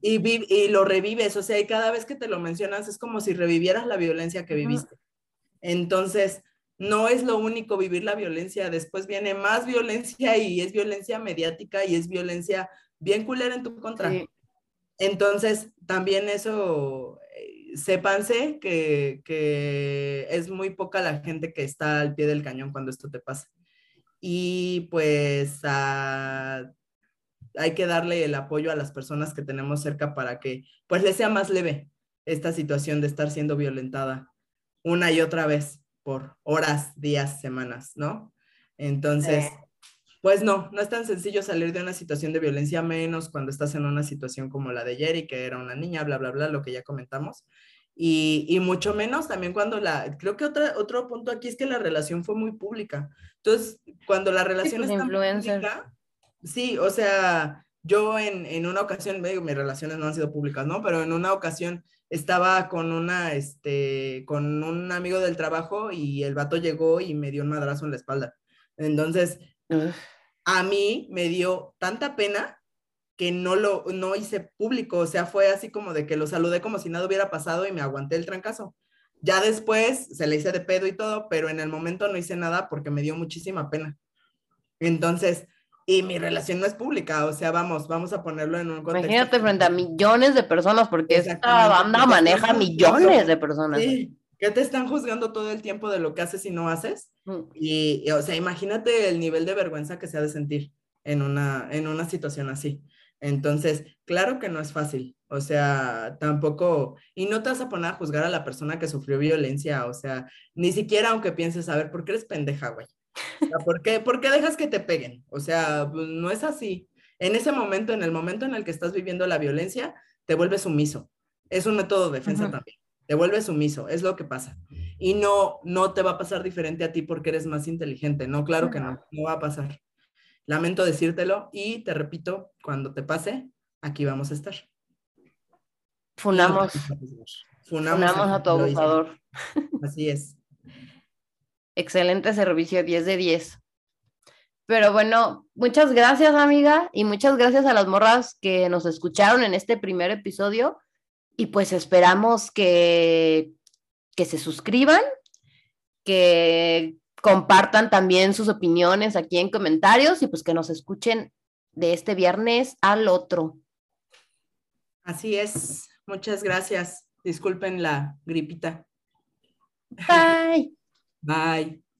Y, 0.00 0.20
y, 0.52 0.68
lo 0.68 0.84
revives, 0.84 1.36
o 1.36 1.42
sea, 1.42 1.58
y 1.58 1.66
cada 1.66 1.90
vez 1.90 2.04
que 2.04 2.14
te 2.14 2.28
lo 2.28 2.38
mencionas 2.38 2.88
es 2.88 2.98
como 2.98 3.20
si 3.20 3.32
revivieras 3.32 3.86
la 3.86 3.96
violencia 3.96 4.44
que 4.44 4.54
viviste. 4.54 4.96
Entonces, 5.62 6.42
no 6.76 7.08
es 7.08 7.22
lo 7.22 7.38
único 7.38 7.76
vivir 7.78 8.04
la 8.04 8.14
violencia, 8.14 8.68
después 8.68 9.06
viene 9.06 9.32
más 9.34 9.64
violencia 9.64 10.36
y 10.36 10.60
es 10.60 10.72
violencia 10.72 11.18
mediática 11.18 11.84
y 11.84 11.94
es 11.94 12.08
violencia 12.08 12.68
bien 12.98 13.24
culera 13.24 13.54
en 13.54 13.62
tu 13.62 13.76
contra. 13.80 14.12
Entonces, 14.98 15.70
también 15.86 16.28
eso, 16.28 17.20
eh, 17.36 17.76
sépanse 17.76 18.58
que, 18.60 19.22
que, 19.24 20.26
es 20.30 20.48
muy 20.48 20.70
poca 20.70 21.02
la 21.02 21.20
gente 21.20 21.52
que 21.52 21.64
está 21.64 22.00
al 22.00 22.14
pie 22.14 22.26
del 22.26 22.42
cañón 22.42 22.72
cuando 22.72 22.90
esto 22.90 23.10
te 23.10 23.20
pasa. 23.20 23.48
Y 24.20 24.88
pues 24.90 25.60
hay 25.64 27.74
que 27.74 27.86
darle 27.86 28.24
el 28.24 28.34
apoyo 28.34 28.72
a 28.72 28.76
las 28.76 28.92
personas 28.92 29.34
que 29.34 29.42
tenemos 29.42 29.82
cerca 29.82 30.14
para 30.14 30.40
que 30.40 30.64
pues 30.86 31.02
les 31.02 31.16
sea 31.16 31.28
más 31.28 31.50
leve 31.50 31.90
esta 32.24 32.52
situación 32.52 33.00
de 33.00 33.06
estar 33.06 33.30
siendo 33.30 33.56
violentada 33.56 34.30
una 34.82 35.10
y 35.10 35.20
otra 35.20 35.46
vez 35.46 35.82
por 36.02 36.36
horas, 36.42 36.98
días, 37.00 37.40
semanas, 37.40 37.92
¿no? 37.96 38.34
Entonces, 38.76 39.50
pues 40.24 40.42
no, 40.42 40.70
no 40.72 40.80
es 40.80 40.88
tan 40.88 41.04
sencillo 41.04 41.42
salir 41.42 41.74
de 41.74 41.82
una 41.82 41.92
situación 41.92 42.32
de 42.32 42.40
violencia, 42.40 42.80
menos 42.80 43.28
cuando 43.28 43.50
estás 43.50 43.74
en 43.74 43.84
una 43.84 44.02
situación 44.02 44.48
como 44.48 44.72
la 44.72 44.82
de 44.82 44.96
Jerry, 44.96 45.26
que 45.26 45.44
era 45.44 45.58
una 45.58 45.74
niña, 45.74 46.02
bla, 46.02 46.16
bla, 46.16 46.30
bla, 46.30 46.48
lo 46.48 46.62
que 46.62 46.72
ya 46.72 46.82
comentamos. 46.82 47.44
Y, 47.94 48.46
y, 48.48 48.58
mucho 48.58 48.94
menos 48.94 49.28
también 49.28 49.52
cuando 49.52 49.80
la, 49.80 50.16
creo 50.16 50.38
que 50.38 50.46
otra, 50.46 50.78
otro 50.78 51.08
punto 51.08 51.30
aquí 51.30 51.48
es 51.48 51.56
que 51.56 51.66
la 51.66 51.76
relación 51.76 52.24
fue 52.24 52.36
muy 52.36 52.52
pública. 52.52 53.10
Entonces, 53.36 53.82
cuando 54.06 54.32
la 54.32 54.44
relación 54.44 54.82
es 54.84 54.96
tan 54.96 55.10
pública, 55.10 55.92
sí, 56.42 56.78
o 56.78 56.88
sea, 56.88 57.66
yo 57.82 58.18
en, 58.18 58.46
en 58.46 58.64
una 58.64 58.80
ocasión, 58.80 59.22
digo, 59.22 59.42
mis 59.42 59.54
relaciones 59.54 59.98
no 59.98 60.06
han 60.06 60.14
sido 60.14 60.32
públicas, 60.32 60.66
¿no? 60.66 60.82
Pero 60.82 61.02
en 61.02 61.12
una 61.12 61.34
ocasión 61.34 61.84
estaba 62.08 62.70
con 62.70 62.92
una, 62.92 63.34
este, 63.34 64.24
con 64.26 64.64
un 64.64 64.90
amigo 64.90 65.20
del 65.20 65.36
trabajo 65.36 65.92
y 65.92 66.24
el 66.24 66.34
vato 66.34 66.56
llegó 66.56 67.02
y 67.02 67.12
me 67.12 67.30
dio 67.30 67.42
un 67.42 67.50
madrazo 67.50 67.84
en 67.84 67.90
la 67.90 67.98
espalda. 67.98 68.34
Entonces, 68.78 69.38
a 70.44 70.62
mí 70.62 71.08
me 71.10 71.28
dio 71.28 71.74
tanta 71.78 72.16
pena 72.16 72.60
que 73.16 73.32
no 73.32 73.54
lo, 73.54 73.84
no 73.92 74.16
hice 74.16 74.50
público, 74.56 74.98
o 74.98 75.06
sea, 75.06 75.24
fue 75.26 75.48
así 75.48 75.70
como 75.70 75.92
de 75.92 76.06
que 76.06 76.16
lo 76.16 76.26
saludé 76.26 76.60
como 76.60 76.78
si 76.78 76.88
nada 76.88 77.06
hubiera 77.06 77.30
pasado 77.30 77.66
y 77.66 77.72
me 77.72 77.80
aguanté 77.80 78.16
el 78.16 78.26
trancazo. 78.26 78.74
Ya 79.20 79.40
después 79.40 80.08
se 80.16 80.26
le 80.26 80.36
hice 80.36 80.52
de 80.52 80.60
pedo 80.60 80.86
y 80.86 80.92
todo, 80.92 81.28
pero 81.28 81.48
en 81.48 81.60
el 81.60 81.68
momento 81.68 82.08
no 82.08 82.18
hice 82.18 82.36
nada 82.36 82.68
porque 82.68 82.90
me 82.90 83.02
dio 83.02 83.16
muchísima 83.16 83.70
pena. 83.70 83.96
Entonces, 84.80 85.46
y 85.86 86.02
mi 86.02 86.18
relación 86.18 86.60
no 86.60 86.66
es 86.66 86.74
pública, 86.74 87.24
o 87.26 87.32
sea, 87.32 87.50
vamos, 87.50 87.88
vamos 87.88 88.12
a 88.12 88.22
ponerlo 88.22 88.58
en 88.58 88.70
un 88.70 88.82
contexto. 88.82 89.06
Imagínate 89.06 89.40
frente 89.40 89.64
a 89.64 89.70
millones 89.70 90.34
de 90.34 90.42
personas, 90.42 90.88
porque 90.88 91.16
esta 91.16 91.68
banda 91.68 92.06
maneja 92.06 92.52
millones 92.52 93.26
de 93.26 93.36
personas. 93.36 93.80
Sí, 93.80 94.16
que 94.38 94.50
te 94.50 94.60
están 94.60 94.88
juzgando 94.88 95.32
todo 95.32 95.50
el 95.50 95.62
tiempo 95.62 95.90
de 95.90 95.98
lo 95.98 96.14
que 96.14 96.22
haces 96.22 96.44
y 96.46 96.50
no 96.50 96.68
haces. 96.68 97.12
Mm. 97.24 97.40
Y, 97.54 98.10
o 98.10 98.22
sea, 98.22 98.36
imagínate 98.36 99.08
el 99.08 99.18
nivel 99.18 99.46
de 99.46 99.54
vergüenza 99.54 99.98
que 99.98 100.06
se 100.06 100.18
ha 100.18 100.22
de 100.22 100.28
sentir 100.28 100.72
en 101.04 101.22
una, 101.22 101.68
en 101.70 101.86
una 101.86 102.08
situación 102.08 102.48
así. 102.48 102.82
Entonces, 103.20 103.84
claro 104.04 104.38
que 104.38 104.48
no 104.48 104.60
es 104.60 104.72
fácil, 104.72 105.16
o 105.28 105.40
sea, 105.40 106.18
tampoco, 106.20 106.96
y 107.14 107.26
no 107.26 107.42
te 107.42 107.48
vas 107.48 107.60
a 107.60 107.68
poner 107.70 107.92
a 107.92 107.94
juzgar 107.94 108.22
a 108.24 108.28
la 108.28 108.44
persona 108.44 108.78
que 108.78 108.88
sufrió 108.88 109.18
violencia, 109.18 109.86
o 109.86 109.94
sea, 109.94 110.30
ni 110.54 110.72
siquiera 110.72 111.10
aunque 111.10 111.32
pienses, 111.32 111.70
a 111.70 111.76
ver, 111.76 111.90
¿por 111.90 112.04
qué 112.04 112.12
eres 112.12 112.26
pendeja, 112.26 112.68
güey? 112.70 112.86
¿por, 113.64 113.80
qué, 113.80 114.00
¿Por 114.00 114.20
qué 114.20 114.30
dejas 114.30 114.56
que 114.56 114.66
te 114.66 114.80
peguen? 114.80 115.24
O 115.28 115.40
sea, 115.40 115.88
pues, 115.90 116.06
no 116.08 116.30
es 116.30 116.44
así. 116.44 116.88
En 117.18 117.34
ese 117.34 117.52
momento, 117.52 117.92
en 117.92 118.02
el 118.02 118.12
momento 118.12 118.44
en 118.44 118.54
el 118.54 118.64
que 118.64 118.72
estás 118.72 118.92
viviendo 118.92 119.26
la 119.26 119.38
violencia, 119.38 119.94
te 120.26 120.34
vuelves 120.34 120.62
sumiso. 120.62 121.10
Es 121.48 121.66
un 121.66 121.76
método 121.76 122.10
de 122.10 122.18
defensa 122.18 122.50
también. 122.50 122.76
Te 123.06 123.14
vuelves 123.14 123.46
sumiso, 123.46 123.88
es 123.88 124.02
lo 124.02 124.16
que 124.16 124.24
pasa. 124.24 124.58
Y 124.98 125.14
no, 125.14 125.60
no 125.64 125.92
te 125.92 126.02
va 126.02 126.12
a 126.12 126.18
pasar 126.18 126.42
diferente 126.42 126.84
a 126.84 126.92
ti 126.92 127.02
porque 127.02 127.30
eres 127.30 127.46
más 127.46 127.68
inteligente. 127.68 128.26
No, 128.28 128.44
claro 128.44 128.70
que 128.70 128.80
no, 128.80 129.00
no 129.10 129.22
va 129.24 129.32
a 129.32 129.40
pasar. 129.40 129.80
Lamento 130.46 130.84
decírtelo 130.84 131.50
y 131.52 131.84
te 131.84 131.94
repito, 131.94 132.52
cuando 132.62 132.94
te 132.94 133.02
pase, 133.02 133.50
aquí 133.82 134.04
vamos 134.04 134.30
a 134.30 134.34
estar. 134.34 134.54
Funamos. 136.16 136.72
Funamos, 137.62 138.10
a 138.16 138.42
tu 138.42 138.50
abusador. 138.50 139.18
Así 139.82 140.08
es 140.08 140.36
excelente 141.74 142.32
servicio, 142.32 142.82
10 142.82 143.06
de 143.06 143.16
10. 143.16 143.58
Pero 144.66 144.92
bueno, 144.92 145.46
muchas 145.54 145.92
gracias 145.92 146.34
amiga 146.34 146.88
y 146.92 147.04
muchas 147.04 147.36
gracias 147.36 147.66
a 147.66 147.74
las 147.74 147.86
morras 147.86 148.38
que 148.40 148.68
nos 148.68 148.86
escucharon 148.86 149.44
en 149.44 149.54
este 149.54 149.76
primer 149.76 150.10
episodio 150.10 150.78
y 151.36 151.46
pues 151.46 151.72
esperamos 151.72 152.50
que, 152.50 153.52
que 154.16 154.24
se 154.24 154.38
suscriban, 154.38 155.00
que 156.04 156.96
compartan 157.22 157.90
también 157.90 158.34
sus 158.34 158.48
opiniones 158.48 159.16
aquí 159.16 159.38
en 159.38 159.50
comentarios 159.50 160.22
y 160.22 160.26
pues 160.26 160.42
que 160.42 160.54
nos 160.54 160.70
escuchen 160.70 161.32
de 161.72 161.92
este 161.92 162.14
viernes 162.14 162.76
al 162.80 163.08
otro. 163.08 163.58
Así 165.02 165.36
es, 165.36 165.88
muchas 166.06 166.42
gracias. 166.42 167.06
Disculpen 167.24 167.82
la 167.82 168.16
gripita. 168.26 168.86
Bye. 169.90 170.74
Bye. 171.22 171.83